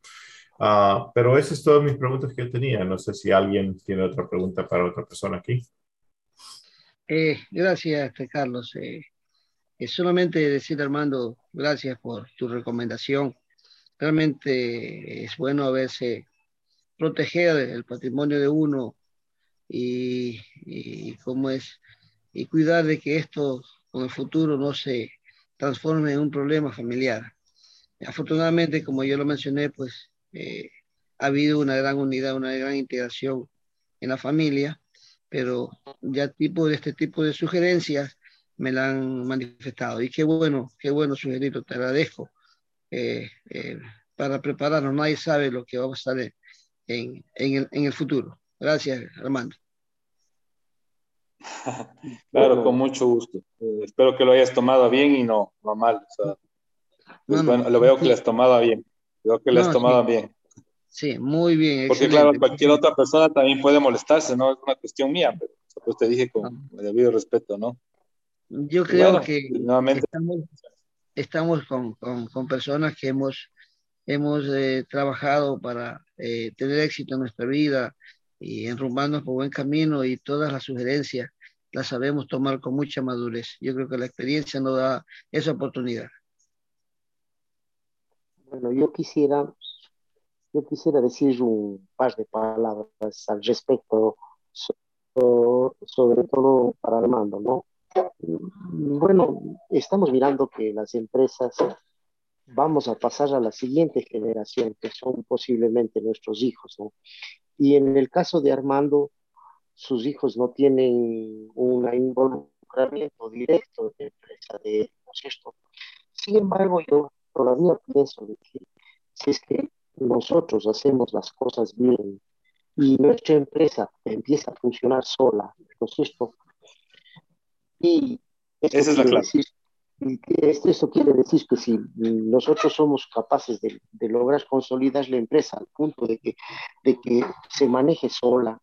Uh, 0.57 1.11
pero 1.13 1.37
esas 1.37 1.61
son 1.61 1.73
todas 1.73 1.83
mis 1.83 1.97
preguntas 1.97 2.33
que 2.33 2.45
yo 2.45 2.51
tenía. 2.51 2.83
No 2.85 2.97
sé 2.97 3.13
si 3.13 3.31
alguien 3.31 3.77
tiene 3.79 4.03
otra 4.03 4.27
pregunta 4.29 4.67
para 4.67 4.85
otra 4.85 5.05
persona 5.05 5.37
aquí. 5.37 5.61
Eh, 7.07 7.37
gracias, 7.51 8.13
Carlos. 8.31 8.75
Eh, 8.75 9.01
solamente 9.87 10.39
decir, 10.49 10.81
Armando, 10.81 11.37
gracias 11.51 11.99
por 11.99 12.27
tu 12.37 12.47
recomendación. 12.47 13.35
Realmente 13.99 15.23
es 15.23 15.37
bueno 15.37 15.65
haberse 15.65 16.27
proteger 16.97 17.57
el 17.57 17.83
patrimonio 17.83 18.39
de 18.39 18.47
uno 18.47 18.95
y, 19.67 20.39
y 20.65 21.15
cómo 21.17 21.49
es, 21.49 21.79
y 22.31 22.45
cuidar 22.45 22.85
de 22.85 22.99
que 22.99 23.17
esto 23.17 23.61
con 23.91 24.03
el 24.03 24.09
futuro 24.09 24.57
no 24.57 24.73
se 24.73 25.11
transforme 25.57 26.13
en 26.13 26.19
un 26.19 26.31
problema 26.31 26.71
familiar. 26.71 27.33
Afortunadamente, 28.05 28.83
como 28.83 29.03
yo 29.03 29.17
lo 29.17 29.25
mencioné, 29.25 29.69
pues 29.69 30.09
eh, 30.35 30.69
ha 31.17 31.27
habido 31.27 31.59
una 31.59 31.75
gran 31.77 31.97
unidad, 31.97 32.35
una 32.35 32.53
gran 32.53 32.75
integración 32.75 33.49
en 34.01 34.09
la 34.09 34.17
familia, 34.17 34.81
pero 35.29 35.69
ya 36.01 36.27
tipo 36.27 36.67
de 36.67 36.75
este 36.75 36.93
tipo 36.93 37.23
de 37.23 37.33
sugerencias 37.33 38.17
me 38.57 38.71
la 38.71 38.89
han 38.89 39.25
manifestado. 39.25 40.01
Y 40.01 40.09
qué 40.09 40.23
bueno, 40.23 40.69
qué 40.79 40.91
bueno 40.91 41.15
sugerirlo, 41.15 41.63
te 41.63 41.75
agradezco. 41.75 42.29
Eh, 42.91 43.29
eh, 43.49 43.79
para 44.15 44.41
prepararnos, 44.41 44.93
nadie 44.93 45.17
sabe 45.17 45.51
lo 45.51 45.65
que 45.65 45.77
va 45.77 45.85
a 45.85 45.89
pasar 45.89 46.19
en, 46.19 46.33
en, 46.87 47.55
el, 47.55 47.67
en 47.71 47.85
el 47.85 47.93
futuro. 47.93 48.39
Gracias, 48.59 49.03
Armando. 49.17 49.55
claro, 52.31 52.63
con 52.63 52.77
mucho 52.77 53.07
gusto. 53.07 53.39
Eh, 53.59 53.79
espero 53.83 54.17
que 54.17 54.25
lo 54.25 54.31
hayas 54.31 54.53
tomado 54.53 54.89
bien 54.89 55.15
y 55.15 55.23
no, 55.23 55.53
no 55.63 55.75
mal. 55.75 56.05
Pues 57.25 57.45
bueno, 57.45 57.69
lo 57.69 57.79
veo 57.79 57.97
que 57.97 58.05
lo 58.05 58.13
has 58.13 58.23
tomado 58.23 58.59
bien. 58.61 58.85
Veo 59.25 59.39
que 59.39 59.51
lo 59.51 59.61
has 59.61 59.71
tomado 59.71 60.05
bien. 60.05 60.33
Sí, 60.87 61.19
muy 61.19 61.57
bien. 61.57 61.89
Porque 61.89 62.07
claro, 62.07 62.31
cualquier 62.39 62.69
otra 62.69 62.95
persona 62.95 63.27
también 63.27 63.59
puede 63.59 63.79
molestarse, 63.79 64.37
¿no? 64.37 64.53
Es 64.53 64.59
una 64.65 64.75
cuestión 64.75 65.11
mía, 65.11 65.35
pero 65.37 65.51
pues 65.83 65.97
te 65.97 66.07
dije 66.07 66.29
con 66.29 66.69
debido 66.71 67.11
respeto, 67.11 67.57
¿no? 67.57 67.77
Yo 68.47 68.85
creo 68.85 69.19
que 69.19 69.49
estamos, 71.15 71.65
con, 71.65 71.93
con, 71.95 72.27
con, 72.27 72.47
personas 72.47 72.95
que 72.95 73.09
hemos, 73.09 73.49
hemos 74.05 74.45
eh, 74.47 74.85
trabajado 74.89 75.59
para 75.59 76.05
eh, 76.17 76.53
tener 76.55 76.79
éxito 76.79 77.15
en 77.15 77.21
nuestra 77.21 77.45
vida, 77.45 77.93
y 78.39 78.67
enrumbarnos 78.67 79.23
por 79.23 79.35
buen 79.35 79.49
camino 79.49 80.03
y 80.03 80.17
todas 80.17 80.51
las 80.51 80.63
sugerencias 80.63 81.29
las 81.71 81.87
sabemos 81.87 82.27
tomar 82.27 82.59
con 82.59 82.75
mucha 82.75 83.01
madurez. 83.01 83.57
Yo 83.59 83.75
creo 83.75 83.89
que 83.89 83.97
la 83.97 84.05
experiencia 84.05 84.59
nos 84.61 84.77
da 84.77 85.05
esa 85.31 85.51
oportunidad. 85.51 86.07
Bueno, 88.57 88.71
yo 88.71 88.93
quisiera, 88.93 89.53
yo 90.53 90.65
quisiera 90.65 91.01
decir 91.01 91.41
un 91.41 91.89
par 91.97 92.15
de 92.15 92.23
palabras 92.23 93.25
al 93.27 93.43
respecto, 93.43 94.15
sobre 95.11 96.23
todo 96.23 96.73
para 96.79 96.99
Armando, 96.99 97.41
¿no? 97.41 97.65
Bueno, 98.21 99.41
estamos 99.69 100.09
mirando 100.09 100.47
que 100.47 100.71
las 100.71 100.95
empresas 100.95 101.53
vamos 102.45 102.87
a 102.87 102.95
pasar 102.95 103.33
a 103.33 103.41
la 103.41 103.51
siguiente 103.51 104.05
generación, 104.09 104.77
que 104.79 104.89
son 104.89 105.25
posiblemente 105.27 105.99
nuestros 105.99 106.41
hijos, 106.41 106.77
¿no? 106.79 106.93
Y 107.57 107.75
en 107.75 107.97
el 107.97 108.09
caso 108.09 108.39
de 108.39 108.53
Armando, 108.53 109.11
sus 109.73 110.05
hijos 110.05 110.37
no 110.37 110.51
tienen 110.51 111.49
un 111.55 111.93
involucramiento 111.93 113.29
directo 113.29 113.93
de 113.97 114.05
empresa 114.05 114.59
de 114.63 114.91
¿no 115.05 115.53
Sin 116.13 116.37
embargo, 116.37 116.79
yo 116.89 117.11
todavía 117.35 117.79
pienso 117.93 118.25
de 118.25 118.37
que 118.37 118.59
si 119.13 119.29
es 119.31 119.39
que 119.41 119.69
nosotros 119.97 120.65
hacemos 120.67 121.13
las 121.13 121.31
cosas 121.33 121.75
bien 121.75 122.21
y 122.77 122.97
nuestra 122.97 123.35
empresa 123.35 123.89
empieza 124.03 124.51
a 124.51 124.55
funcionar 124.55 125.05
sola, 125.05 125.53
¿no 125.79 125.87
es 125.87 125.93
cierto? 125.93 126.33
Y 127.79 128.19
esa 128.61 128.91
es 128.91 128.97
la 128.97 129.03
clase. 129.05 129.41
Esto, 130.27 130.69
esto, 130.69 130.89
quiere 130.89 131.13
decir 131.13 131.45
que 131.47 131.55
si 131.55 131.79
nosotros 131.95 132.73
somos 132.73 133.07
capaces 133.07 133.61
de, 133.61 133.79
de, 133.93 134.09
lograr 134.09 134.45
consolidar 134.45 135.07
la 135.07 135.15
empresa 135.15 135.57
al 135.57 135.67
punto 135.67 136.05
de 136.05 136.17
que, 136.17 136.35
de 136.83 136.99
que 136.99 137.23
se 137.49 137.69
maneje 137.69 138.09
sola, 138.09 138.59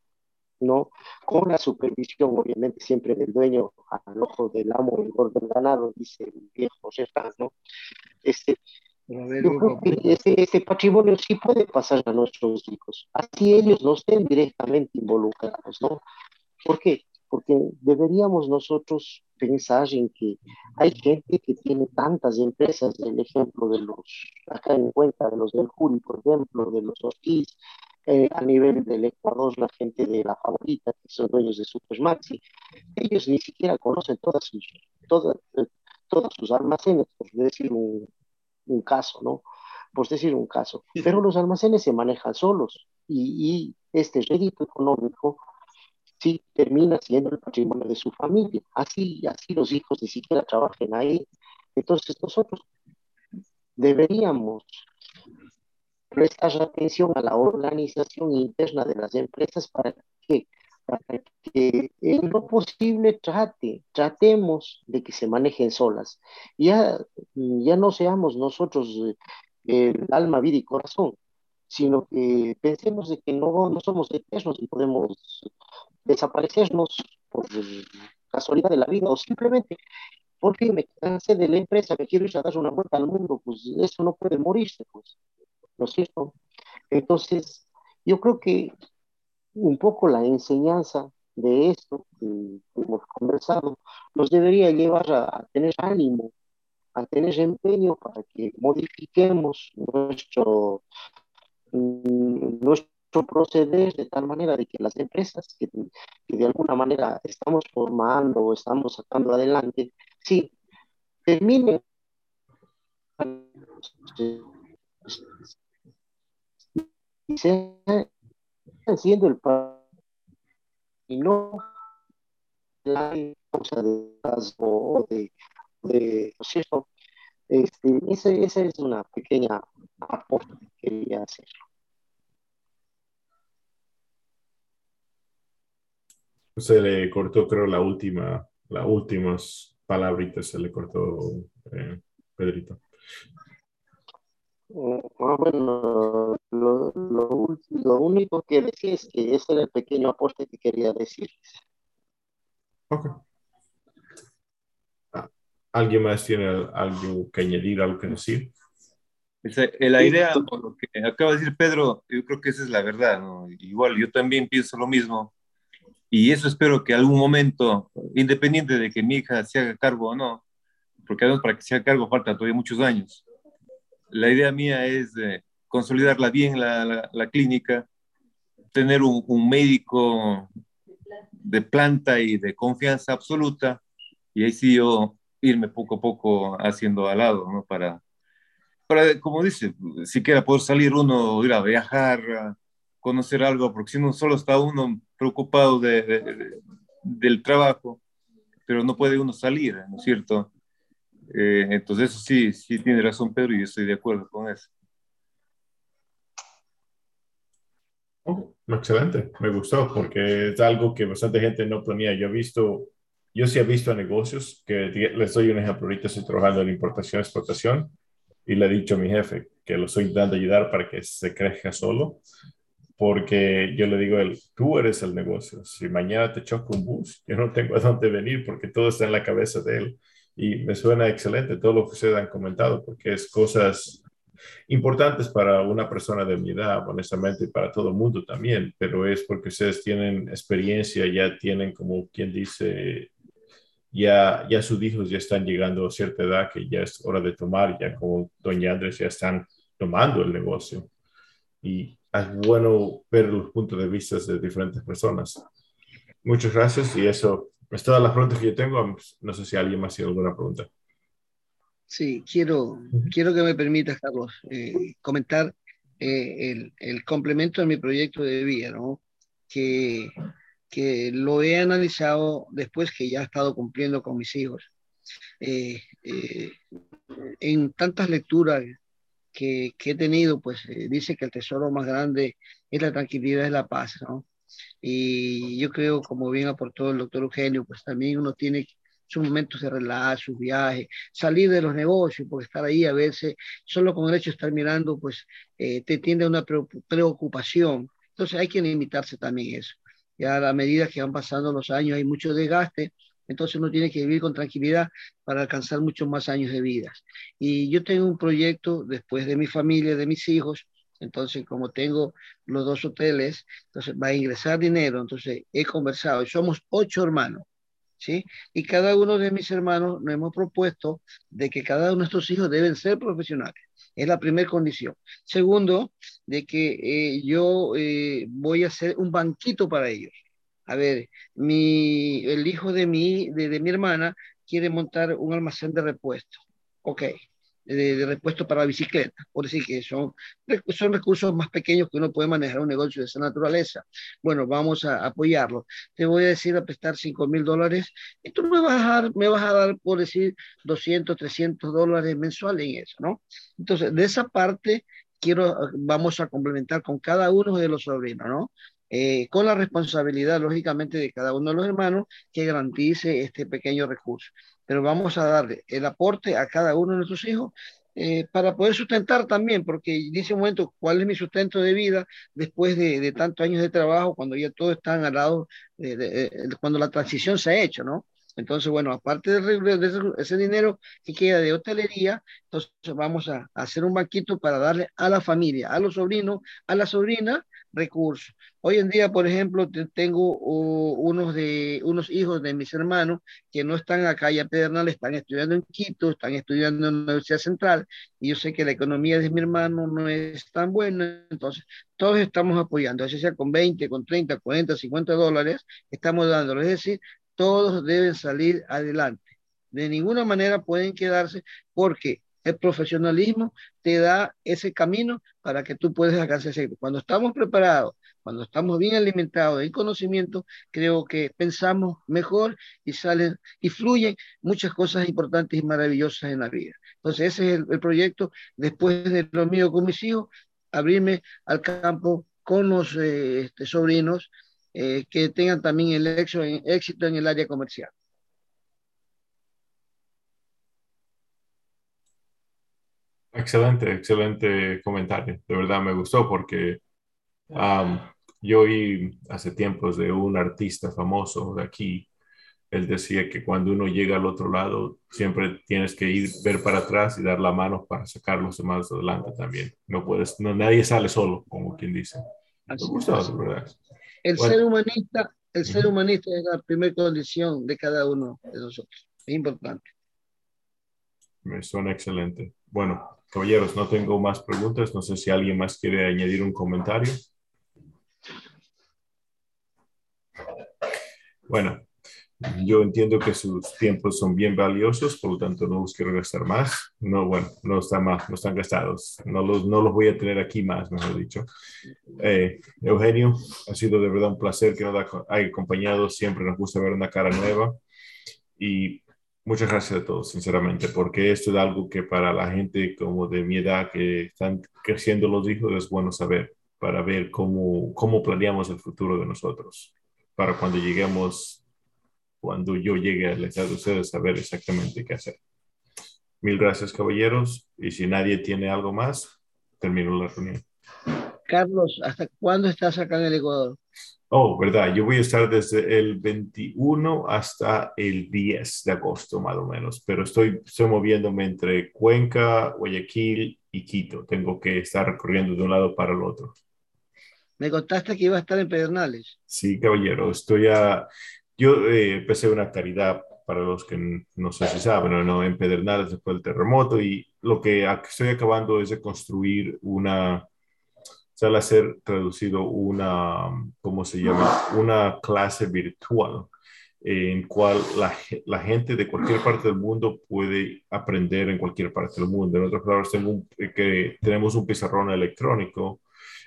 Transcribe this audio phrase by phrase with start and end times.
[0.62, 0.90] ¿no?
[1.24, 3.72] Con la supervisión, obviamente, siempre del dueño
[4.06, 7.52] al ojo del amo y del ganado, dice el viejo Sertán, ¿no?
[8.22, 8.56] Este,
[9.08, 13.94] yo creo que ese, ese, patrimonio sí puede pasar a nuestros hijos, así ellos no
[13.94, 16.00] estén directamente involucrados, ¿no?
[16.64, 17.02] ¿Por qué?
[17.28, 20.38] Porque deberíamos nosotros pensar en que
[20.76, 25.50] hay gente que tiene tantas empresas, el ejemplo de los, acá en cuenta de los
[25.50, 27.48] del Juri, por ejemplo, de los Ortiz,
[28.06, 32.40] eh, a nivel del Ecuador, la gente de la favorita, que son dueños de Supermaxi,
[32.96, 34.66] ellos ni siquiera conocen todas sus,
[35.08, 35.66] todas, eh,
[36.08, 38.08] todas sus almacenes, por decir un,
[38.66, 39.42] un caso, ¿no?
[39.92, 40.84] Por decir un caso.
[41.04, 45.38] Pero los almacenes se manejan solos y, y este rédito económico
[46.18, 48.62] sí termina siendo el patrimonio de su familia.
[48.74, 51.26] Así, así los hijos ni siquiera trabajen ahí.
[51.74, 52.60] Entonces nosotros
[53.76, 54.64] deberíamos
[56.12, 59.94] prestar atención a la organización interna de las empresas para
[60.26, 60.48] que,
[60.84, 61.00] para
[61.42, 66.20] que en lo posible trate, tratemos de que se manejen solas.
[66.58, 66.98] Ya,
[67.34, 68.88] ya no seamos nosotros
[69.66, 71.14] eh, el alma, vida y corazón,
[71.66, 75.16] sino que pensemos de que no, no somos eternos y podemos
[76.04, 76.96] desaparecernos
[77.28, 77.46] por
[78.30, 79.76] casualidad de la vida o simplemente
[80.42, 83.40] porque me cansé de la empresa, me quiero ir a dar una vuelta al mundo,
[83.44, 85.16] pues eso no puede morirse, pues,
[85.78, 86.34] ¿no es cierto?
[86.90, 87.66] Entonces,
[88.04, 88.72] yo creo que
[89.54, 93.78] un poco la enseñanza de esto que, hemos conversado
[94.14, 96.32] nos debería llevar a, tener ánimo,
[96.94, 100.82] a tener empeño para que modifiquemos nuestro,
[101.72, 105.68] mm, nuestro proceder de tal manera de que las empresas que,
[106.28, 110.50] de alguna manera estamos formando o estamos sacando adelante, sí,
[111.24, 111.82] terminen
[117.36, 119.38] siendo el
[121.08, 121.58] y no
[122.84, 123.14] la
[123.50, 124.18] causa de
[124.58, 125.32] o de,
[125.82, 126.88] de ¿cierto?
[127.48, 129.60] Este, esa, esa es una pequeña
[130.00, 131.46] aporte que quería hacer.
[136.56, 141.18] Se le cortó, creo, la última, las últimas palabritas se le cortó,
[141.72, 142.00] eh,
[142.34, 142.80] Pedrito.
[144.74, 150.56] Ah, bueno, lo, lo, único que decía es que ese era el pequeño aporte que
[150.56, 151.28] quería decir.
[152.88, 153.06] Ok.
[155.12, 155.28] Ah,
[155.72, 158.52] ¿Alguien más tiene algo que añadir, algo que decir?
[159.80, 162.82] La idea, por lo que acaba de decir Pedro, yo creo que esa es la
[162.82, 163.20] verdad.
[163.58, 165.34] Igual yo también pienso lo mismo.
[166.08, 170.16] Y eso espero que algún momento, independiente de que mi hija se haga cargo o
[170.16, 170.44] no,
[171.06, 173.24] porque además para que se haga cargo falta todavía muchos años.
[174.12, 175.14] La idea mía es
[175.68, 177.88] consolidarla bien la, la, clínica,
[178.70, 180.50] tener un, médico
[181.30, 183.82] de planta y de confianza absoluta,
[184.34, 187.64] y ahí sí yo irme poco a poco haciendo al lado, ¿no?
[187.64, 188.02] Para,
[188.86, 192.54] para como dice, siquiera poder salir uno, ir a viajar,
[193.00, 196.60] conocer algo, porque si no solo está uno preocupado de,
[197.02, 197.98] del trabajo,
[198.66, 200.52] pero no puede uno salir, ¿no es cierto?
[201.34, 204.68] Eh, entonces sí, sí tiene razón Pedro y yo estoy de acuerdo con eso.
[208.24, 212.14] Oh, excelente, me gustó porque es algo que bastante gente no planea.
[212.14, 212.88] Yo he visto,
[213.34, 214.74] yo sí he visto negocios que
[215.14, 215.86] les doy un ejemplo.
[215.86, 217.90] Ahorita estoy trabajando en importación exportación
[218.46, 221.34] y le he dicho a mi jefe que lo estoy intentando ayudar para que se
[221.34, 222.20] crezca solo
[223.02, 225.64] porque yo le digo a él, tú eres el negocio.
[225.64, 229.06] Si mañana te choca un bus, yo no tengo a dónde venir porque todo está
[229.06, 229.98] en la cabeza de él.
[230.36, 234.02] Y me suena excelente todo lo que ustedes han comentado, porque es cosas
[234.68, 239.06] importantes para una persona de mi edad, honestamente, y para todo el mundo también, pero
[239.06, 243.10] es porque ustedes tienen experiencia, ya tienen, como quien dice,
[243.90, 247.32] ya, ya sus hijos ya están llegando a cierta edad que ya es hora de
[247.32, 250.88] tomar, ya como doña Andrés ya están tomando el negocio.
[251.60, 255.42] Y es bueno ver los puntos de vista de diferentes personas.
[256.24, 258.96] Muchas gracias y eso es todas las preguntas que yo tengo.
[259.20, 260.68] No sé si alguien más tiene alguna pregunta.
[261.86, 262.78] Sí, quiero,
[263.10, 265.54] quiero que me permitas, Carlos, eh, comentar
[265.98, 269.02] eh, el, el, complemento de mi proyecto de vida, ¿no?
[269.48, 270.10] Que,
[270.70, 274.70] que lo he analizado después que ya he estado cumpliendo con mis hijos.
[275.40, 275.82] Eh,
[277.40, 278.62] en tantas lecturas
[279.32, 282.36] que, he tenido, pues eh, dice que el tesoro más grande
[282.70, 284.26] es la tranquilidad, es la paz, ¿no?
[284.80, 288.66] Y yo creo, como bien aportó el doctor Eugenio, pues también uno tiene
[289.06, 293.34] sus momentos de relajar, sus viajes, salir de los negocios, porque estar ahí a veces,
[293.64, 295.26] solo con el hecho de estar mirando, pues
[295.58, 296.44] eh, te tiende a una
[296.88, 297.88] preocupación.
[298.10, 299.74] Entonces hay que limitarse también eso.
[300.18, 302.92] Ya a medida que van pasando los años hay mucho desgaste,
[303.28, 304.88] entonces uno tiene que vivir con tranquilidad
[305.24, 306.92] para alcanzar muchos más años de vida.
[307.38, 310.66] Y yo tengo un proyecto después de mi familia, de mis hijos,
[311.02, 312.14] entonces como tengo
[312.46, 317.42] los dos hoteles, entonces va a ingresar dinero, entonces he conversado, somos ocho hermanos,
[317.98, 318.24] ¿sí?
[318.52, 321.00] Y cada uno de mis hermanos nos hemos propuesto
[321.30, 323.62] de que cada uno de nuestros hijos deben ser profesionales.
[323.94, 324.94] Es la primera condición.
[325.24, 325.92] Segundo,
[326.26, 330.12] de que eh, yo eh, voy a hacer un banquito para ellos.
[330.66, 334.14] A ver, mi, el hijo de mi, de, de mi hermana
[334.46, 336.40] quiere montar un almacén de repuestos.
[336.82, 337.02] Ok,
[337.64, 340.12] de, repuesto para bicicleta, por decir que son,
[340.68, 343.84] son recursos más pequeños que uno puede manejar un negocio de esa naturaleza.
[344.22, 345.66] Bueno, vamos a apoyarlo.
[345.94, 347.92] Te voy a decir a prestar 5 mil dólares
[348.22, 350.34] y tú me vas, a dar, me vas a dar, por decir,
[350.64, 353.22] 200, 300 dólares mensuales en eso, ¿no?
[353.58, 354.84] Entonces, de esa parte
[355.20, 358.52] quiero, vamos a complementar con cada uno de los sobrinos, ¿no?
[358.90, 363.86] Eh, con la responsabilidad, lógicamente, de cada uno de los hermanos que garantice este pequeño
[363.86, 364.30] recurso
[364.72, 367.52] pero vamos a darle el aporte a cada uno de nuestros hijos
[367.94, 372.06] eh, para poder sustentar también, porque dice un momento, ¿cuál es mi sustento de vida
[372.34, 376.78] después de, de tantos años de trabajo, cuando ya todos están al lado, de, cuando
[376.78, 378.06] la transición se ha hecho, ¿no?
[378.36, 383.94] Entonces, bueno, aparte de, ese dinero que queda de hotelería, entonces vamos a, hacer un
[383.94, 388.34] banquito para darle a la familia, a los sobrinos, a la sobrina, recursos.
[388.60, 393.20] Hoy en día, por ejemplo, tengo unos, de, unos hijos de mis hermanos
[393.50, 397.38] que no están acá ya Pedernal, están estudiando en Quito, están estudiando en la Universidad
[397.38, 397.86] Central,
[398.20, 401.64] y yo sé que la economía de mi hermano no es tan buena, entonces
[401.96, 406.62] todos estamos apoyando, ya sea con 20, con 30, 40, 50 dólares, estamos dándolo.
[406.62, 407.00] Es decir,
[407.34, 409.38] todos deben salir adelante.
[409.70, 415.92] De ninguna manera pueden quedarse porque el profesionalismo te da ese camino para que tú
[415.92, 421.98] puedas alcanzar ese Cuando estamos preparados, cuando estamos bien alimentados en conocimiento, creo que pensamos
[422.06, 426.74] mejor y salen y fluyen muchas cosas importantes y maravillosas en la vida.
[426.96, 430.28] Entonces ese es el, proyecto, después de lo mío con mis hijos,
[430.70, 434.30] abrirme al campo con los eh, este, sobrinos
[434.74, 437.90] eh, que tengan también el éxito en el área comercial.
[443.32, 445.40] Excelente, excelente comentario.
[445.48, 446.78] De verdad me gustó porque
[448.40, 452.08] yo oí hace tiempos de un artista famoso de aquí.
[452.70, 456.78] Él decía que cuando uno llega al otro lado, siempre tienes que ir, ver para
[456.78, 459.74] atrás y dar la mano para sacar los demás adelante también.
[459.86, 462.18] No puedes, no, nadie sale solo, como quien dice.
[462.66, 463.66] me gustó, ¿verdad?
[464.22, 469.08] El ser humanista, el ser humanista es la primera condición de cada uno de nosotros.
[469.26, 469.90] Es importante.
[471.42, 472.54] Me suena excelente.
[472.66, 474.94] Bueno, Caballeros, no tengo más preguntas.
[474.94, 477.12] No sé si alguien más quiere añadir un comentario.
[481.48, 481.80] Bueno,
[482.64, 486.44] yo entiendo que sus tiempos son bien valiosos, por lo tanto no los quiero gastar
[486.44, 486.92] más.
[487.00, 489.16] No, bueno, no están más, no están gastados.
[489.24, 491.44] No los, no los voy a tener aquí más, mejor dicho.
[492.20, 493.34] Eh, Eugenio,
[493.68, 496.08] ha sido de verdad un placer que nos haya acompañado.
[496.08, 497.74] Siempre nos gusta ver una cara nueva.
[498.58, 499.02] Y
[499.44, 503.42] Muchas gracias a todos, sinceramente, porque esto es algo que para la gente como de
[503.42, 508.70] mi edad que están creciendo los hijos es bueno saber, para ver cómo, cómo planeamos
[508.70, 509.92] el futuro de nosotros,
[510.36, 511.61] para cuando lleguemos,
[512.42, 515.36] cuando yo llegue a la edad de ustedes, saber exactamente qué hacer.
[516.40, 519.40] Mil gracias, caballeros, y si nadie tiene algo más,
[519.78, 520.60] termino la reunión.
[521.46, 523.76] Carlos, ¿hasta cuándo estás acá en el Ecuador?
[524.28, 529.56] Oh, verdad, yo voy a estar desde el 21 hasta el 10 de agosto, más
[529.56, 534.24] o menos, pero estoy, estoy moviéndome entre Cuenca, Guayaquil y Quito.
[534.24, 536.54] Tengo que estar recorriendo de un lado para el otro.
[537.58, 539.38] Me contaste que iba a estar en Pedernales.
[539.46, 541.06] Sí, caballero, estoy a...
[541.56, 545.58] Yo eh, empecé una caridad para los que no sé si saben o no, en
[545.58, 550.46] Pedernales después del terremoto y lo que estoy acabando es de construir una
[551.34, 553.50] sale ser traducido una,
[553.80, 554.48] ¿cómo se llama?
[554.76, 556.46] Una clase virtual
[557.04, 557.78] en cual
[558.46, 562.58] la, gente de cualquier parte del mundo puede aprender en cualquier parte del mundo.
[562.58, 563.10] En otras palabras,
[563.58, 566.00] eh, tenemos un pizarrón electrónico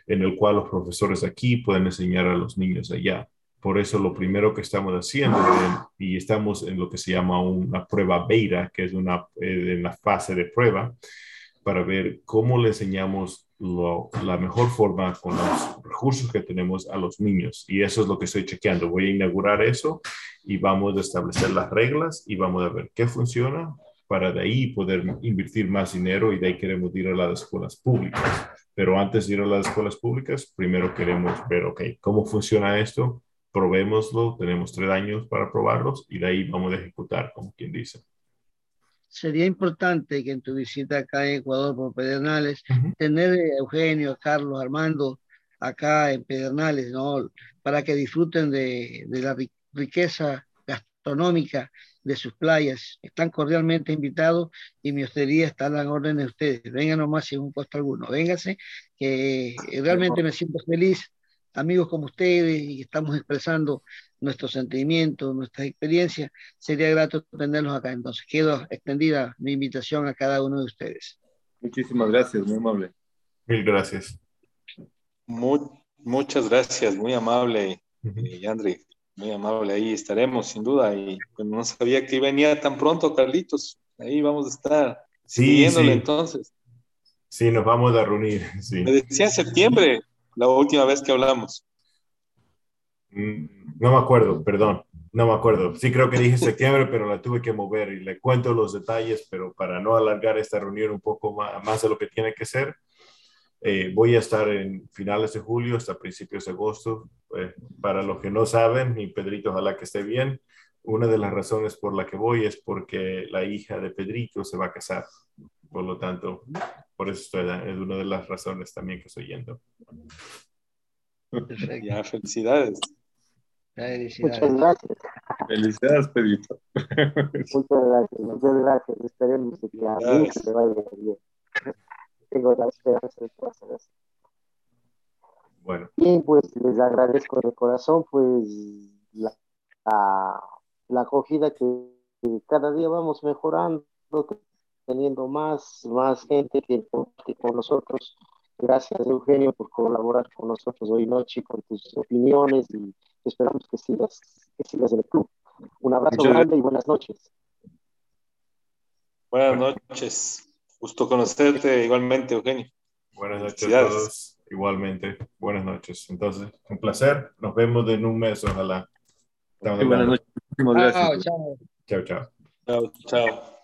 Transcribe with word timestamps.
en 0.08 0.22
el 0.22 0.38
cual 0.38 0.56
los 0.56 0.70
profesores 0.70 1.26
aquí 1.26 1.58
pueden 1.58 1.88
enseñar 1.88 2.28
a 2.28 2.38
los 2.38 2.58
niños 2.58 2.90
allá. 2.92 3.28
Por 3.66 3.80
eso 3.80 3.98
lo 3.98 4.14
primero 4.14 4.54
que 4.54 4.62
estamos 4.62 4.94
haciendo, 4.94 5.40
y 5.98 6.18
estamos 6.18 6.68
en 6.68 6.78
lo 6.78 6.88
que 6.88 7.00
se 7.00 7.14
llama 7.14 7.42
una 7.42 7.84
prueba 7.84 8.24
beta, 8.28 8.70
que 8.72 8.84
es 8.84 8.94
una, 8.94 9.26
eh, 9.42 9.74
en 9.74 9.82
la 9.82 9.92
fase 9.92 10.36
de 10.36 10.46
prueba, 10.46 10.94
para 11.64 11.82
ver 11.82 12.22
cómo 12.26 12.60
le 12.60 12.68
enseñamos 12.68 13.50
la 13.58 14.38
mejor 14.38 14.70
forma 14.70 15.14
con 15.14 15.36
los 15.36 15.84
recursos 15.84 16.32
que 16.32 16.42
tenemos 16.42 16.88
a 16.88 16.98
los 16.98 17.20
niños. 17.20 17.66
Y 17.68 17.82
eso 17.82 18.04
es 18.04 18.08
lo 18.08 18.20
que 18.20 18.26
estoy 18.26 18.46
chequeando. 18.46 18.88
Voy 18.88 19.08
a 19.08 19.16
inaugurar 19.16 19.64
eso 19.64 20.00
y 20.44 20.58
vamos 20.58 20.96
a 20.96 21.02
establecer 21.02 21.50
las 21.50 21.68
reglas 21.72 22.24
y 22.28 22.36
vamos 22.36 22.62
a 22.62 22.70
ver 22.70 22.92
qué 22.94 23.08
funciona 23.08 23.74
para 24.06 24.32
de 24.32 24.42
ahí 24.42 24.68
poder 24.74 25.18
invertir 25.24 25.68
más 25.68 25.94
dinero 25.94 26.32
y 26.34 26.38
de 26.38 26.50
ahí 26.50 26.58
queremos 26.60 26.96
ir 26.96 27.08
a 27.08 27.16
las 27.16 27.42
escuelas 27.42 27.76
públicas. 27.76 28.48
Pero 28.76 29.00
antes 29.00 29.26
de 29.26 29.34
ir 29.34 29.42
a 29.42 29.48
las 29.48 29.66
escuelas 29.66 29.96
públicas, 29.96 30.54
primero 30.56 30.94
queremos 30.94 31.40
ver, 31.50 31.66
ok, 31.66 31.82
¿cómo 32.00 32.28
funciona 32.28 32.80
esto? 32.80 33.24
Probémoslo, 33.56 34.36
tenemos 34.38 34.74
tres 34.74 34.90
años 34.90 35.28
para 35.28 35.50
probarlos 35.52 36.06
y 36.10 36.20
de 36.20 36.28
ahí 36.28 36.44
vamos 36.50 36.74
a 36.74 36.76
ejecutar, 36.76 37.32
como 37.34 37.54
quien 37.54 37.72
dice 37.72 38.04
sería 39.08 39.46
importante 39.46 40.24
que 40.26 40.32
en 40.32 40.42
tu 40.42 40.56
visita 40.56 40.98
acá 40.98 41.26
en 41.26 41.40
Ecuador 41.40 41.74
por 41.74 41.94
Pedernales, 41.94 42.64
tener 42.98 43.32
a 43.32 43.58
Eugenio, 43.60 44.18
Carlos, 44.20 44.62
Armando 44.62 45.22
acá 45.60 46.12
en 46.12 46.26
Pedernales, 46.26 46.92
¿no? 46.92 47.32
Para 47.62 47.82
que 47.82 47.96
disfruten 47.96 48.52
de, 48.52 49.06
de 49.08 49.22
la 49.22 49.36
riqueza 49.72 50.46
gastronómica 50.68 51.72
de 52.04 52.16
sus 52.18 52.34
playas. 52.34 53.00
Están 53.02 53.30
cordialmente 53.30 53.94
invitados 53.94 54.50
y 54.82 54.92
mi 54.92 55.04
hostería 55.04 55.48
está 55.48 55.68
a 55.68 55.70
la 55.70 55.90
orden 55.90 56.18
de 56.18 56.26
ustedes. 56.26 56.62
Vengan 56.64 57.00
nomás 57.00 57.26
sin 57.26 57.40
un 57.40 57.54
costo 57.54 57.78
alguno. 57.78 58.08
Vénganse, 58.10 58.58
que 58.98 59.56
realmente 59.82 60.24
me 60.24 60.34
siento 60.34 60.60
feliz. 60.66 61.10
Amigos 61.56 61.88
como 61.88 62.06
ustedes 62.06 62.62
y 62.62 62.82
estamos 62.82 63.16
expresando 63.16 63.84
nuestros 64.20 64.52
sentimientos, 64.52 65.36
nuestras 65.36 65.68
experiencias, 65.68 66.32
sería 66.58 66.90
grato 66.90 67.24
tenerlos 67.24 67.74
acá. 67.74 67.92
Entonces, 67.92 68.26
quedo 68.28 68.66
extendida 68.70 69.36
mi 69.38 69.54
invitación 69.54 70.08
a 70.08 70.14
cada 70.14 70.44
uno 70.44 70.60
de 70.60 70.66
ustedes. 70.66 71.20
Muchísimas 71.62 72.10
gracias, 72.10 72.46
muy 72.46 72.58
amable. 72.58 72.92
Mil 73.48 73.64
gracias. 73.64 74.20
muchas 75.28 76.50
gracias, 76.50 76.96
muy 76.96 77.14
amable, 77.14 77.82
Yandri. 78.02 78.82
Muy 79.16 79.32
amable, 79.32 79.74
ahí 79.74 79.94
estaremos 79.94 80.48
sin 80.48 80.64
duda. 80.64 80.94
Y 80.94 81.18
pues, 81.36 81.48
no 81.48 81.64
sabía 81.64 82.06
que 82.06 82.20
venía 82.20 82.60
tan 82.60 82.78
pronto, 82.78 83.16
Carlitos. 83.16 83.80
Ahí 83.98 84.22
vamos 84.22 84.46
a 84.48 84.50
estar 84.50 85.06
siguiéndole 85.26 85.94
entonces. 85.94 86.54
Sí, 87.30 87.50
nos 87.52 87.66
vamos 87.66 87.96
a 87.96 88.04
reunir. 88.04 88.42
Sí. 88.62 88.84
Me 88.84 88.92
decía 88.92 89.26
en 89.26 89.32
septiembre, 89.32 90.02
la 90.36 90.48
última 90.48 90.86
vez 90.86 91.02
que 91.02 91.12
hablamos. 91.12 91.66
Mm, 93.12 93.46
no 93.80 93.92
me 93.92 93.98
acuerdo, 93.98 94.44
perdón, 94.44 94.84
no 95.12 95.28
me 95.28 95.34
acuerdo. 95.34 95.76
Sí 95.76 95.92
creo 95.92 96.10
que 96.10 96.20
dije 96.20 96.38
septiembre, 96.38 96.86
pero 96.92 97.08
la 97.08 97.22
tuve 97.22 97.42
que 97.42 97.54
mover 97.54 97.90
y 97.94 98.04
le 98.04 98.20
cuento 98.20 98.54
los 98.54 98.74
detalles, 98.74 99.28
pero 99.30 99.54
para 99.54 99.80
no 99.80 99.96
alargar 99.96 100.38
esta 100.38 100.60
reunión 100.60 100.92
un 100.92 101.02
poco 101.02 101.34
más, 101.34 101.64
más 101.64 101.82
de 101.82 101.90
lo 101.90 101.98
que 101.98 102.08
tiene 102.08 102.34
que 102.34 102.46
ser, 102.46 102.76
eh, 103.62 103.92
voy 103.96 104.16
a 104.16 104.20
estar 104.20 104.48
en 104.50 104.88
finales 104.92 105.34
de 105.34 105.40
julio 105.40 105.78
hasta 105.78 105.98
principios 105.98 106.46
de 106.46 106.52
agosto. 106.52 107.10
Eh, 107.36 107.54
para 107.82 108.04
los 108.04 108.20
que 108.20 108.30
no 108.30 108.46
saben, 108.46 108.94
mi 108.94 109.08
Pedrito, 109.08 109.50
ojalá 109.52 109.76
que 109.78 109.86
esté 109.86 110.04
bien. 110.04 110.40
Una 110.84 111.08
de 111.08 111.18
las 111.18 111.34
razones 111.34 111.76
por 111.76 111.96
la 111.96 112.06
que 112.06 112.16
voy 112.16 112.46
es 112.46 112.62
porque 112.62 113.26
la 113.32 113.44
hija 113.44 113.80
de 113.80 113.90
Pedrito 113.90 114.44
se 114.44 114.58
va 114.58 114.68
a 114.68 114.72
casar. 114.72 115.06
Por 115.72 115.84
lo 115.84 115.98
tanto, 115.98 116.44
por 116.96 117.10
eso 117.10 117.22
estoy, 117.22 117.50
es 117.70 117.78
una 117.78 117.98
de 117.98 118.06
las 118.06 118.28
razones 118.28 118.74
también 118.74 119.00
que 119.02 119.08
estoy 119.08 119.28
yendo. 119.28 119.62
Ya, 121.84 122.04
felicidades. 122.04 122.80
Muchas 124.22 124.56
gracias. 124.56 124.98
Felicidades, 125.48 126.08
Pedrito. 126.08 126.62
Muchas 126.74 127.68
gracias, 127.70 128.20
muchas 128.22 128.56
gracias. 128.62 128.98
Esperemos 129.04 129.60
que 129.60 129.86
a 129.86 130.20
mí 130.20 130.30
se 130.32 130.54
vaya 130.54 130.84
bien 130.96 131.18
tengo 132.36 132.54
la 132.56 132.68
esperanza 132.68 133.22
de 133.22 133.30
que 133.30 133.46
hacer 133.46 133.72
eso. 133.72 133.90
Bueno. 135.62 135.90
Bien, 135.96 136.22
pues 136.22 136.54
les 136.58 136.80
agradezco 136.80 137.40
de 137.42 137.54
corazón, 137.54 138.04
pues 138.12 138.48
la, 139.14 139.32
la, 140.90 141.02
acogida 141.02 141.52
que, 141.52 141.66
cada 142.48 142.74
día 142.74 142.90
vamos 142.90 143.24
mejorando, 143.24 143.86
teniendo 144.86 145.28
más, 145.28 145.86
más 145.86 146.26
gente 146.28 146.62
que, 146.62 146.86
con 146.88 147.56
nosotros. 147.56 148.16
Gracias, 148.58 149.06
Eugenio, 149.06 149.52
por 149.54 149.70
colaborar 149.70 150.30
con 150.34 150.48
nosotros 150.48 150.90
hoy 150.90 151.06
noche, 151.06 151.44
con 151.44 151.62
tus 151.64 151.96
opiniones 151.98 152.68
y 152.74 152.94
esperamos 153.26 153.68
que 153.70 153.78
sigas, 153.78 154.22
que 154.58 154.64
sigas 154.64 154.94
en 154.94 155.00
el 155.00 155.06
club. 155.06 155.30
Un 155.82 155.94
abrazo 155.94 156.24
grande 156.24 156.58
y 156.58 156.62
buenas 156.62 156.88
noches. 156.88 157.32
Buenas 159.30 159.76
noches. 159.90 160.54
Gusto 160.80 161.10
conocerte 161.10 161.84
igualmente, 161.84 162.36
Eugenio. 162.36 162.68
Buenas 163.14 163.42
noches 163.42 163.74
a 163.74 163.88
todos. 163.88 164.38
Igualmente, 164.50 165.18
buenas 165.38 165.66
noches. 165.66 166.10
Entonces, 166.10 166.50
un 166.70 166.78
placer. 166.78 167.32
Nos 167.40 167.56
vemos 167.56 167.90
en 167.90 168.06
un 168.06 168.20
mes, 168.20 168.44
ojalá. 168.44 168.88
buenas 169.60 170.08
noches. 170.08 170.28
Muchísimas 170.58 170.76
gracias. 170.76 171.24
chao. 171.26 171.58
Chao, 171.88 172.04
chao. 172.04 172.30
Chao, 172.66 172.92
chao. 173.06 173.55